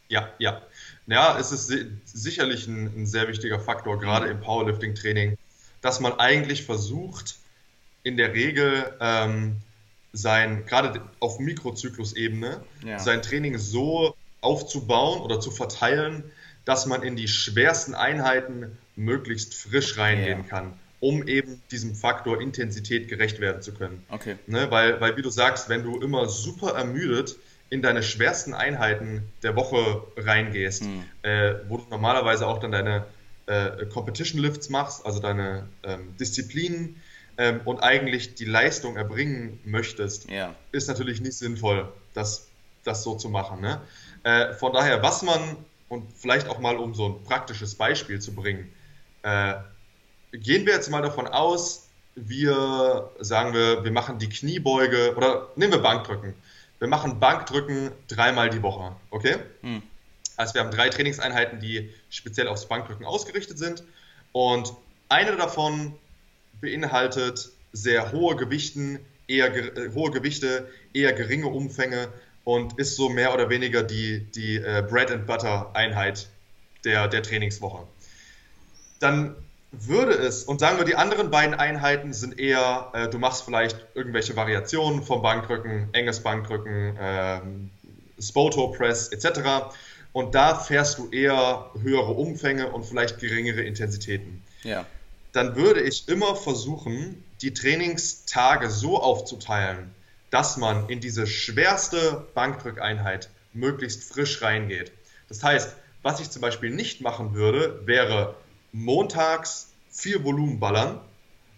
Ja, 0.07 0.29
ja. 0.39 0.61
Ja, 1.07 1.39
es 1.39 1.51
ist 1.51 1.73
sicherlich 2.05 2.67
ein, 2.67 2.87
ein 2.87 3.05
sehr 3.07 3.27
wichtiger 3.27 3.59
Faktor, 3.59 3.99
gerade 3.99 4.27
im 4.27 4.41
Powerlifting-Training, 4.41 5.37
dass 5.81 5.99
man 6.01 6.19
eigentlich 6.19 6.63
versucht, 6.65 7.37
in 8.03 8.17
der 8.17 8.33
Regel 8.33 8.93
ähm, 8.99 9.57
sein, 10.11 10.65
gerade 10.65 11.01
auf 11.19 11.39
Mikrozyklusebene, 11.39 12.63
ja. 12.85 12.99
sein 12.99 13.21
Training 13.21 13.57
so 13.57 14.15
aufzubauen 14.41 15.21
oder 15.21 15.39
zu 15.39 15.51
verteilen, 15.51 16.23
dass 16.65 16.85
man 16.85 17.03
in 17.03 17.15
die 17.15 17.27
schwersten 17.27 17.95
Einheiten 17.95 18.77
möglichst 18.95 19.53
frisch 19.53 19.97
reingehen 19.97 20.41
ja. 20.41 20.47
kann, 20.47 20.73
um 21.01 21.27
eben 21.27 21.61
diesem 21.71 21.95
Faktor 21.95 22.39
Intensität 22.39 23.09
gerecht 23.09 23.41
werden 23.41 23.61
zu 23.61 23.73
können. 23.73 24.05
Okay. 24.07 24.37
Ne, 24.47 24.69
weil, 24.69 25.01
weil, 25.01 25.17
wie 25.17 25.23
du 25.23 25.29
sagst, 25.29 25.67
wenn 25.67 25.83
du 25.83 25.99
immer 25.99 26.29
super 26.29 26.75
ermüdet 26.75 27.37
in 27.69 27.81
deine 27.81 28.03
schwersten 28.03 28.53
Einheiten 28.53 29.23
der 29.43 29.55
Woche 29.55 30.03
reingehst, 30.15 30.83
mhm. 30.83 31.03
äh, 31.23 31.55
wo 31.67 31.77
du 31.77 31.85
normalerweise 31.89 32.45
auch 32.45 32.59
dann 32.59 32.71
deine 32.71 33.05
äh, 33.47 33.85
Competition 33.87 34.39
Lifts 34.39 34.69
machst, 34.69 35.05
also 35.05 35.19
deine 35.19 35.67
ähm, 35.83 36.15
Disziplinen 36.19 37.01
ähm, 37.37 37.61
und 37.65 37.79
eigentlich 37.79 38.35
die 38.35 38.45
Leistung 38.45 38.95
erbringen 38.95 39.59
möchtest, 39.65 40.29
ja. 40.29 40.55
ist 40.71 40.87
natürlich 40.87 41.19
nicht 41.19 41.35
sinnvoll, 41.35 41.91
das, 42.13 42.47
das 42.83 43.03
so 43.03 43.15
zu 43.15 43.29
machen. 43.29 43.59
Ne? 43.59 43.81
Äh, 44.23 44.53
von 44.53 44.71
daher, 44.71 45.01
was 45.01 45.23
man, 45.23 45.57
und 45.89 46.05
vielleicht 46.15 46.47
auch 46.47 46.59
mal 46.59 46.77
um 46.77 46.93
so 46.93 47.07
ein 47.07 47.23
praktisches 47.23 47.73
Beispiel 47.73 48.19
zu 48.19 48.35
bringen, 48.35 48.71
äh, 49.23 49.55
gehen 50.31 50.65
wir 50.65 50.73
jetzt 50.73 50.89
mal 50.89 51.01
davon 51.01 51.27
aus, 51.27 51.87
wir 52.15 53.09
sagen 53.19 53.53
wir, 53.53 53.83
wir 53.83 53.91
machen 53.91 54.19
die 54.19 54.29
Kniebeuge 54.29 55.15
oder 55.15 55.49
nehmen 55.55 55.73
wir 55.73 55.79
Bankdrücken 55.79 56.35
wir 56.81 56.87
machen 56.87 57.19
Bankdrücken 57.19 57.91
dreimal 58.07 58.49
die 58.49 58.63
Woche, 58.63 58.95
okay? 59.11 59.37
Hm. 59.61 59.83
Also 60.35 60.55
wir 60.55 60.61
haben 60.61 60.71
drei 60.71 60.89
Trainingseinheiten, 60.89 61.59
die 61.59 61.93
speziell 62.09 62.47
aufs 62.47 62.65
Bankdrücken 62.65 63.05
ausgerichtet 63.05 63.59
sind 63.59 63.83
und 64.31 64.73
eine 65.07 65.37
davon 65.37 65.93
beinhaltet 66.59 67.51
sehr 67.71 68.11
hohe 68.11 68.35
Gewichten, 68.35 68.99
eher 69.27 69.55
äh, 69.55 69.91
hohe 69.93 70.09
Gewichte, 70.09 70.67
eher 70.91 71.13
geringe 71.13 71.47
Umfänge 71.47 72.07
und 72.45 72.79
ist 72.79 72.95
so 72.95 73.09
mehr 73.09 73.31
oder 73.31 73.51
weniger 73.51 73.83
die, 73.83 74.25
die 74.31 74.55
äh, 74.55 74.83
Bread 74.89 75.11
and 75.11 75.27
Butter 75.27 75.69
Einheit 75.75 76.29
der, 76.83 77.07
der 77.07 77.21
Trainingswoche. 77.21 77.85
Dann 78.99 79.35
würde 79.71 80.13
es, 80.13 80.43
und 80.43 80.59
sagen 80.59 80.77
wir, 80.77 80.85
die 80.85 80.95
anderen 80.95 81.31
beiden 81.31 81.55
Einheiten 81.55 82.13
sind 82.13 82.37
eher, 82.37 82.89
äh, 82.93 83.07
du 83.07 83.19
machst 83.19 83.43
vielleicht 83.43 83.77
irgendwelche 83.93 84.35
Variationen 84.35 85.01
vom 85.01 85.21
Bankdrücken, 85.21 85.89
enges 85.93 86.19
Bankdrücken, 86.21 86.97
ähm, 86.99 87.69
Spoto 88.19 88.67
Press 88.69 89.07
etc. 89.09 89.73
Und 90.13 90.35
da 90.35 90.55
fährst 90.55 90.97
du 90.97 91.09
eher 91.09 91.71
höhere 91.81 92.11
Umfänge 92.11 92.67
und 92.71 92.85
vielleicht 92.85 93.19
geringere 93.19 93.61
Intensitäten. 93.61 94.43
Ja. 94.63 94.85
Dann 95.31 95.55
würde 95.55 95.81
ich 95.81 96.09
immer 96.09 96.35
versuchen, 96.35 97.23
die 97.41 97.53
Trainingstage 97.53 98.69
so 98.69 99.01
aufzuteilen, 99.01 99.91
dass 100.29 100.57
man 100.57 100.89
in 100.89 100.99
diese 100.99 101.25
schwerste 101.27 102.27
Bankdrückeinheit 102.33 103.29
möglichst 103.53 104.11
frisch 104.11 104.41
reingeht. 104.41 104.91
Das 105.29 105.43
heißt, 105.43 105.75
was 106.03 106.19
ich 106.19 106.29
zum 106.29 106.41
Beispiel 106.41 106.71
nicht 106.71 107.01
machen 107.01 107.33
würde, 107.33 107.81
wäre 107.85 108.35
montags 108.71 109.71
viel 109.89 110.23
Volumen 110.23 110.59
ballern, 110.59 110.99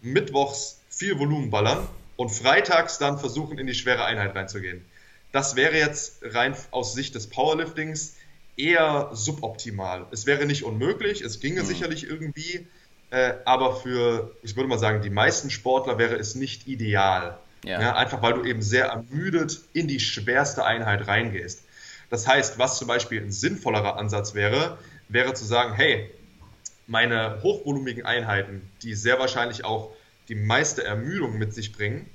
mittwochs 0.01 0.81
viel 0.89 1.17
Volumen 1.19 1.49
ballern 1.49 1.87
und 2.15 2.29
freitags 2.29 2.97
dann 2.97 3.19
versuchen, 3.19 3.57
in 3.57 3.67
die 3.67 3.73
schwere 3.73 4.05
Einheit 4.05 4.35
reinzugehen. 4.35 4.85
Das 5.31 5.55
wäre 5.55 5.77
jetzt 5.77 6.19
rein 6.23 6.55
aus 6.71 6.93
Sicht 6.93 7.15
des 7.15 7.27
Powerliftings 7.27 8.15
eher 8.55 9.09
suboptimal. 9.13 10.05
Es 10.11 10.25
wäre 10.25 10.45
nicht 10.45 10.63
unmöglich, 10.63 11.21
es 11.21 11.39
ginge 11.39 11.63
mhm. 11.63 11.65
sicherlich 11.65 12.07
irgendwie, 12.07 12.67
äh, 13.09 13.33
aber 13.45 13.75
für, 13.75 14.35
ich 14.43 14.55
würde 14.55 14.69
mal 14.69 14.77
sagen, 14.77 15.01
die 15.01 15.09
meisten 15.09 15.49
Sportler 15.49 15.97
wäre 15.97 16.15
es 16.15 16.35
nicht 16.35 16.67
ideal. 16.67 17.39
Ja. 17.63 17.81
Ja, 17.81 17.95
einfach 17.95 18.21
weil 18.21 18.33
du 18.33 18.43
eben 18.43 18.61
sehr 18.61 18.87
ermüdet 18.87 19.61
in 19.71 19.87
die 19.87 19.99
schwerste 19.99 20.65
Einheit 20.65 21.07
reingehst. 21.07 21.63
Das 22.09 22.27
heißt, 22.27 22.59
was 22.59 22.77
zum 22.77 22.87
Beispiel 22.87 23.21
ein 23.21 23.31
sinnvollerer 23.31 23.97
Ansatz 23.97 24.35
wäre, 24.35 24.77
wäre 25.07 25.33
zu 25.33 25.45
sagen, 25.45 25.73
hey, 25.73 26.11
meine 26.87 27.41
hochvolumigen 27.43 28.05
Einheiten, 28.05 28.69
die 28.81 28.93
sehr 28.93 29.19
wahrscheinlich 29.19 29.65
auch 29.65 29.91
die 30.27 30.35
meiste 30.35 30.83
Ermüdung 30.83 31.37
mit 31.37 31.53
sich 31.53 31.73
bringen, 31.73 32.09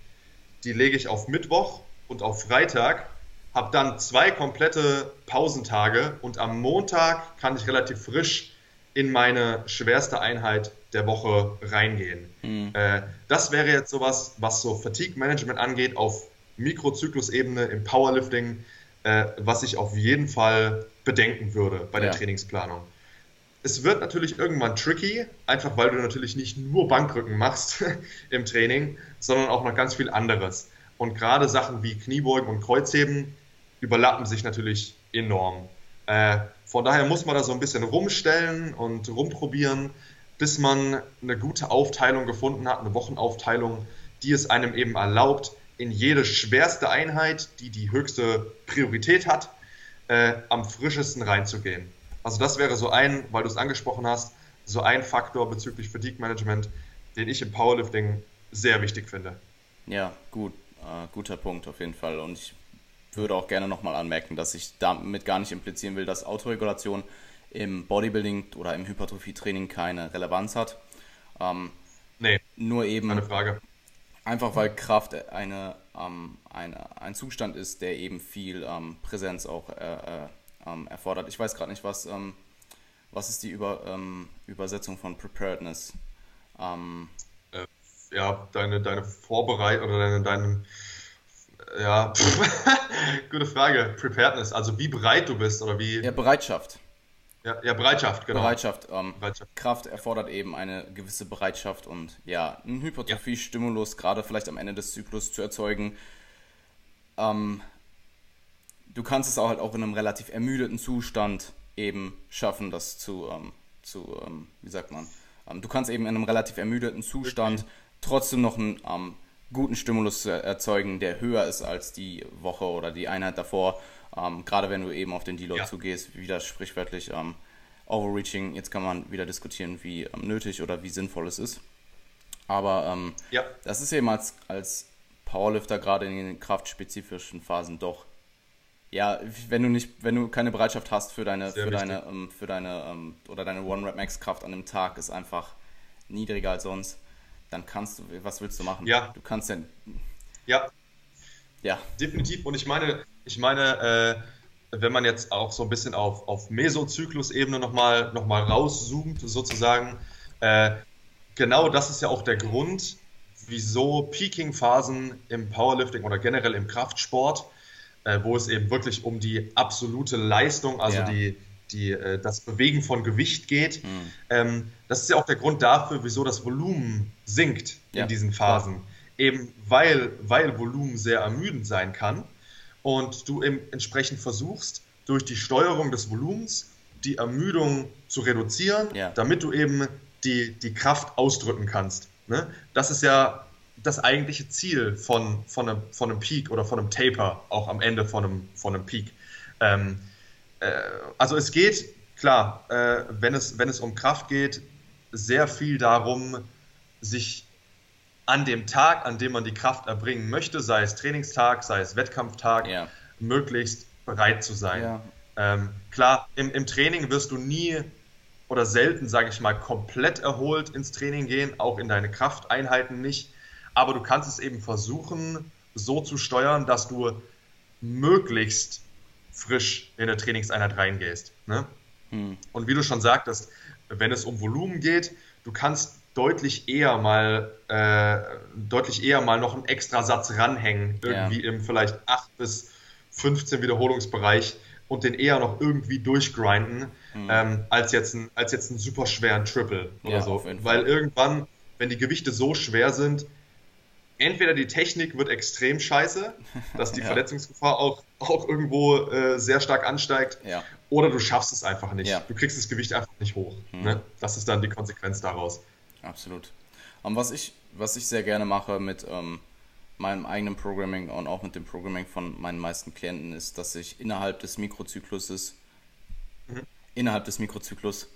die 0.64 0.72
lege 0.72 0.96
ich 0.96 1.08
auf 1.08 1.28
Mittwoch 1.28 1.80
und 2.08 2.22
auf 2.22 2.42
Freitag, 2.44 3.08
habe 3.54 3.70
dann 3.72 3.98
zwei 3.98 4.30
komplette 4.30 5.12
Pausentage 5.26 6.16
und 6.22 6.38
am 6.38 6.60
Montag 6.60 7.38
kann 7.38 7.56
ich 7.56 7.66
relativ 7.66 8.02
frisch 8.02 8.52
in 8.94 9.12
meine 9.12 9.62
schwerste 9.66 10.20
Einheit 10.20 10.72
der 10.92 11.06
Woche 11.06 11.58
reingehen. 11.62 12.28
Mhm. 12.42 12.70
Äh, 12.74 13.02
das 13.28 13.52
wäre 13.52 13.68
jetzt 13.68 13.90
sowas, 13.90 14.34
was 14.38 14.62
so 14.62 14.74
Fatigue-Management 14.74 15.58
angeht, 15.58 15.96
auf 15.96 16.28
Mikrozyklusebene 16.56 17.64
im 17.64 17.84
Powerlifting, 17.84 18.64
äh, 19.04 19.26
was 19.38 19.62
ich 19.62 19.76
auf 19.76 19.96
jeden 19.96 20.28
Fall 20.28 20.86
bedenken 21.04 21.54
würde 21.54 21.86
bei 21.90 22.00
der 22.00 22.10
ja. 22.10 22.14
Trainingsplanung 22.16 22.82
es 23.62 23.82
wird 23.82 24.00
natürlich 24.00 24.38
irgendwann 24.38 24.76
tricky, 24.76 25.26
einfach 25.46 25.76
weil 25.76 25.90
du 25.90 25.96
natürlich 25.96 26.36
nicht 26.36 26.56
nur 26.56 26.88
Bankdrücken 26.88 27.36
machst 27.36 27.84
im 28.30 28.44
Training, 28.44 28.98
sondern 29.18 29.48
auch 29.48 29.64
noch 29.64 29.74
ganz 29.74 29.94
viel 29.94 30.10
anderes. 30.10 30.70
Und 30.96 31.14
gerade 31.14 31.48
Sachen 31.48 31.82
wie 31.82 31.96
Kniebeugen 31.96 32.48
und 32.48 32.60
Kreuzheben 32.60 33.34
überlappen 33.80 34.26
sich 34.26 34.42
natürlich 34.42 34.96
enorm. 35.12 35.68
Äh, 36.06 36.38
von 36.64 36.84
daher 36.84 37.06
muss 37.06 37.24
man 37.24 37.34
da 37.34 37.42
so 37.42 37.52
ein 37.52 37.60
bisschen 37.60 37.82
rumstellen 37.82 38.74
und 38.74 39.08
rumprobieren, 39.08 39.90
bis 40.38 40.58
man 40.58 41.02
eine 41.22 41.38
gute 41.38 41.70
Aufteilung 41.70 42.26
gefunden 42.26 42.68
hat, 42.68 42.80
eine 42.80 42.94
Wochenaufteilung, 42.94 43.86
die 44.22 44.32
es 44.32 44.50
einem 44.50 44.74
eben 44.74 44.94
erlaubt, 44.94 45.52
in 45.76 45.90
jede 45.90 46.24
schwerste 46.24 46.90
Einheit, 46.90 47.48
die 47.60 47.70
die 47.70 47.90
höchste 47.90 48.52
Priorität 48.66 49.26
hat, 49.26 49.50
äh, 50.08 50.34
am 50.48 50.64
frischesten 50.64 51.22
reinzugehen. 51.22 51.92
Also 52.22 52.38
das 52.38 52.58
wäre 52.58 52.76
so 52.76 52.90
ein, 52.90 53.24
weil 53.30 53.42
du 53.42 53.48
es 53.48 53.56
angesprochen 53.56 54.06
hast, 54.06 54.34
so 54.64 54.82
ein 54.82 55.02
Faktor 55.02 55.48
bezüglich 55.48 55.88
Fatigue 55.88 56.20
Management, 56.20 56.68
den 57.16 57.28
ich 57.28 57.40
im 57.42 57.52
Powerlifting 57.52 58.22
sehr 58.52 58.82
wichtig 58.82 59.08
finde. 59.08 59.36
Ja, 59.86 60.12
gut, 60.30 60.52
äh, 60.80 61.06
guter 61.12 61.36
Punkt 61.36 61.66
auf 61.66 61.80
jeden 61.80 61.94
Fall. 61.94 62.18
Und 62.18 62.38
ich 62.38 62.54
würde 63.14 63.34
auch 63.34 63.48
gerne 63.48 63.68
nochmal 63.68 63.94
anmerken, 63.94 64.36
dass 64.36 64.54
ich 64.54 64.74
damit 64.78 65.24
gar 65.24 65.38
nicht 65.38 65.52
implizieren 65.52 65.96
will, 65.96 66.04
dass 66.04 66.24
Autoregulation 66.24 67.02
im 67.50 67.86
Bodybuilding 67.86 68.46
oder 68.56 68.74
im 68.74 68.86
Hypertrophie-Training 68.86 69.68
keine 69.68 70.12
Relevanz 70.12 70.54
hat. 70.54 70.78
Ähm, 71.40 71.70
nee, 72.18 72.40
nur 72.56 72.84
eben 72.84 73.08
keine 73.08 73.22
Frage. 73.22 73.60
Einfach 74.24 74.54
weil 74.54 74.74
Kraft 74.74 75.14
eine, 75.30 75.76
ähm, 75.98 76.36
eine, 76.50 77.00
ein 77.00 77.14
Zustand 77.14 77.56
ist, 77.56 77.80
der 77.80 77.96
eben 77.96 78.20
viel 78.20 78.66
ähm, 78.68 78.96
Präsenz 79.02 79.46
auch 79.46 79.70
äh, 79.70 79.94
äh, 79.94 80.28
ähm, 80.72 80.86
erfordert. 80.88 81.28
Ich 81.28 81.38
weiß 81.38 81.54
gerade 81.54 81.70
nicht, 81.70 81.84
was, 81.84 82.06
ähm, 82.06 82.34
was 83.10 83.28
ist 83.28 83.42
die 83.42 83.50
Über, 83.50 83.82
ähm, 83.86 84.28
Übersetzung 84.46 84.98
von 84.98 85.16
Preparedness? 85.16 85.92
Ähm, 86.58 87.08
äh, 87.52 87.66
ja, 88.14 88.48
deine, 88.52 88.80
deine 88.80 89.04
Vorbereitung 89.04 89.88
oder 89.88 89.98
deine, 89.98 90.22
deine 90.22 90.64
ja, 91.80 92.12
gute 93.30 93.46
Frage. 93.46 93.94
Preparedness, 93.98 94.52
also 94.52 94.78
wie 94.78 94.88
bereit 94.88 95.28
du 95.28 95.36
bist 95.36 95.62
oder 95.62 95.78
wie. 95.78 96.00
Ja, 96.00 96.10
Bereitschaft. 96.10 96.78
Ja, 97.44 97.56
ja 97.62 97.72
Bereitschaft, 97.72 98.26
genau. 98.26 98.40
Bereitschaft, 98.40 98.88
ähm, 98.90 99.14
Bereitschaft. 99.18 99.56
Kraft 99.56 99.86
erfordert 99.86 100.28
eben 100.28 100.54
eine 100.54 100.84
gewisse 100.92 101.24
Bereitschaft 101.24 101.86
und 101.86 102.18
ja, 102.24 102.60
ein 102.64 102.82
Hypertrophie-Stimulus, 102.82 103.92
ja. 103.92 103.96
gerade 103.98 104.22
vielleicht 104.22 104.48
am 104.48 104.56
Ende 104.56 104.74
des 104.74 104.92
Zyklus 104.92 105.32
zu 105.32 105.42
erzeugen. 105.42 105.96
Ähm, 107.16 107.62
du 108.98 109.04
kannst 109.04 109.30
es 109.30 109.38
auch 109.38 109.48
halt 109.48 109.60
auch 109.60 109.76
in 109.76 109.82
einem 109.84 109.94
relativ 109.94 110.28
ermüdeten 110.28 110.76
Zustand 110.76 111.52
eben 111.76 112.20
schaffen, 112.28 112.72
das 112.72 112.98
zu, 112.98 113.28
ähm, 113.30 113.52
zu 113.82 114.20
ähm, 114.26 114.48
wie 114.60 114.70
sagt 114.70 114.90
man, 114.90 115.06
ähm, 115.48 115.62
du 115.62 115.68
kannst 115.68 115.88
eben 115.88 116.02
in 116.02 116.16
einem 116.16 116.24
relativ 116.24 116.56
ermüdeten 116.56 117.04
Zustand 117.04 117.64
trotzdem 118.00 118.40
noch 118.40 118.58
einen 118.58 118.80
ähm, 118.84 119.14
guten 119.52 119.76
Stimulus 119.76 120.26
erzeugen, 120.26 120.98
der 120.98 121.20
höher 121.20 121.44
ist 121.44 121.62
als 121.62 121.92
die 121.92 122.26
Woche 122.40 122.64
oder 122.64 122.90
die 122.90 123.06
Einheit 123.06 123.38
davor. 123.38 123.80
Ähm, 124.16 124.44
gerade 124.44 124.68
wenn 124.68 124.82
du 124.82 124.90
eben 124.90 125.12
auf 125.12 125.22
den 125.22 125.36
Deload 125.36 125.60
ja. 125.60 125.66
zugehst, 125.66 126.16
wieder 126.16 126.40
sprichwörtlich 126.40 127.12
ähm, 127.12 127.36
Overreaching. 127.86 128.56
Jetzt 128.56 128.72
kann 128.72 128.82
man 128.82 129.10
wieder 129.12 129.26
diskutieren, 129.26 129.78
wie 129.84 130.08
nötig 130.20 130.60
oder 130.60 130.82
wie 130.82 130.90
sinnvoll 130.90 131.28
es 131.28 131.38
ist. 131.38 131.60
Aber 132.48 132.98
ja. 133.30 133.44
das 133.62 133.82
ist 133.82 133.92
eben 133.92 134.08
als, 134.08 134.34
als 134.48 134.88
Powerlifter 135.26 135.78
gerade 135.78 136.06
in 136.06 136.16
den 136.16 136.40
kraftspezifischen 136.40 137.42
Phasen 137.42 137.78
doch 137.78 138.07
ja, 138.90 139.20
wenn 139.48 139.62
du 139.62 139.68
nicht, 139.68 139.90
wenn 140.02 140.14
du 140.14 140.28
keine 140.28 140.50
Bereitschaft 140.50 140.90
hast 140.90 141.12
für 141.12 141.24
deine, 141.24 141.50
Sehr 141.50 141.64
für 141.64 141.72
wichtig. 141.72 141.88
deine, 141.88 142.06
ähm, 142.06 142.30
für 142.30 142.46
deine 142.46 142.84
ähm, 142.86 143.16
oder 143.28 143.44
deine 143.44 143.62
One 143.62 143.86
Rep 143.86 143.96
Max 143.96 144.20
Kraft 144.20 144.44
an 144.44 144.52
einem 144.52 144.64
Tag 144.64 144.98
ist 144.98 145.10
einfach 145.10 145.54
niedriger 146.08 146.52
als 146.52 146.62
sonst 146.62 146.98
dann 147.50 147.66
kannst 147.66 147.98
du, 147.98 148.04
was 148.22 148.40
willst 148.40 148.58
du 148.58 148.64
machen? 148.64 148.86
Ja. 148.86 149.10
Du 149.14 149.20
kannst 149.20 149.48
ja. 149.48 149.56
Ja. 150.46 150.68
Ja. 151.62 151.78
Definitiv. 152.00 152.46
Und 152.46 152.54
ich 152.54 152.66
meine, 152.66 153.04
ich 153.24 153.38
meine, 153.38 154.22
äh, 154.72 154.78
wenn 154.78 154.92
man 154.92 155.04
jetzt 155.04 155.32
auch 155.32 155.50
so 155.52 155.62
ein 155.62 155.68
bisschen 155.68 155.94
auf, 155.94 156.28
auf 156.28 156.50
Mesozyklus-Ebene 156.50 157.58
nochmal 157.58 158.12
noch 158.12 158.26
mal 158.26 158.42
rauszoomt, 158.42 159.20
sozusagen, 159.22 159.98
äh, 160.40 160.72
genau 161.34 161.68
das 161.68 161.90
ist 161.90 162.02
ja 162.02 162.08
auch 162.08 162.22
der 162.22 162.36
Grund, 162.36 162.96
wieso 163.46 164.02
Peaking-Phasen 164.02 165.22
im 165.28 165.48
Powerlifting 165.48 166.04
oder 166.04 166.18
generell 166.18 166.54
im 166.54 166.66
Kraftsport, 166.66 167.46
äh, 168.08 168.24
wo 168.24 168.36
es 168.36 168.48
eben 168.48 168.70
wirklich 168.70 169.04
um 169.04 169.20
die 169.20 169.52
absolute 169.54 170.16
Leistung, 170.16 170.80
also 170.80 170.98
ja. 170.98 171.10
die, 171.10 171.36
die, 171.70 171.92
äh, 171.92 172.18
das 172.18 172.40
Bewegen 172.40 172.82
von 172.82 173.04
Gewicht 173.04 173.48
geht. 173.48 173.84
Mhm. 173.84 173.88
Ähm, 174.30 174.72
das 174.88 175.02
ist 175.02 175.10
ja 175.10 175.16
auch 175.16 175.26
der 175.26 175.36
Grund 175.36 175.60
dafür, 175.60 176.02
wieso 176.02 176.24
das 176.24 176.42
Volumen 176.42 177.12
sinkt 177.26 177.76
ja. 177.92 178.02
in 178.02 178.08
diesen 178.08 178.32
Phasen. 178.32 178.76
Ja. 179.18 179.26
Eben 179.26 179.52
weil, 179.66 180.12
weil 180.22 180.58
Volumen 180.58 180.96
sehr 180.96 181.20
ermüdend 181.20 181.66
sein 181.66 181.92
kann 181.92 182.24
und 182.82 183.28
du 183.28 183.42
eben 183.42 183.60
entsprechend 183.72 184.20
versuchst, 184.20 184.82
durch 185.04 185.24
die 185.24 185.36
Steuerung 185.36 185.90
des 185.90 186.10
Volumens 186.10 186.70
die 187.04 187.16
Ermüdung 187.16 187.88
zu 188.08 188.22
reduzieren, 188.22 188.88
damit 189.14 189.42
du 189.42 189.52
eben 189.52 189.86
die, 190.24 190.52
die 190.52 190.72
Kraft 190.72 191.16
ausdrücken 191.18 191.66
kannst. 191.66 192.08
Ne? 192.26 192.46
Das 192.74 192.90
ist 192.90 193.02
ja 193.02 193.47
das 193.82 193.98
eigentliche 193.98 194.48
Ziel 194.48 194.96
von, 194.96 195.44
von, 195.46 195.68
einem, 195.68 195.82
von 195.92 196.10
einem 196.10 196.20
Peak 196.20 196.50
oder 196.50 196.64
von 196.64 196.78
einem 196.78 196.90
Taper, 196.90 197.42
auch 197.48 197.68
am 197.68 197.80
Ende 197.80 198.04
von 198.04 198.24
einem, 198.24 198.48
von 198.54 198.74
einem 198.74 198.86
Peak. 198.86 199.12
Ähm, 199.60 200.00
äh, 200.60 200.70
also 201.18 201.36
es 201.36 201.52
geht, 201.52 201.84
klar, 202.16 202.64
äh, 202.68 203.04
wenn, 203.10 203.34
es, 203.34 203.58
wenn 203.58 203.68
es 203.68 203.80
um 203.80 203.94
Kraft 203.94 204.28
geht, 204.28 204.62
sehr 205.12 205.48
viel 205.48 205.78
darum, 205.78 206.44
sich 207.00 207.46
an 208.26 208.44
dem 208.44 208.66
Tag, 208.66 209.06
an 209.06 209.18
dem 209.18 209.32
man 209.32 209.44
die 209.44 209.54
Kraft 209.54 209.86
erbringen 209.86 210.28
möchte, 210.28 210.60
sei 210.60 210.82
es 210.82 210.94
Trainingstag, 210.96 211.64
sei 211.64 211.80
es 211.80 211.96
Wettkampftag, 211.96 212.68
ja. 212.68 212.88
möglichst 213.20 213.86
bereit 214.04 214.44
zu 214.44 214.52
sein. 214.52 214.82
Ja. 214.82 215.00
Ähm, 215.36 215.70
klar, 215.90 216.28
im, 216.34 216.50
im 216.50 216.66
Training 216.66 217.10
wirst 217.10 217.30
du 217.30 217.38
nie 217.38 217.82
oder 218.48 218.66
selten, 218.66 219.08
sage 219.08 219.28
ich 219.28 219.40
mal, 219.40 219.54
komplett 219.54 220.18
erholt 220.18 220.70
ins 220.70 220.90
Training 220.90 221.26
gehen, 221.26 221.58
auch 221.58 221.78
in 221.78 221.88
deine 221.88 222.10
Krafteinheiten 222.10 223.00
nicht. 223.00 223.32
Aber 223.78 223.94
du 223.94 224.00
kannst 224.00 224.28
es 224.28 224.40
eben 224.40 224.60
versuchen, 224.60 225.52
so 225.76 226.00
zu 226.00 226.18
steuern, 226.18 226.66
dass 226.66 226.88
du 226.88 227.12
möglichst 227.80 228.82
frisch 229.30 229.92
in 229.96 230.08
eine 230.08 230.16
Trainingseinheit 230.16 230.76
reingehst. 230.76 231.32
Ne? 231.46 231.64
Hm. 232.10 232.36
Und 232.50 232.66
wie 232.66 232.74
du 232.74 232.82
schon 232.82 233.00
sagtest, 233.00 233.50
wenn 233.88 234.10
es 234.10 234.24
um 234.24 234.40
Volumen 234.40 234.80
geht, 234.80 235.12
du 235.44 235.52
kannst 235.52 236.00
deutlich 236.14 236.68
eher 236.68 236.98
mal 236.98 237.52
äh, 237.68 238.18
deutlich 238.56 239.04
eher 239.04 239.20
mal 239.20 239.38
noch 239.38 239.54
einen 239.54 239.66
extra 239.66 240.02
Satz 240.02 240.32
ranhängen, 240.32 240.98
irgendwie 241.04 241.44
ja. 241.44 241.52
im 241.52 241.60
vielleicht 241.60 242.00
8 242.06 242.36
bis 242.36 242.72
15 243.12 243.62
Wiederholungsbereich 243.62 244.56
und 244.88 245.04
den 245.04 245.14
eher 245.14 245.38
noch 245.38 245.60
irgendwie 245.60 246.00
durchgrinden, 246.00 246.88
mhm. 247.14 247.28
ähm, 247.30 247.64
als, 247.70 247.92
jetzt 247.92 248.12
ein, 248.16 248.28
als 248.34 248.50
jetzt 248.50 248.70
einen 248.70 248.80
super 248.80 249.06
schweren 249.06 249.44
Triple 249.44 249.90
oder 250.02 250.14
ja, 250.14 250.22
so. 250.22 250.44
Weil 250.62 250.82
irgendwann, 250.84 251.46
wenn 251.78 251.90
die 251.90 251.98
Gewichte 251.98 252.32
so 252.32 252.56
schwer 252.56 252.92
sind, 252.92 253.24
entweder 254.18 254.54
die 254.54 254.66
Technik 254.66 255.16
wird 255.16 255.28
extrem 255.28 255.80
scheiße, 255.80 256.34
dass 256.76 256.92
die 256.92 257.00
ja. 257.00 257.06
Verletzungsgefahr 257.06 257.78
auch, 257.78 258.02
auch 258.18 258.48
irgendwo 258.48 258.96
äh, 259.10 259.38
sehr 259.38 259.60
stark 259.60 259.86
ansteigt, 259.86 260.38
ja. 260.44 260.62
oder 260.90 261.10
du 261.10 261.18
schaffst 261.18 261.52
es 261.52 261.62
einfach 261.62 261.92
nicht. 261.94 262.08
Ja. 262.08 262.22
Du 262.26 262.34
kriegst 262.34 262.58
das 262.58 262.68
Gewicht 262.68 262.92
einfach 262.92 263.12
nicht 263.20 263.34
hoch. 263.34 263.54
Mhm. 263.72 263.82
Ne? 263.82 264.02
Das 264.20 264.36
ist 264.36 264.48
dann 264.48 264.60
die 264.60 264.68
Konsequenz 264.68 265.20
daraus. 265.20 265.60
Absolut. 266.02 266.52
Um, 267.02 267.16
was, 267.16 267.30
ich, 267.30 267.52
was 267.72 267.96
ich 267.96 268.06
sehr 268.06 268.22
gerne 268.22 268.44
mache 268.44 268.80
mit 268.80 269.06
ähm, 269.08 269.40
meinem 269.98 270.26
eigenen 270.26 270.56
Programming 270.56 271.10
und 271.10 271.26
auch 271.26 271.42
mit 271.42 271.54
dem 271.54 271.64
Programming 271.64 272.06
von 272.06 272.40
meinen 272.40 272.58
meisten 272.58 272.94
Klienten 272.94 273.32
ist, 273.32 273.58
dass 273.58 273.74
ich 273.74 274.00
innerhalb 274.00 274.40
des 274.40 274.58
Mikrozykluses, 274.58 275.54
mhm. 276.48 276.62
innerhalb 276.94 277.24
des 277.24 277.38
Mikrozyklus, 277.38 278.08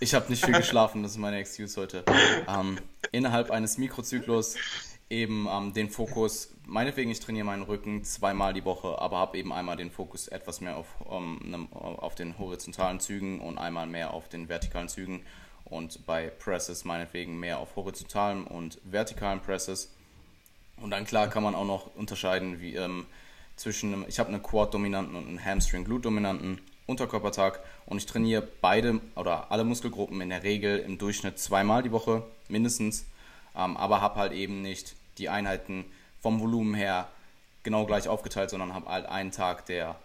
ich 0.00 0.14
habe 0.14 0.28
nicht 0.30 0.44
viel 0.44 0.54
geschlafen, 0.56 1.02
das 1.02 1.12
ist 1.12 1.18
meine 1.18 1.38
Excuse 1.38 1.80
heute, 1.80 2.04
ähm, 2.48 2.78
innerhalb 3.10 3.50
eines 3.50 3.78
Mikrozyklus 3.78 4.56
eben 5.10 5.48
ähm, 5.50 5.72
den 5.72 5.88
Fokus, 5.90 6.54
meinetwegen, 6.66 7.10
ich 7.10 7.20
trainiere 7.20 7.46
meinen 7.46 7.62
Rücken 7.62 8.04
zweimal 8.04 8.52
die 8.52 8.64
Woche, 8.64 9.00
aber 9.00 9.18
habe 9.18 9.38
eben 9.38 9.52
einmal 9.52 9.76
den 9.76 9.90
Fokus 9.90 10.28
etwas 10.28 10.60
mehr 10.60 10.76
auf, 10.76 10.86
ähm, 11.10 11.40
ne, 11.44 11.68
auf 11.72 12.14
den 12.14 12.38
horizontalen 12.38 13.00
Zügen 13.00 13.40
und 13.40 13.58
einmal 13.58 13.86
mehr 13.86 14.12
auf 14.12 14.28
den 14.28 14.48
vertikalen 14.48 14.88
Zügen. 14.88 15.22
Und 15.64 16.06
bei 16.06 16.28
Presses 16.28 16.84
meinetwegen 16.84 17.38
mehr 17.38 17.58
auf 17.58 17.76
horizontalen 17.76 18.44
und 18.44 18.78
vertikalen 18.84 19.40
Presses. 19.40 19.92
Und 20.80 20.90
dann 20.90 21.04
klar 21.04 21.28
kann 21.28 21.42
man 21.42 21.54
auch 21.54 21.66
noch 21.66 21.94
unterscheiden 21.94 22.60
wie 22.60 22.74
ähm, 22.76 23.06
zwischen, 23.56 24.06
ich 24.08 24.18
habe 24.18 24.30
einen 24.30 24.42
Quad-dominanten 24.42 25.14
und 25.16 25.28
einen 25.28 25.44
Hamstring-Glute-dominanten 25.44 26.60
Unterkörpertag. 26.86 27.60
Und 27.86 27.98
ich 27.98 28.06
trainiere 28.06 28.46
beide 28.60 29.00
oder 29.14 29.50
alle 29.50 29.64
Muskelgruppen 29.64 30.20
in 30.20 30.30
der 30.30 30.42
Regel 30.42 30.78
im 30.78 30.98
Durchschnitt 30.98 31.38
zweimal 31.38 31.82
die 31.82 31.92
Woche 31.92 32.22
mindestens, 32.48 33.06
ähm, 33.56 33.76
aber 33.76 34.00
habe 34.00 34.16
halt 34.16 34.32
eben 34.32 34.62
nicht 34.62 34.94
die 35.18 35.28
Einheiten 35.28 35.84
vom 36.20 36.40
Volumen 36.40 36.74
her 36.74 37.08
genau 37.62 37.86
gleich 37.86 38.08
aufgeteilt, 38.08 38.50
sondern 38.50 38.74
habe 38.74 38.88
halt 38.88 39.06
einen 39.06 39.30
Tag, 39.30 39.66
der 39.66 39.96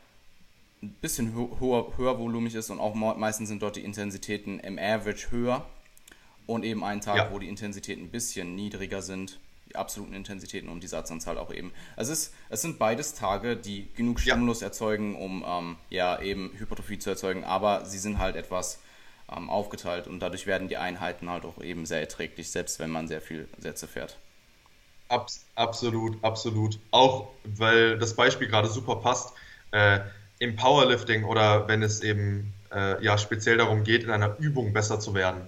ein 0.81 0.93
bisschen 1.01 1.33
höher, 1.33 1.97
höher 1.97 2.19
volumig 2.19 2.55
ist 2.55 2.69
und 2.69 2.79
auch 2.79 2.93
meistens 2.93 3.49
sind 3.49 3.61
dort 3.61 3.77
die 3.77 3.83
Intensitäten 3.83 4.59
im 4.59 4.77
Average 4.77 5.31
höher 5.31 5.65
und 6.45 6.65
eben 6.65 6.83
einen 6.83 7.01
Tag, 7.01 7.17
ja. 7.17 7.31
wo 7.31 7.39
die 7.39 7.47
Intensitäten 7.47 8.03
ein 8.03 8.11
bisschen 8.11 8.55
niedriger 8.55 9.01
sind, 9.01 9.39
die 9.69 9.75
absoluten 9.75 10.13
Intensitäten 10.13 10.69
und 10.69 10.83
die 10.83 10.87
Satzanzahl 10.87 11.37
auch 11.37 11.53
eben. 11.53 11.71
Es, 11.95 12.09
ist, 12.09 12.33
es 12.49 12.61
sind 12.61 12.79
beides 12.79 13.13
Tage, 13.13 13.55
die 13.55 13.87
genug 13.95 14.19
Stimulus 14.19 14.59
ja. 14.59 14.67
erzeugen, 14.67 15.15
um 15.15 15.45
ähm, 15.47 15.77
ja 15.89 16.21
eben 16.21 16.51
Hypertrophie 16.57 16.99
zu 16.99 17.11
erzeugen, 17.11 17.45
aber 17.45 17.85
sie 17.85 17.99
sind 17.99 18.17
halt 18.17 18.35
etwas 18.35 18.79
ähm, 19.31 19.49
aufgeteilt 19.49 20.07
und 20.07 20.19
dadurch 20.19 20.47
werden 20.47 20.67
die 20.67 20.77
Einheiten 20.77 21.29
halt 21.29 21.45
auch 21.45 21.61
eben 21.61 21.85
sehr 21.85 22.01
erträglich, 22.01 22.51
selbst 22.51 22.79
wenn 22.79 22.89
man 22.89 23.07
sehr 23.07 23.21
viel 23.21 23.47
Sätze 23.57 23.87
fährt. 23.87 24.17
Abs 25.13 25.45
absolut, 25.55 26.23
absolut. 26.23 26.79
Auch 26.91 27.29
weil 27.43 27.97
das 27.97 28.15
Beispiel 28.15 28.47
gerade 28.47 28.67
super 28.67 28.97
passt. 28.97 29.33
Äh, 29.71 29.99
Im 30.39 30.55
Powerlifting 30.55 31.23
oder 31.23 31.67
wenn 31.67 31.83
es 31.83 32.01
eben 32.01 32.53
äh, 32.73 33.03
ja 33.03 33.17
speziell 33.17 33.57
darum 33.57 33.83
geht, 33.83 34.03
in 34.03 34.09
einer 34.09 34.37
Übung 34.39 34.73
besser 34.73 34.99
zu 34.99 35.13
werden, 35.13 35.41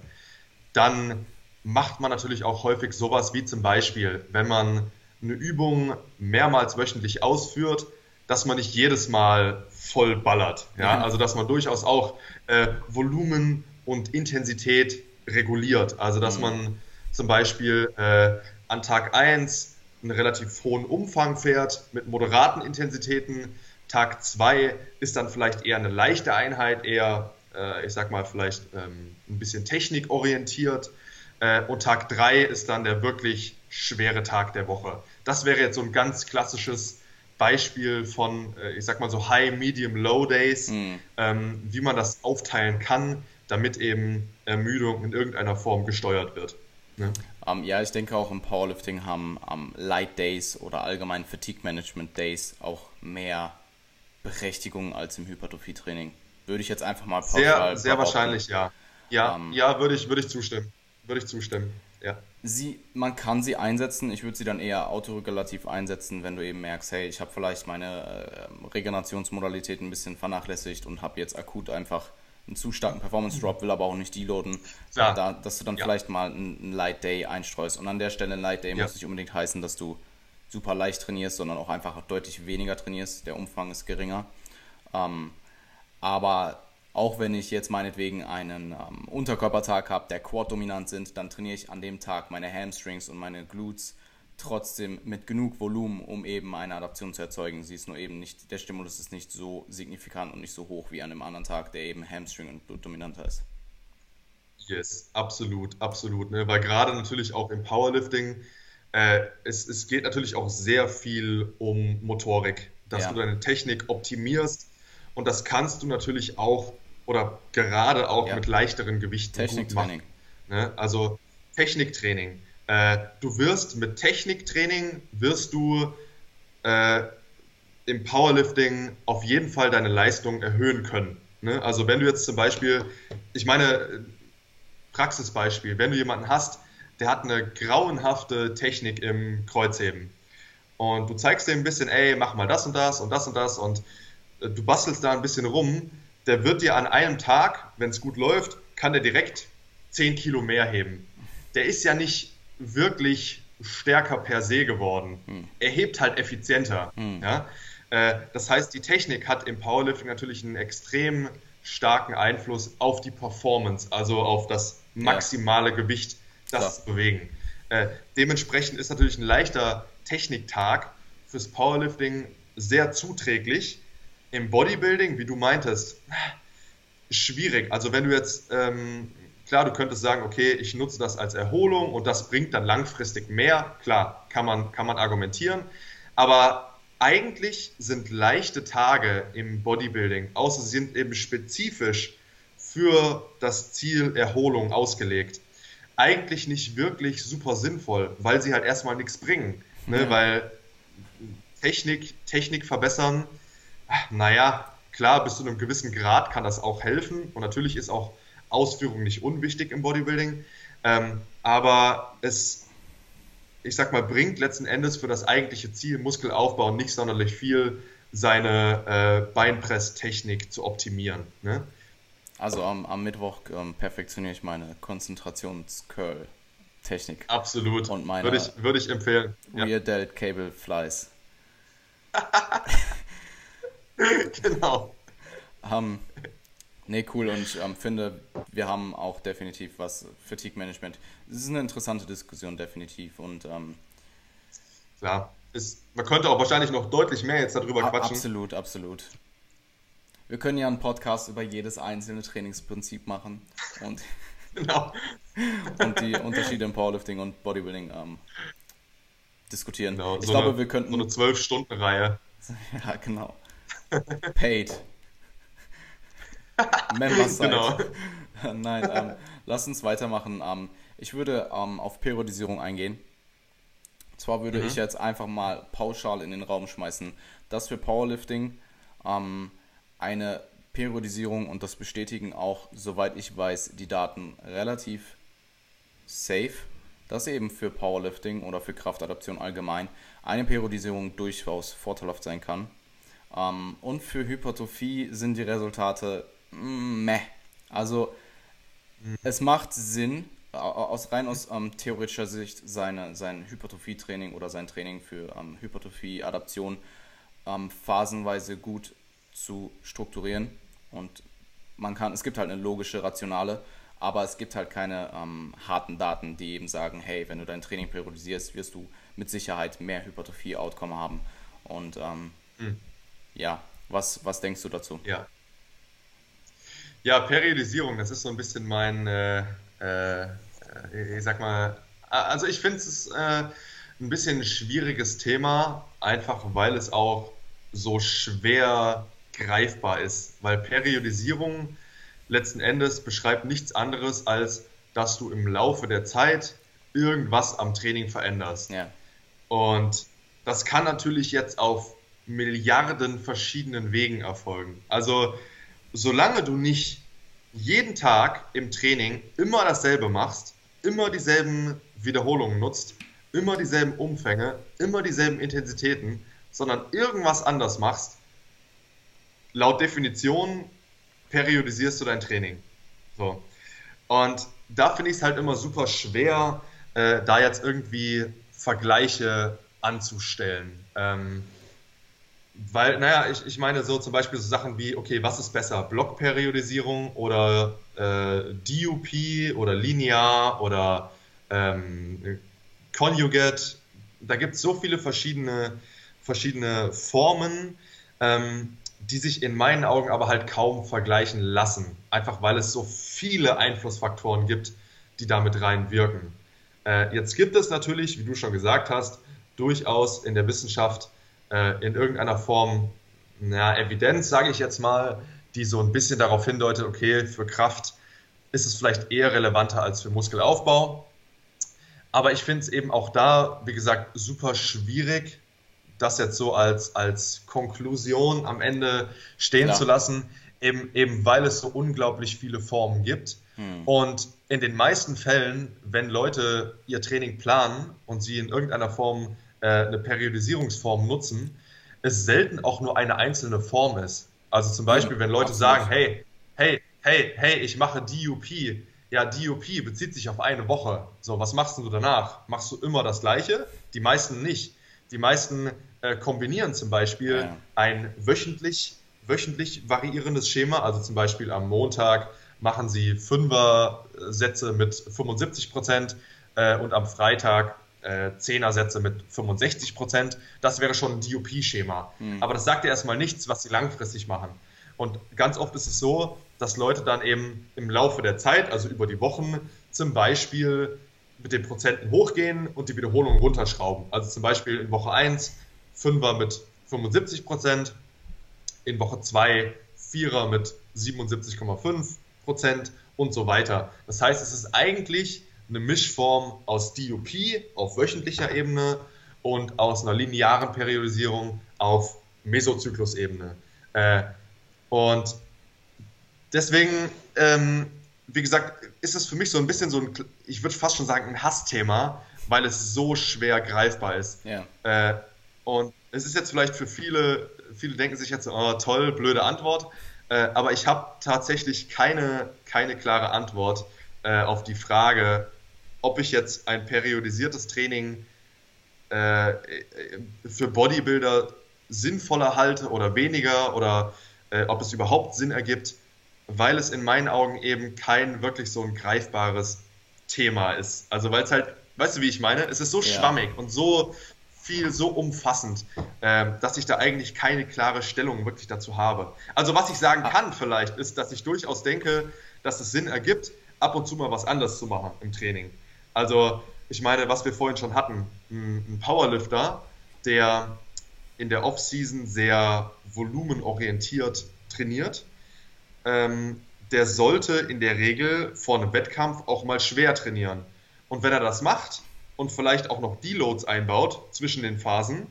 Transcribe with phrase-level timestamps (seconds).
[0.72, 1.26] dann
[1.64, 4.90] macht man natürlich auch häufig sowas wie zum Beispiel, wenn man
[5.22, 7.86] eine Übung mehrmals wöchentlich ausführt,
[8.26, 10.68] dass man nicht jedes Mal voll ballert.
[10.78, 10.96] Ja?
[10.96, 11.02] Mhm.
[11.02, 12.14] Also dass man durchaus auch
[12.46, 15.98] äh, Volumen und Intensität reguliert.
[15.98, 16.42] Also dass mhm.
[16.42, 18.34] man zum Beispiel äh,
[18.68, 23.54] an Tag 1 einen relativ hohen Umfang fährt mit moderaten Intensitäten.
[23.88, 28.62] Tag 2 ist dann vielleicht eher eine leichte Einheit, eher, äh, ich sag mal, vielleicht
[28.74, 30.90] ähm, ein bisschen technikorientiert.
[31.40, 35.02] Äh, und Tag 3 ist dann der wirklich schwere Tag der Woche.
[35.24, 37.00] Das wäre jetzt so ein ganz klassisches
[37.38, 40.98] Beispiel von, äh, ich sag mal so High, Medium, Low Days, mhm.
[41.16, 46.56] ähm, wie man das aufteilen kann, damit eben Ermüdung in irgendeiner Form gesteuert wird.
[46.96, 47.12] Ne?
[47.46, 52.16] Ähm, ja, ich denke auch im Powerlifting haben um, Light Days oder allgemein Fatigue Management
[52.16, 53.52] Days auch mehr
[54.22, 56.12] Berechtigung als im Hypertrophie-Training.
[56.46, 58.72] Würde ich jetzt einfach mal pauschal Sehr, sehr wahrscheinlich, ja.
[59.10, 60.72] Ja, ähm, ja würde ich, würde ich zustimmen.
[61.04, 62.18] Würde ich zustimmen, ja.
[62.42, 64.10] Sie, man kann sie einsetzen.
[64.10, 67.66] Ich würde sie dann eher autoregulativ einsetzen, wenn du eben merkst, hey, ich habe vielleicht
[67.68, 72.10] meine äh, Regenerationsmodalität ein bisschen vernachlässigt und habe jetzt akut einfach
[72.46, 74.58] einen zu starken Performance Drop, will aber auch nicht deloaden,
[74.94, 75.12] ja.
[75.14, 75.84] da, dass du dann ja.
[75.84, 77.78] vielleicht mal einen, Light Day einstreust.
[77.78, 78.84] Und an der Stelle ein Light Day ja.
[78.84, 79.98] muss nicht unbedingt heißen, dass du
[80.48, 83.26] super leicht trainierst, sondern auch einfach deutlich weniger trainierst.
[83.26, 84.26] Der Umfang ist geringer.
[84.94, 85.32] Ähm,
[86.00, 91.54] aber auch wenn ich jetzt meinetwegen einen ähm, Unterkörpertag habe, der Quad-dominant sind, dann trainiere
[91.54, 93.96] ich an dem Tag meine Hamstrings und meine Glutes
[94.36, 97.62] trotzdem mit genug Volumen, um eben eine Adaption zu erzeugen.
[97.62, 100.90] Sie ist nur eben nicht, der Stimulus ist nicht so signifikant und nicht so hoch
[100.90, 103.42] wie an einem anderen Tag, der eben Hamstring und Glute-dominanter ist.
[104.58, 106.30] Yes, absolut, absolut.
[106.30, 106.46] Ne?
[106.48, 108.36] Weil gerade natürlich auch im Powerlifting,
[108.92, 113.12] äh, es, es geht natürlich auch sehr viel um Motorik, dass ja.
[113.12, 114.68] du deine Technik optimierst
[115.14, 116.72] und das kannst du natürlich auch
[117.06, 118.34] oder gerade auch ja.
[118.34, 120.02] mit leichteren Gewichten Techniktraining.
[120.48, 120.72] Ne?
[120.76, 121.18] Also
[121.54, 122.42] Techniktraining.
[122.66, 125.92] Äh, du wirst mit Techniktraining wirst du
[126.64, 127.02] äh,
[127.86, 131.16] im Powerlifting auf jeden Fall deine Leistung erhöhen können.
[131.40, 131.62] Ne?
[131.62, 132.84] Also wenn du jetzt zum Beispiel,
[133.32, 134.04] ich meine,
[134.92, 136.58] Praxisbeispiel, wenn du jemanden hast,
[136.98, 140.10] der hat eine grauenhafte Technik im Kreuzheben
[140.76, 143.34] und du zeigst dem ein bisschen, ey, mach mal das und das und das und
[143.34, 143.82] das und
[144.40, 145.90] äh, du bastelst da ein bisschen rum,
[146.26, 149.46] der wird dir an einem Tag, wenn es gut läuft, kann der direkt
[149.90, 151.06] 10 Kilo mehr heben.
[151.54, 155.18] Der ist ja nicht wirklich stärker per se geworden.
[155.26, 155.48] Hm.
[155.60, 156.92] Er hebt halt effizienter.
[156.96, 157.22] Hm.
[157.22, 157.48] Ja?
[157.90, 161.28] Äh, das heißt, die Technik hat im Powerlifting natürlich einen extrem
[161.62, 165.76] starken Einfluss auf die Performance, also auf das maximale ja.
[165.76, 166.16] Gewicht,
[166.50, 167.28] das zu bewegen.
[167.68, 170.92] Äh, dementsprechend ist natürlich ein leichter Techniktag
[171.26, 173.80] fürs Powerlifting sehr zuträglich,
[174.30, 176.00] im Bodybuilding, wie du meintest,
[177.10, 177.72] schwierig.
[177.72, 179.12] Also wenn du jetzt, ähm,
[179.46, 183.30] klar, du könntest sagen, okay, ich nutze das als Erholung und das bringt dann langfristig
[183.30, 183.76] mehr.
[183.82, 185.62] Klar, kann man, kann man argumentieren.
[186.14, 192.14] Aber eigentlich sind leichte Tage im Bodybuilding, außer sie sind eben spezifisch
[192.56, 195.40] für das Ziel Erholung ausgelegt,
[195.96, 199.62] eigentlich nicht wirklich super sinnvoll, weil sie halt erstmal nichts bringen.
[199.86, 200.02] Ne?
[200.02, 200.10] Ja.
[200.10, 200.52] Weil
[201.62, 203.26] Technik, Technik verbessern,
[204.10, 208.12] naja, klar, bis zu einem gewissen Grad kann das auch helfen und natürlich ist auch
[208.48, 210.44] Ausführung nicht unwichtig im Bodybuilding,
[210.84, 212.66] ähm, aber es,
[213.62, 217.82] ich sag mal, bringt letzten Endes für das eigentliche Ziel Muskelaufbau nicht sonderlich viel,
[218.12, 221.26] seine äh, Beinpresstechnik zu optimieren.
[221.42, 221.64] Ne?
[222.38, 227.24] Also am, am Mittwoch ähm, perfektioniere ich meine Konzentrations-Curl-Technik.
[227.28, 227.88] Absolut.
[227.88, 229.34] Und meine würde ich, würde ich empfehlen.
[229.54, 229.80] Rear ja.
[229.80, 231.10] Delta Cable Flies.
[234.42, 234.94] genau.
[235.62, 235.98] Um,
[236.88, 237.28] nee, cool.
[237.28, 238.20] Und ich ähm, finde,
[238.52, 240.98] wir haben auch definitiv was Fatigue Management.
[241.30, 243.18] Es ist eine interessante Diskussion, definitiv.
[243.18, 243.74] Und ähm,
[244.98, 248.16] klar, ist, man könnte auch wahrscheinlich noch deutlich mehr jetzt darüber quatschen.
[248.16, 249.04] Absolut, absolut.
[250.28, 253.42] Wir können ja einen Podcast über jedes einzelne Trainingsprinzip machen
[253.80, 254.02] und,
[254.54, 254.92] genau.
[255.78, 258.18] und die Unterschiede im Powerlifting und Bodybuilding ähm,
[259.52, 259.96] diskutieren.
[259.96, 260.90] Genau, ich so glaube, eine, wir könnten.
[260.90, 262.18] So eine 12-Stunden-Reihe.
[262.84, 263.34] Ja, genau.
[264.34, 264.80] Paid.
[266.98, 267.48] Member Site.
[267.48, 267.78] Genau.
[268.54, 269.14] Nein, ähm,
[269.46, 270.42] lass uns weitermachen.
[270.44, 272.98] Ähm, ich würde ähm, auf Periodisierung eingehen.
[274.16, 274.66] Zwar würde mhm.
[274.66, 277.12] ich jetzt einfach mal pauschal in den Raum schmeißen,
[277.48, 278.58] dass für Powerlifting
[279.04, 279.50] ähm,
[279.98, 280.42] eine
[280.72, 285.16] Periodisierung und das bestätigen auch, soweit ich weiß, die Daten relativ
[286.06, 286.52] safe,
[287.08, 289.88] dass eben für Powerlifting oder für Kraftadaption allgemein
[290.22, 292.70] eine Periodisierung durchaus vorteilhaft sein kann.
[293.34, 297.20] Ähm, und für Hypertrophie sind die Resultate meh.
[297.68, 298.14] Also
[299.22, 305.00] es macht Sinn, aus rein aus ähm, theoretischer Sicht seine, sein Hypertrophie-Training oder sein Training
[305.00, 306.78] für ähm, Hypertrophie-Adaption
[307.44, 308.94] ähm, phasenweise gut
[309.32, 310.50] zu strukturieren.
[310.92, 311.22] Und
[311.76, 313.62] man kann, es gibt halt eine logische, rationale,
[314.00, 317.60] aber es gibt halt keine ähm, harten Daten, die eben sagen, hey, wenn du dein
[317.60, 321.20] Training periodisierst, wirst du mit Sicherheit mehr Hypertrophie-Outcome haben.
[321.64, 321.96] Und
[322.58, 322.78] mhm
[323.36, 325.00] ja, was, was denkst du dazu?
[325.04, 325.26] Ja.
[327.06, 329.44] Ja, Periodisierung, das ist so ein bisschen mein, äh,
[329.80, 330.26] äh,
[331.16, 331.76] ich sag mal,
[332.10, 333.44] also ich finde es äh,
[334.00, 337.30] ein bisschen ein schwieriges Thema, einfach weil es auch
[337.72, 340.34] so schwer greifbar ist.
[340.40, 341.76] Weil Periodisierung
[342.26, 346.56] letzten Endes beschreibt nichts anderes, als dass du im Laufe der Zeit
[346.92, 348.72] irgendwas am Training veränderst.
[348.72, 348.90] Ja.
[349.46, 350.06] Und
[350.44, 351.94] das kann natürlich jetzt auf
[352.26, 354.82] Milliarden verschiedenen Wegen erfolgen.
[354.88, 355.34] Also
[355.96, 357.02] solange du nicht
[357.52, 362.94] jeden Tag im Training immer dasselbe machst, immer dieselben Wiederholungen nutzt,
[363.32, 368.18] immer dieselben Umfänge, immer dieselben Intensitäten, sondern irgendwas anders machst,
[369.52, 370.68] laut Definition
[371.30, 372.62] periodisierst du dein Training.
[373.16, 373.42] So.
[374.08, 376.60] Und da finde ich es halt immer super schwer,
[376.94, 380.84] äh, da jetzt irgendwie Vergleiche anzustellen.
[380.94, 381.42] Ähm,
[382.72, 385.82] weil, naja, ich, ich meine so zum Beispiel so Sachen wie, okay, was ist besser,
[385.82, 391.10] Blockperiodisierung oder äh, DUP oder linear oder
[391.50, 392.38] ähm,
[392.96, 393.76] Conjugate.
[394.20, 395.72] Da gibt es so viele verschiedene,
[396.22, 397.76] verschiedene Formen,
[398.20, 401.96] ähm, die sich in meinen Augen aber halt kaum vergleichen lassen.
[402.10, 404.72] Einfach weil es so viele Einflussfaktoren gibt,
[405.20, 406.32] die damit reinwirken.
[406.86, 409.18] Äh, jetzt gibt es natürlich, wie du schon gesagt hast,
[409.56, 411.10] durchaus in der Wissenschaft
[411.50, 412.90] äh, in irgendeiner Form
[413.40, 415.22] na, Evidenz, sage ich jetzt mal,
[415.54, 417.94] die so ein bisschen darauf hindeutet, okay, für Kraft
[418.52, 421.06] ist es vielleicht eher relevanter als für Muskelaufbau.
[422.12, 425.38] Aber ich finde es eben auch da, wie gesagt, super schwierig,
[425.98, 429.74] das jetzt so als, als Konklusion am Ende stehen ja.
[429.74, 430.28] zu lassen,
[430.60, 433.36] eben, eben weil es so unglaublich viele Formen gibt.
[433.56, 433.86] Hm.
[433.86, 439.36] Und in den meisten Fällen, wenn Leute ihr Training planen und sie in irgendeiner Form
[439.60, 441.56] äh, eine Periodisierungsform nutzen,
[442.02, 444.28] es selten auch nur eine einzelne Form ist.
[444.50, 448.46] Also zum Beispiel, wenn Leute sagen, hey, hey, hey, hey, ich mache DUP.
[449.10, 451.06] Ja, DUP bezieht sich auf eine Woche.
[451.20, 452.46] So, was machst du danach?
[452.48, 453.66] Machst du immer das Gleiche?
[453.94, 454.74] Die meisten nicht.
[455.10, 457.56] Die meisten äh, kombinieren zum Beispiel ja.
[457.74, 458.96] ein wöchentlich,
[459.26, 460.80] wöchentlich variierendes Schema.
[460.80, 462.28] Also zum Beispiel am Montag
[462.60, 466.16] machen sie Fünfer-Sätze mit 75 Prozent
[466.56, 467.76] äh, und am Freitag
[468.06, 470.38] äh, Zehner-Sätze mit 65 Prozent.
[470.60, 472.12] Das wäre schon ein DUP-Schema.
[472.18, 472.42] Mhm.
[472.42, 474.50] Aber das sagt ja erstmal nichts, was sie langfristig machen.
[474.96, 478.88] Und ganz oft ist es so, dass Leute dann eben im Laufe der Zeit, also
[478.88, 479.58] über die Wochen,
[479.90, 480.98] zum Beispiel
[481.38, 484.06] mit den Prozenten hochgehen und die Wiederholung runterschrauben.
[484.10, 485.56] Also zum Beispiel in Woche 1
[485.92, 487.94] Fünfer mit 75 Prozent,
[488.84, 493.92] in Woche 2 Vierer mit 77,5 Prozent und so weiter.
[494.06, 497.28] Das heißt, es ist eigentlich eine Mischform aus DUP
[497.74, 498.98] auf wöchentlicher Ebene
[499.42, 503.56] und aus einer linearen Periodisierung auf Mesozyklusebene.
[503.92, 504.22] Äh,
[504.88, 505.34] und
[506.52, 507.86] deswegen, ähm,
[508.28, 510.12] wie gesagt, ist es für mich so ein bisschen so ein,
[510.46, 514.44] ich würde fast schon sagen, ein Hassthema, weil es so schwer greifbar ist.
[514.44, 514.64] Ja.
[514.82, 515.14] Äh,
[515.64, 519.86] und es ist jetzt vielleicht für viele, viele denken sich jetzt, oh toll, blöde Antwort,
[520.28, 523.84] äh, aber ich habe tatsächlich keine, keine klare Antwort
[524.22, 525.50] äh, auf die Frage,
[526.06, 528.24] ob ich jetzt ein periodisiertes Training
[529.08, 529.54] äh,
[530.48, 531.52] für Bodybuilder
[531.88, 534.14] sinnvoller halte oder weniger oder
[534.50, 535.94] äh, ob es überhaupt Sinn ergibt,
[536.46, 539.80] weil es in meinen Augen eben kein wirklich so ein greifbares
[540.28, 541.06] Thema ist.
[541.10, 542.64] Also weil es halt, weißt du, wie ich meine?
[542.66, 543.06] Es ist so ja.
[543.06, 544.14] schwammig und so
[544.62, 545.84] viel, so umfassend,
[546.20, 549.32] äh, dass ich da eigentlich keine klare Stellung wirklich dazu habe.
[549.56, 553.50] Also was ich sagen kann vielleicht, ist, dass ich durchaus denke, dass es Sinn ergibt,
[553.80, 555.70] ab und zu mal was anderes zu machen im Training.
[556.16, 559.84] Also ich meine, was wir vorhin schon hatten, ein Powerlifter,
[560.24, 560.78] der
[561.36, 565.26] in der Offseason sehr volumenorientiert trainiert,
[566.06, 570.64] ähm, der sollte in der Regel vor einem Wettkampf auch mal schwer trainieren.
[571.10, 572.00] Und wenn er das macht
[572.36, 575.26] und vielleicht auch noch Deloads einbaut zwischen den Phasen,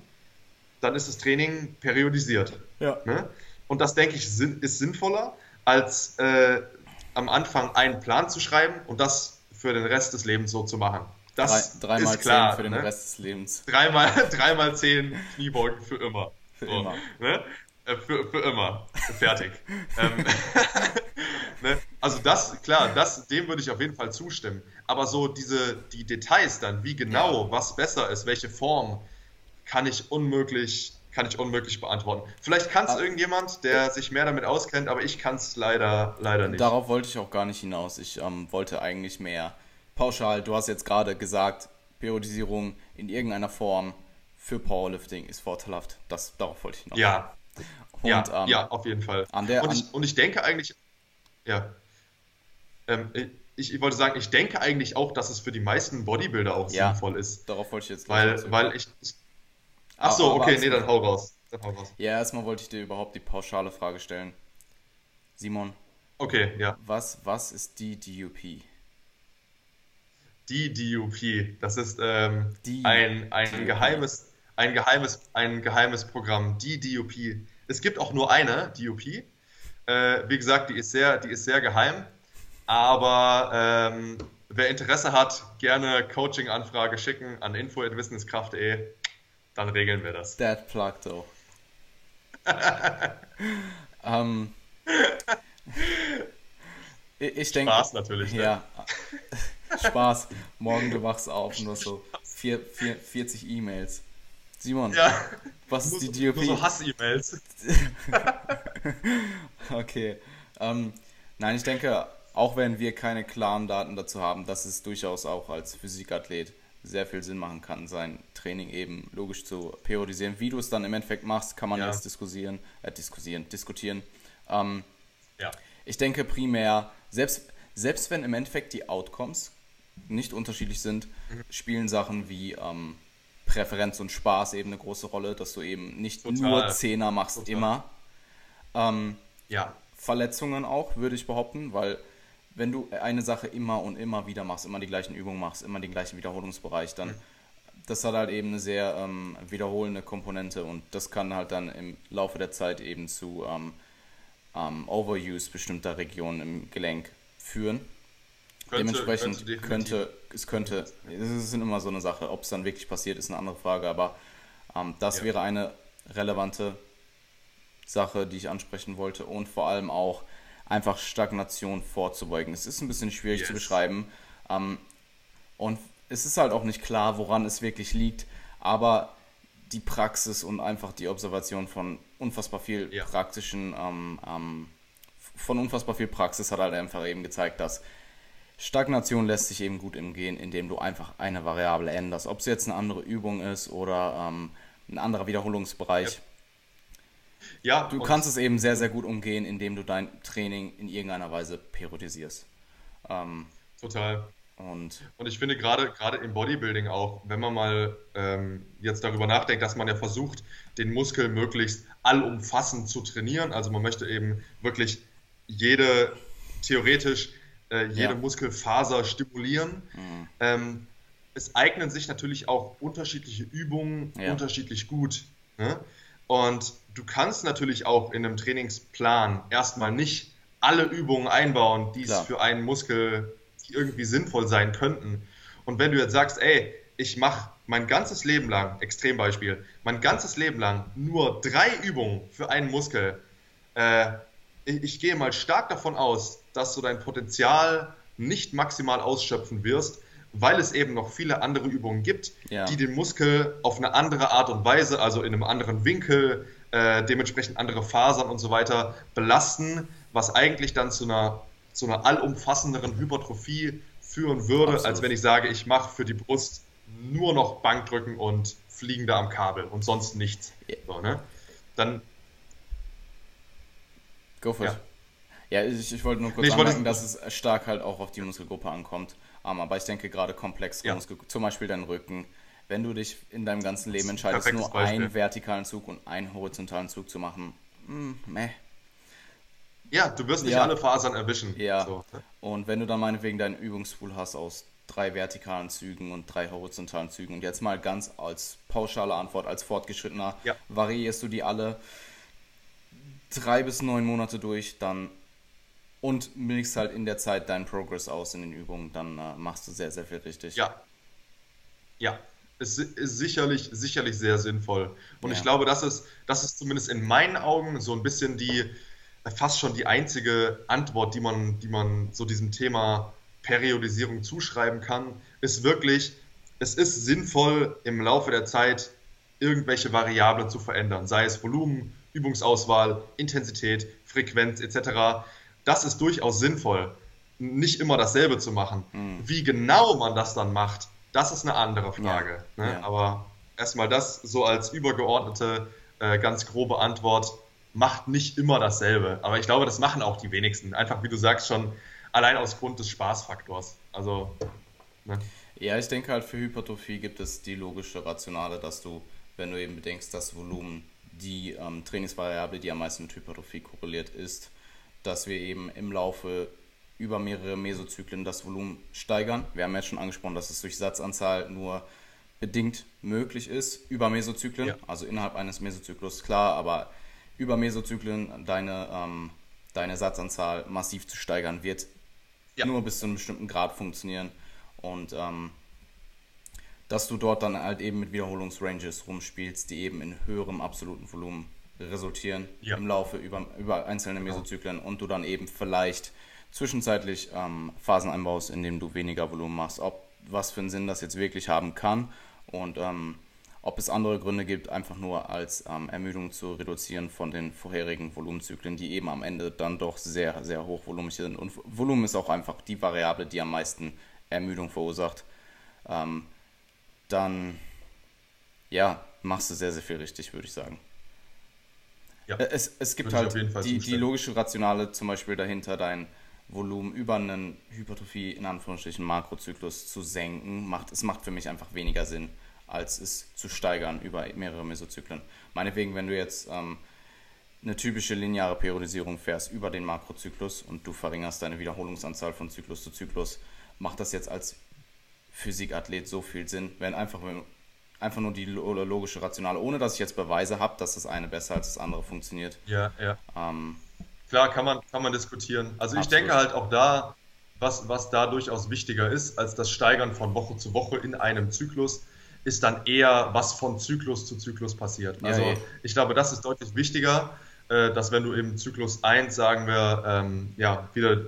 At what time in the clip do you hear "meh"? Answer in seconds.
288.25-288.49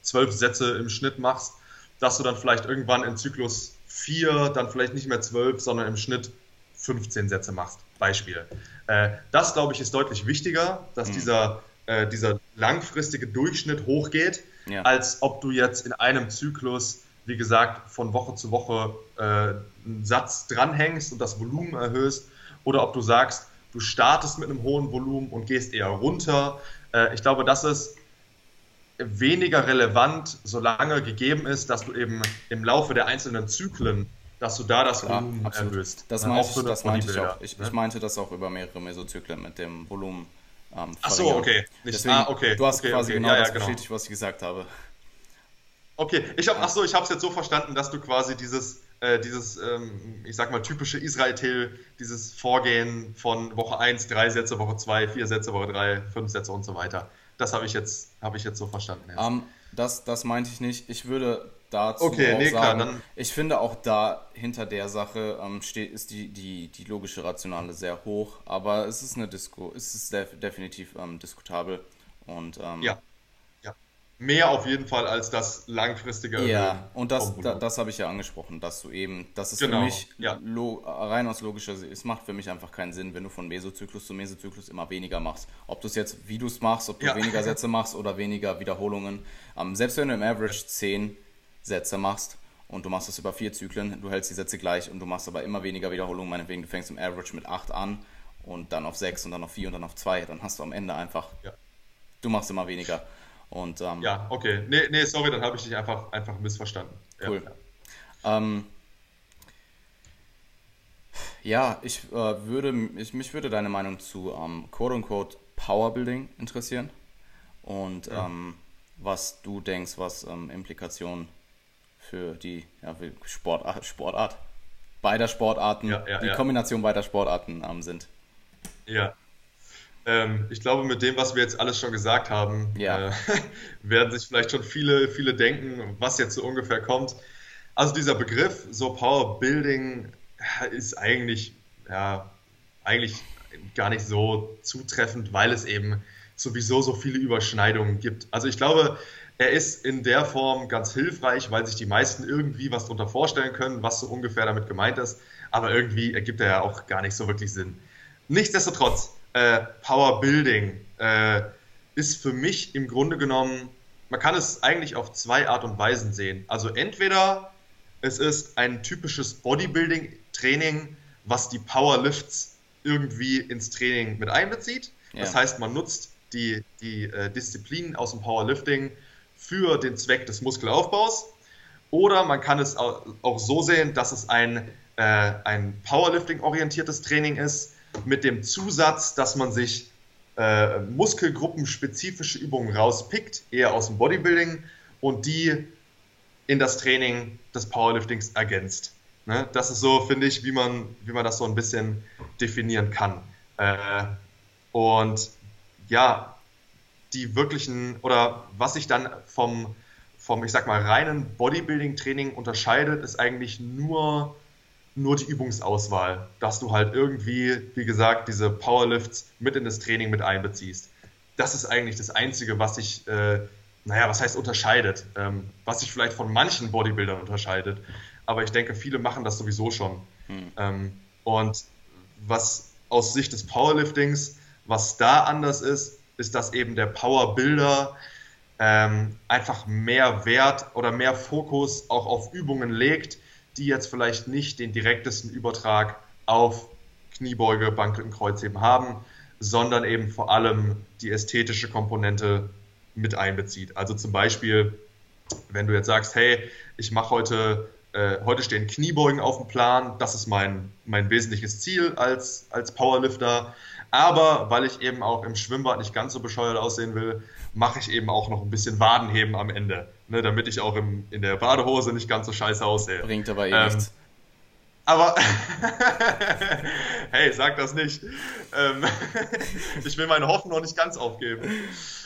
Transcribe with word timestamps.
zwölf 0.00 0.32
Sätze 0.32 0.78
im 0.78 0.88
Schnitt 0.88 1.18
machst, 1.18 1.52
dass 2.00 2.16
du 2.16 2.22
dann 2.22 2.38
vielleicht 2.38 2.64
irgendwann 2.64 3.04
in 3.04 3.18
Zyklus 3.18 3.76
4 3.88 4.52
dann 4.54 4.70
vielleicht 4.70 4.94
nicht 4.94 5.06
mehr 5.06 5.20
zwölf, 5.20 5.60
sondern 5.60 5.86
im 5.86 5.98
Schnitt 5.98 6.30
15 6.76 7.28
Sätze 7.28 7.52
machst. 7.52 7.80
Beispiel. 7.98 8.46
Äh, 8.86 9.10
das, 9.32 9.52
glaube 9.52 9.74
ich, 9.74 9.82
ist 9.82 9.92
deutlich 9.92 10.24
wichtiger, 10.24 10.88
dass 10.94 11.10
mhm. 11.10 11.12
dieser 11.12 11.62
äh, 11.86 12.06
dieser 12.06 12.40
langfristige 12.56 13.26
Durchschnitt 13.26 13.86
hochgeht, 13.86 14.42
ja. 14.66 14.82
als 14.82 15.22
ob 15.22 15.40
du 15.40 15.50
jetzt 15.50 15.86
in 15.86 15.92
einem 15.92 16.30
Zyklus, 16.30 17.02
wie 17.26 17.36
gesagt, 17.36 17.90
von 17.90 18.12
Woche 18.12 18.34
zu 18.34 18.50
Woche 18.50 18.94
äh, 19.16 19.22
einen 19.22 20.04
Satz 20.04 20.46
dranhängst 20.46 21.12
und 21.12 21.20
das 21.20 21.38
Volumen 21.40 21.74
erhöhst, 21.74 22.28
oder 22.64 22.82
ob 22.82 22.94
du 22.94 23.02
sagst, 23.02 23.48
du 23.72 23.80
startest 23.80 24.38
mit 24.38 24.48
einem 24.48 24.62
hohen 24.62 24.90
Volumen 24.90 25.28
und 25.28 25.46
gehst 25.46 25.74
eher 25.74 25.88
runter. 25.88 26.60
Äh, 26.92 27.14
ich 27.14 27.22
glaube, 27.22 27.44
das 27.44 27.64
ist 27.64 27.96
weniger 28.98 29.66
relevant, 29.66 30.38
solange 30.44 31.02
gegeben 31.02 31.46
ist, 31.46 31.68
dass 31.68 31.84
du 31.84 31.92
eben 31.94 32.22
im 32.48 32.64
Laufe 32.64 32.94
der 32.94 33.06
einzelnen 33.06 33.48
Zyklen 33.48 34.08
dass 34.40 34.56
du 34.56 34.64
da 34.64 34.84
das 34.84 35.08
Volumen 35.08 35.42
ja, 35.42 35.50
erhöhst. 35.50 36.04
Das, 36.08 36.26
meinte, 36.26 36.60
ich, 36.60 36.66
das 36.66 36.84
meinte 36.84 37.10
ich 37.10 37.18
auch. 37.18 37.40
Ich, 37.40 37.58
ne? 37.58 37.66
ich, 37.66 37.72
meinte 37.72 37.98
das 37.98 38.18
auch 38.18 38.30
über 38.30 38.50
mehrere 38.50 38.78
Mesozyklen 38.78 39.40
mit 39.40 39.58
dem 39.58 39.88
Volumen 39.88 40.26
ähm, 40.76 40.96
Ach 41.02 41.10
so, 41.10 41.36
okay. 41.36 41.64
Nicht, 41.84 41.96
Deswegen, 41.98 42.14
ah, 42.14 42.28
okay. 42.28 42.56
Du 42.56 42.66
hast 42.66 42.80
okay, 42.80 42.90
quasi 42.90 43.12
okay. 43.12 43.20
genau 43.20 43.28
ja, 43.28 43.38
das 43.38 43.48
ja, 43.48 43.54
genau. 43.54 43.66
bestätigt, 43.66 43.90
was 43.90 44.04
ich 44.04 44.08
gesagt 44.10 44.42
habe. 44.42 44.66
Okay, 45.96 46.24
ich 46.36 46.48
habe, 46.48 46.58
ach 46.60 46.68
so, 46.68 46.82
ich 46.82 46.94
habe 46.94 47.04
es 47.04 47.10
jetzt 47.10 47.20
so 47.20 47.30
verstanden, 47.30 47.74
dass 47.74 47.90
du 47.90 48.00
quasi 48.00 48.36
dieses, 48.36 48.82
äh, 49.00 49.20
dieses, 49.20 49.56
ähm, 49.58 50.24
ich 50.24 50.34
sag 50.34 50.50
mal 50.50 50.60
typische 50.60 50.98
Israel-Tail, 50.98 51.78
dieses 52.00 52.32
Vorgehen 52.32 53.14
von 53.14 53.56
Woche 53.56 53.78
1, 53.78 54.08
drei 54.08 54.28
Sätze, 54.28 54.58
Woche 54.58 54.76
2, 54.76 55.08
vier 55.08 55.26
Sätze, 55.28 55.52
Woche 55.52 55.72
3, 55.72 56.02
fünf 56.12 56.30
Sätze 56.30 56.50
und 56.50 56.64
so 56.64 56.74
weiter. 56.74 57.10
Das 57.38 57.52
habe 57.52 57.66
ich 57.66 57.72
jetzt, 57.72 58.10
habe 58.20 58.36
ich 58.36 58.44
jetzt 58.44 58.58
so 58.58 58.66
verstanden. 58.66 59.10
Um, 59.16 59.24
ähm, 59.26 59.42
das, 59.72 60.04
das 60.04 60.24
meinte 60.24 60.50
ich 60.52 60.60
nicht. 60.60 60.88
Ich 60.88 61.06
würde 61.06 61.50
dazu 61.74 62.04
okay, 62.04 62.36
nee, 62.38 62.48
sagen, 62.50 62.80
klar, 62.80 62.94
ich 63.16 63.32
finde 63.32 63.60
auch 63.60 63.74
da 63.74 64.26
hinter 64.32 64.64
der 64.64 64.88
Sache 64.88 65.38
ähm, 65.42 65.60
steht, 65.60 65.92
ist 65.92 66.10
die, 66.10 66.28
die, 66.28 66.68
die 66.68 66.84
logische 66.84 67.24
Rationale 67.24 67.72
sehr 67.72 68.04
hoch, 68.04 68.38
aber 68.46 68.86
es 68.86 69.02
ist 69.02 69.16
eine 69.16 69.28
Disco, 69.28 69.72
es 69.74 69.94
ist 69.94 70.12
def 70.12 70.38
definitiv 70.38 70.94
ähm, 70.96 71.18
diskutabel 71.18 71.84
und 72.26 72.58
ähm, 72.62 72.80
ja. 72.82 72.98
ja. 73.62 73.74
Mehr 74.18 74.50
auf 74.50 74.66
jeden 74.66 74.86
Fall 74.86 75.08
als 75.08 75.30
das 75.30 75.64
langfristige. 75.66 76.44
Ja, 76.46 76.88
und 76.94 77.10
das, 77.10 77.34
da, 77.40 77.54
das 77.56 77.76
habe 77.76 77.90
ich 77.90 77.98
ja 77.98 78.08
angesprochen, 78.08 78.60
dass 78.60 78.80
du 78.82 78.90
eben, 78.90 79.26
das 79.34 79.52
ist 79.52 79.58
genau. 79.58 79.80
für 79.80 79.84
mich 79.86 80.08
ja. 80.18 80.38
rein 80.84 81.26
aus 81.26 81.40
logischer 81.40 81.74
Sicht, 81.74 81.92
es 81.92 82.04
macht 82.04 82.24
für 82.24 82.32
mich 82.32 82.48
einfach 82.48 82.70
keinen 82.70 82.92
Sinn, 82.92 83.14
wenn 83.14 83.24
du 83.24 83.30
von 83.30 83.48
Mesozyklus 83.48 84.06
zu 84.06 84.14
Mesozyklus 84.14 84.68
immer 84.68 84.88
weniger 84.90 85.18
machst. 85.18 85.48
Ob 85.66 85.80
du 85.80 85.88
es 85.88 85.96
jetzt, 85.96 86.28
wie 86.28 86.38
du 86.38 86.46
es 86.46 86.60
machst, 86.60 86.88
ob 86.88 87.00
du 87.00 87.06
ja. 87.06 87.16
weniger 87.16 87.42
Sätze 87.42 87.66
machst 87.66 87.96
oder 87.96 88.16
weniger 88.16 88.60
Wiederholungen. 88.60 89.24
Ähm, 89.56 89.74
selbst 89.74 89.96
wenn 89.96 90.06
du 90.06 90.14
im 90.14 90.22
Average 90.22 90.68
10 90.68 91.16
Sätze 91.64 91.98
machst 91.98 92.36
und 92.68 92.84
du 92.84 92.90
machst 92.90 93.08
das 93.08 93.18
über 93.18 93.32
vier 93.32 93.52
Zyklen, 93.52 94.00
du 94.00 94.10
hältst 94.10 94.30
die 94.30 94.34
Sätze 94.34 94.58
gleich 94.58 94.90
und 94.90 95.00
du 95.00 95.06
machst 95.06 95.26
aber 95.28 95.42
immer 95.42 95.62
weniger 95.62 95.90
Wiederholungen, 95.90 96.28
meinetwegen 96.28 96.62
du 96.62 96.68
fängst 96.68 96.90
im 96.90 96.98
Average 96.98 97.34
mit 97.34 97.46
8 97.46 97.72
an 97.72 98.04
und 98.44 98.72
dann 98.72 98.84
auf 98.84 98.96
6 98.96 99.24
und 99.24 99.30
dann 99.30 99.42
auf 99.42 99.52
4 99.52 99.68
und 99.68 99.72
dann 99.72 99.84
auf 99.84 99.94
2, 99.94 100.26
dann 100.26 100.42
hast 100.42 100.58
du 100.58 100.62
am 100.62 100.72
Ende 100.72 100.94
einfach, 100.94 101.28
ja. 101.42 101.52
du 102.20 102.28
machst 102.28 102.50
immer 102.50 102.66
weniger. 102.66 103.04
Und, 103.48 103.80
ähm, 103.80 104.02
ja, 104.02 104.26
okay. 104.30 104.64
Nee, 104.68 104.88
nee 104.90 105.04
sorry, 105.04 105.30
dann 105.30 105.40
habe 105.40 105.56
ich 105.56 105.64
dich 105.64 105.76
einfach, 105.76 106.12
einfach 106.12 106.38
missverstanden. 106.38 106.94
Cool. 107.26 107.42
Ja, 108.24 108.36
ähm, 108.36 108.66
ja 111.42 111.78
ich 111.82 112.04
äh, 112.12 112.46
würde, 112.46 112.74
ich, 112.96 113.14
mich 113.14 113.32
würde 113.32 113.48
deine 113.48 113.70
Meinung 113.70 114.00
zu 114.00 114.34
ähm, 114.36 114.68
quote-unquote 114.70 115.38
Powerbuilding 115.56 116.28
interessieren 116.38 116.90
und 117.62 118.06
ja. 118.06 118.26
ähm, 118.26 118.54
was 118.96 119.40
du 119.42 119.60
denkst, 119.60 119.92
was 119.96 120.24
ähm, 120.24 120.50
Implikationen 120.50 121.28
für 122.10 122.34
die 122.34 122.64
ja, 122.82 122.94
Sportart, 123.24 123.84
Sportart 123.84 124.36
beider 125.04 125.28
Sportarten, 125.28 125.90
ja, 125.90 126.04
ja, 126.08 126.18
die 126.18 126.30
Kombination 126.30 126.82
beider 126.82 127.02
Sportarten 127.02 127.62
ähm, 127.68 127.82
sind. 127.82 128.08
Ja. 128.86 129.14
Ähm, 130.06 130.46
ich 130.50 130.60
glaube, 130.60 130.84
mit 130.84 131.02
dem, 131.02 131.16
was 131.16 131.34
wir 131.34 131.42
jetzt 131.42 131.60
alles 131.60 131.78
schon 131.78 131.92
gesagt 131.92 132.30
haben, 132.30 132.74
äh, 132.76 133.10
werden 133.82 134.10
sich 134.10 134.26
vielleicht 134.26 134.50
schon 134.50 134.62
viele, 134.62 135.08
viele 135.08 135.34
denken, 135.34 135.96
was 135.98 136.18
jetzt 136.18 136.34
so 136.34 136.42
ungefähr 136.42 136.80
kommt. 136.80 137.14
Also 137.74 137.94
dieser 137.94 138.14
Begriff, 138.14 138.66
so 138.70 138.94
Power 138.94 139.40
Building, 139.40 140.12
ist 140.70 140.94
eigentlich, 140.94 141.52
ja, 141.88 142.30
eigentlich 142.82 143.22
gar 143.74 143.90
nicht 143.90 144.04
so 144.06 144.56
zutreffend, 144.62 145.32
weil 145.32 145.52
es 145.52 145.64
eben 145.64 146.02
sowieso 146.36 146.82
so 146.82 146.94
viele 146.94 147.18
Überschneidungen 147.18 148.00
gibt. 148.00 148.26
Also 148.30 148.48
ich 148.48 148.56
glaube, 148.56 148.98
er 149.38 149.50
ist 149.50 149.84
in 149.84 150.02
der 150.02 150.24
Form 150.24 150.68
ganz 150.68 150.94
hilfreich, 150.94 151.50
weil 151.50 151.66
sich 151.66 151.76
die 151.76 151.86
meisten 151.86 152.24
irgendwie 152.28 152.70
was 152.70 152.84
darunter 152.84 153.08
vorstellen 153.08 153.52
können, 153.52 153.82
was 153.82 154.00
so 154.00 154.06
ungefähr 154.06 154.46
damit 154.46 154.68
gemeint 154.68 154.98
ist. 154.98 155.20
Aber 155.50 155.72
irgendwie 155.72 156.14
ergibt 156.14 156.40
er 156.40 156.46
ja 156.46 156.60
auch 156.62 156.86
gar 156.86 157.02
nicht 157.02 157.14
so 157.14 157.26
wirklich 157.26 157.52
Sinn. 157.52 157.76
Nichtsdestotrotz, 158.28 159.10
äh, 159.32 159.60
Power 159.82 160.20
Building 160.20 160.80
äh, 160.98 161.42
ist 161.94 162.22
für 162.22 162.32
mich 162.32 162.74
im 162.74 162.86
Grunde 162.86 163.18
genommen, 163.18 163.68
man 164.08 164.20
kann 164.20 164.34
es 164.34 164.62
eigentlich 164.62 164.94
auf 164.96 165.12
zwei 165.12 165.48
Art 165.48 165.64
und 165.64 165.78
Weisen 165.78 166.12
sehen. 166.12 166.44
Also 166.46 166.68
entweder 166.68 167.52
es 168.00 168.18
ist 168.18 168.56
ein 168.58 168.82
typisches 168.82 169.34
Bodybuilding-Training, 169.34 170.96
was 171.24 171.48
die 171.48 171.58
Powerlifts 171.58 172.56
irgendwie 172.84 173.38
ins 173.38 173.70
Training 173.70 174.18
mit 174.18 174.28
einbezieht. 174.28 174.92
Ja. 175.12 175.20
Das 175.20 175.34
heißt, 175.34 175.58
man 175.58 175.72
nutzt 175.72 176.12
die, 176.32 176.62
die 176.80 177.04
äh, 177.04 177.30
Disziplinen 177.30 177.96
aus 177.96 178.10
dem 178.10 178.20
Powerlifting 178.20 178.90
für 179.54 179.78
den 179.78 179.96
Zweck 179.96 180.26
des 180.26 180.42
Muskelaufbaus. 180.42 181.26
Oder 181.90 182.24
man 182.24 182.40
kann 182.40 182.58
es 182.58 182.76
auch 182.76 183.38
so 183.38 183.62
sehen, 183.62 183.94
dass 183.94 184.10
es 184.10 184.28
ein, 184.28 184.68
äh, 184.96 185.02
ein 185.44 185.80
Powerlifting-orientiertes 185.84 187.02
Training 187.02 187.36
ist, 187.36 187.74
mit 188.04 188.24
dem 188.24 188.42
Zusatz, 188.42 189.14
dass 189.14 189.36
man 189.36 189.52
sich 189.52 189.90
äh, 190.36 190.80
muskelgruppenspezifische 190.80 192.38
Übungen 192.38 192.76
rauspickt, 192.76 193.44
eher 193.52 193.72
aus 193.72 193.86
dem 193.86 193.98
Bodybuilding, 193.98 194.64
und 195.00 195.26
die 195.26 195.68
in 196.48 196.58
das 196.58 196.78
Training 196.78 197.38
des 197.54 197.66
Powerliftings 197.66 198.30
ergänzt. 198.30 198.92
Ne? 199.26 199.48
Das 199.52 199.70
ist 199.70 199.80
so, 199.80 200.00
finde 200.00 200.26
ich, 200.26 200.42
wie 200.42 200.52
man, 200.52 200.96
wie 201.04 201.12
man 201.12 201.24
das 201.24 201.38
so 201.38 201.44
ein 201.44 201.54
bisschen 201.54 202.02
definieren 202.40 202.90
kann. 202.90 203.22
Äh, 203.58 204.04
und 204.72 205.30
ja, 205.88 206.33
die 207.14 207.34
wirklichen, 207.34 207.96
oder 208.02 208.44
was 208.58 208.74
sich 208.74 208.86
dann 208.86 209.08
vom, 209.26 209.74
vom, 210.18 210.44
ich 210.44 210.52
sag 210.52 210.66
mal, 210.66 210.82
reinen 210.82 211.36
Bodybuilding-Training 211.36 212.34
unterscheidet, 212.34 213.02
ist 213.04 213.18
eigentlich 213.18 213.60
nur 213.60 214.36
nur 214.94 215.16
die 215.16 215.24
Übungsauswahl, 215.24 216.28
dass 216.38 216.60
du 216.60 216.70
halt 216.70 216.94
irgendwie, 216.94 217.60
wie 217.74 217.84
gesagt, 217.84 218.28
diese 218.28 218.50
Powerlifts 218.50 219.28
mit 219.40 219.56
in 219.56 219.64
das 219.64 219.80
Training 219.80 220.10
mit 220.10 220.22
einbeziehst. 220.22 220.90
Das 221.36 221.54
ist 221.54 221.66
eigentlich 221.66 221.96
das 221.96 222.10
Einzige, 222.10 222.58
was 222.58 222.76
sich, 222.76 223.06
äh, 223.08 223.40
naja, 223.84 224.08
was 224.08 224.20
heißt 224.20 224.36
unterscheidet, 224.36 225.04
ähm, 225.16 225.50
was 225.64 225.80
sich 225.80 225.90
vielleicht 225.90 226.12
von 226.12 226.32
manchen 226.32 226.70
Bodybuildern 226.70 227.20
unterscheidet. 227.20 227.78
Aber 228.24 228.44
ich 228.44 228.50
denke, 228.50 228.74
viele 228.74 228.98
machen 228.98 229.24
das 229.24 229.36
sowieso 229.36 229.70
schon. 229.72 230.00
Hm. 230.28 230.52
Ähm, 230.56 230.92
und 231.24 231.64
was 232.26 232.70
aus 232.88 233.12
Sicht 233.12 233.32
des 233.32 233.46
Powerliftings, 233.46 234.36
was 234.66 234.96
da 234.96 235.24
anders 235.24 235.60
ist, 235.60 235.98
ist, 236.16 236.34
dass 236.34 236.52
eben 236.52 236.74
der 236.74 236.86
Powerbuilder 236.86 237.96
ähm, 238.58 239.16
einfach 239.28 239.66
mehr 239.66 240.24
Wert 240.24 240.66
oder 240.74 240.92
mehr 240.92 241.14
Fokus 241.14 241.90
auch 241.90 242.06
auf 242.06 242.32
Übungen 242.32 242.70
legt, 242.70 243.18
die 243.56 243.66
jetzt 243.66 243.86
vielleicht 243.86 244.28
nicht 244.28 244.58
den 244.58 244.72
direktesten 244.72 245.30
Übertrag 245.30 245.96
auf 246.26 246.68
Kniebeuge, 247.16 247.70
Bankdrücken, 247.70 248.10
Kreuzheben 248.10 248.60
haben, 248.60 249.04
sondern 249.40 249.84
eben 249.84 250.08
vor 250.08 250.30
allem 250.30 250.76
die 251.00 251.10
ästhetische 251.10 251.68
Komponente 251.68 252.50
mit 252.94 253.14
einbezieht. 253.14 253.76
Also 253.76 253.94
zum 253.94 254.12
Beispiel, 254.12 254.78
wenn 255.50 255.66
du 255.66 255.74
jetzt 255.74 255.86
sagst, 255.86 256.14
hey, 256.14 256.50
ich 256.76 256.92
mache 256.92 257.10
heute, 257.10 257.68
äh, 257.92 258.18
heute 258.24 258.42
stehen 258.42 258.66
Kniebeugen 258.66 259.20
auf 259.20 259.38
dem 259.38 259.48
Plan, 259.48 259.98
das 259.98 260.14
ist 260.14 260.26
mein, 260.26 260.72
mein 260.84 261.10
wesentliches 261.10 261.60
Ziel 261.60 261.92
als, 261.96 262.46
als 262.50 262.72
Powerlifter, 262.72 263.54
aber 263.94 264.50
weil 264.50 264.64
ich 264.64 264.80
eben 264.80 265.04
auch 265.04 265.22
im 265.22 265.36
Schwimmbad 265.36 265.78
nicht 265.78 265.94
ganz 265.94 266.12
so 266.12 266.20
bescheuert 266.20 266.56
aussehen 266.56 266.96
will, 266.96 267.22
mache 267.52 267.78
ich 267.78 267.88
eben 267.90 268.10
auch 268.10 268.28
noch 268.28 268.42
ein 268.42 268.50
bisschen 268.50 268.80
Wadenheben 268.80 269.36
am 269.36 269.50
Ende, 269.50 269.88
ne, 270.08 270.20
damit 270.20 270.48
ich 270.48 270.58
auch 270.58 270.74
im, 270.74 271.06
in 271.10 271.22
der 271.22 271.36
Badehose 271.36 271.92
nicht 271.92 272.08
ganz 272.08 272.26
so 272.26 272.32
scheiße 272.32 272.64
aussehe. 272.66 273.00
Bringt 273.00 273.28
aber 273.28 273.46
eh 273.46 273.52
ähm, 273.52 273.64
nichts. 273.66 273.92
Aber, 274.84 275.14
hey, 277.12 277.32
sag 277.32 277.56
das 277.56 277.72
nicht. 277.72 278.02
Ähm, 278.54 278.84
ich 279.84 279.96
will 279.96 280.08
meine 280.08 280.26
Hoffnung 280.26 280.54
noch 280.54 280.60
nicht 280.60 280.76
ganz 280.76 280.96
aufgeben. 280.96 281.48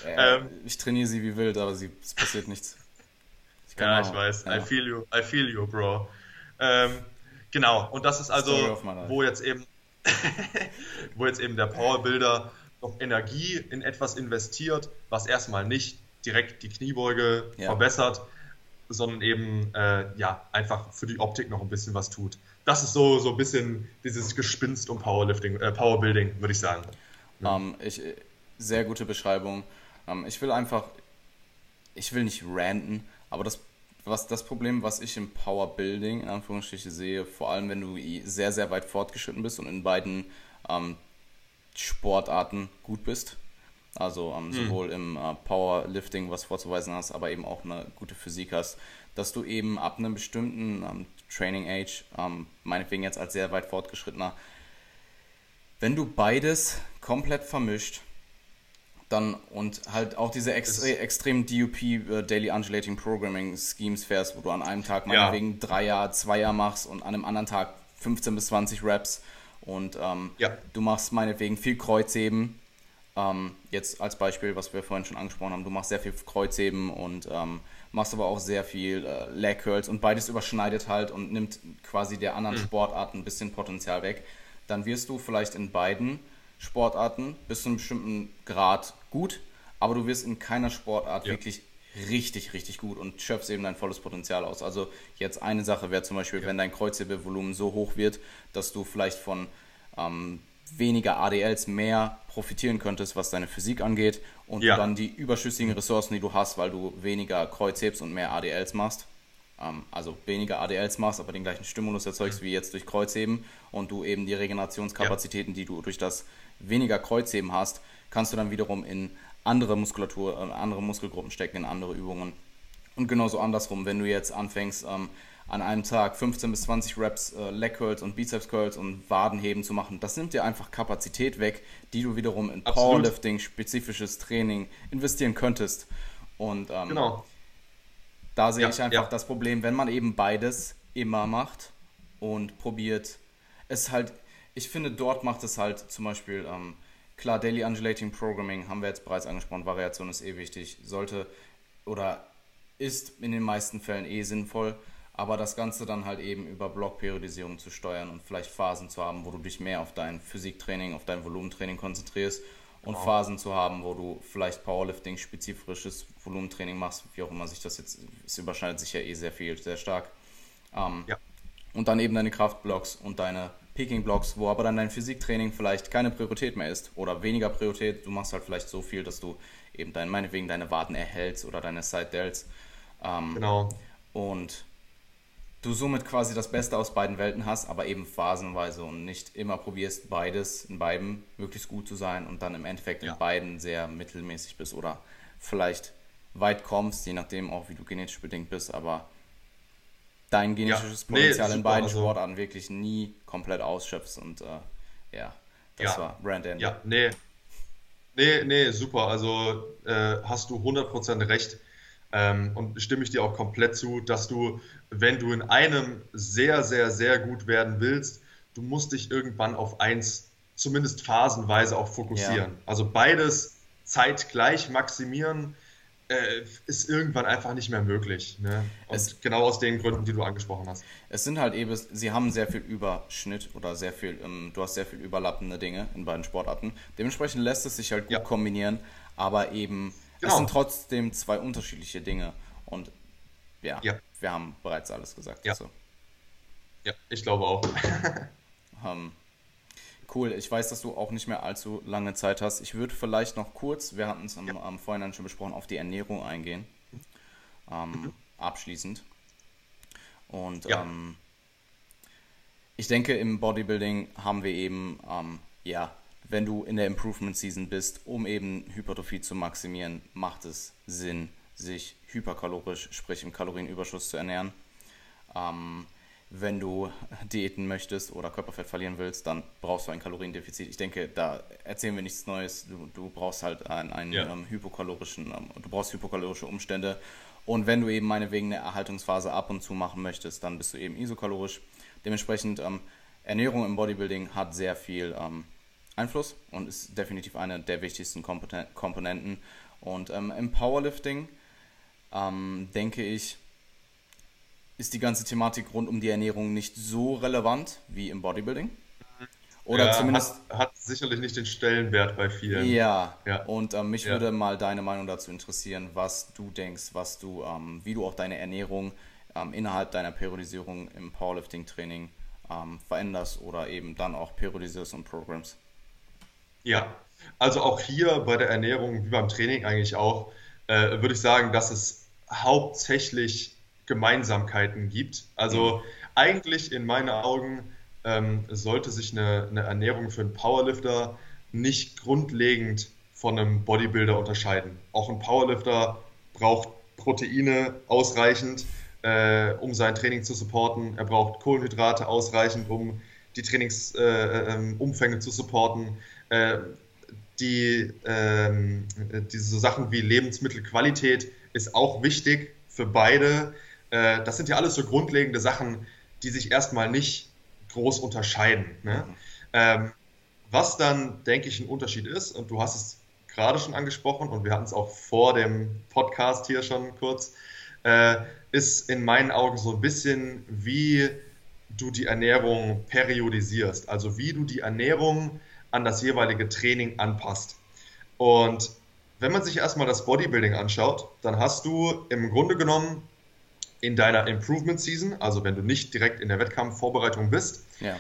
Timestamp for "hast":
46.95-47.13, 48.53-48.79, 106.33-106.59, 117.53-117.81, 187.47-187.71, 210.25-210.51, 230.69-230.85, 234.63-234.75, 252.41-252.61, 372.61-372.75, 391.39-391.65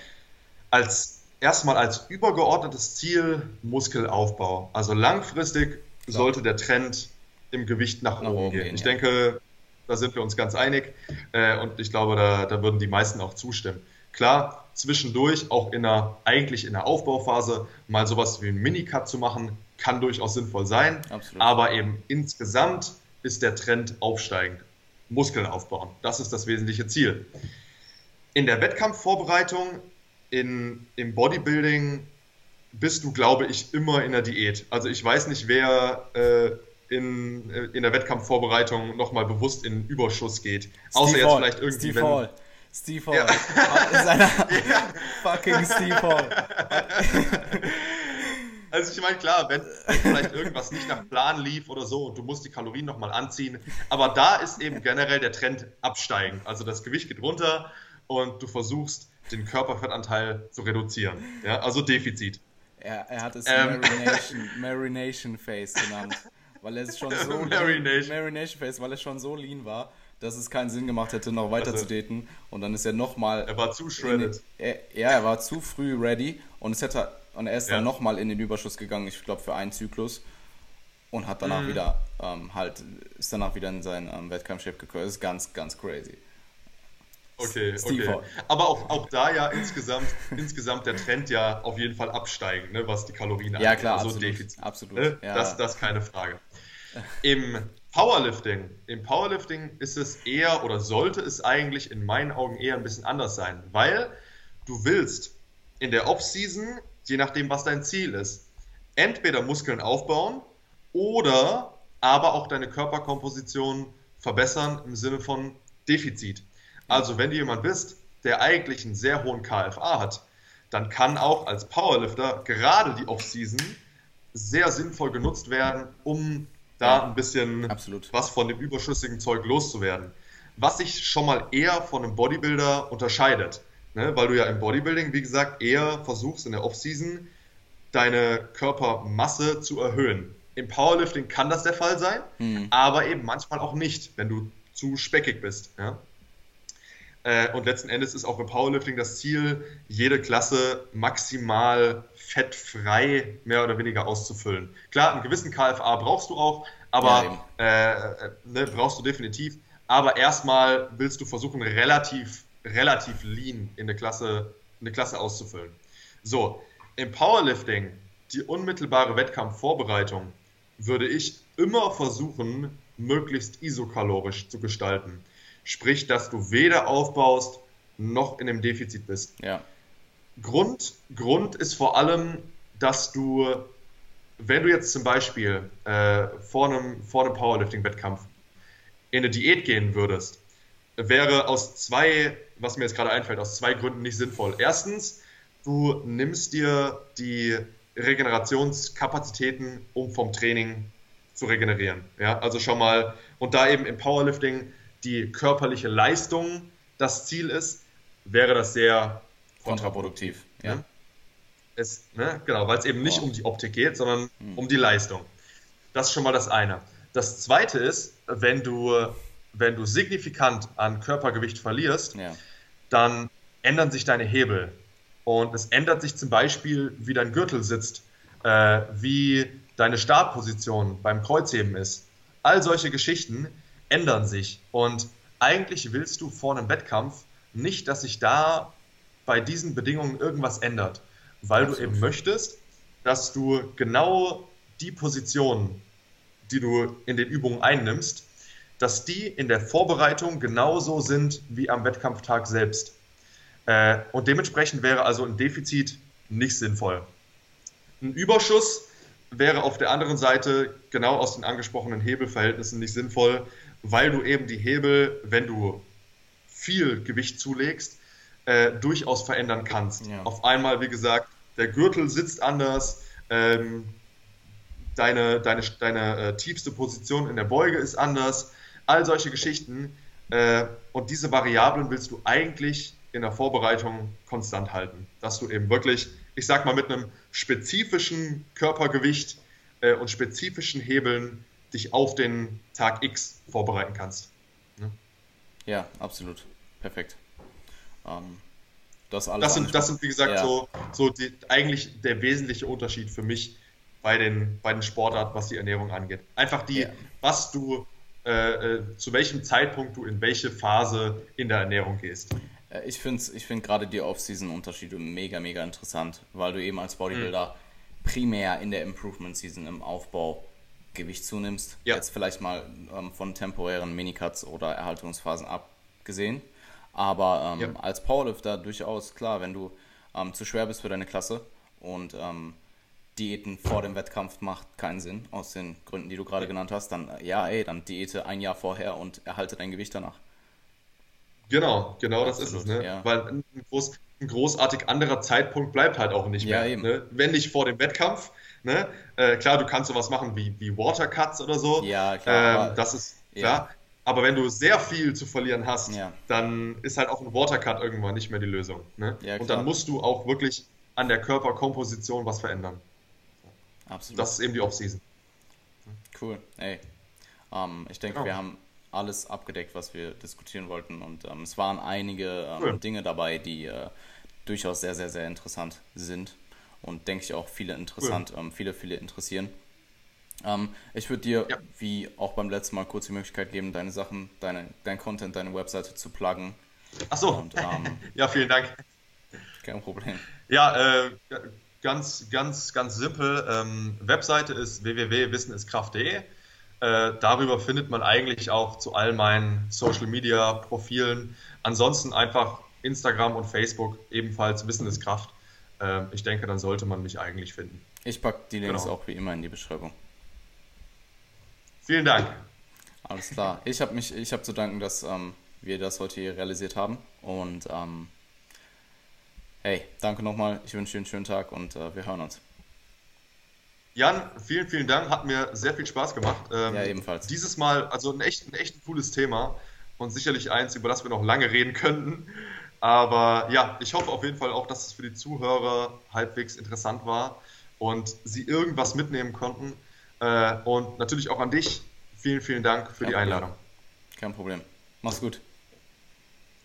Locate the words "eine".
163.84-163.96, 164.80-164.92, 189.18-189.30, 216.48-216.80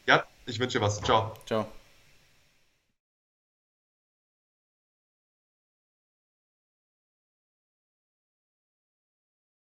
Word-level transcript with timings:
Ja, 0.07 0.23
ich 0.45 0.59
wünsche 0.59 0.79
dir 0.79 0.85
was. 0.85 1.01
Ciao. 1.01 1.33
Ciao. 1.45 1.67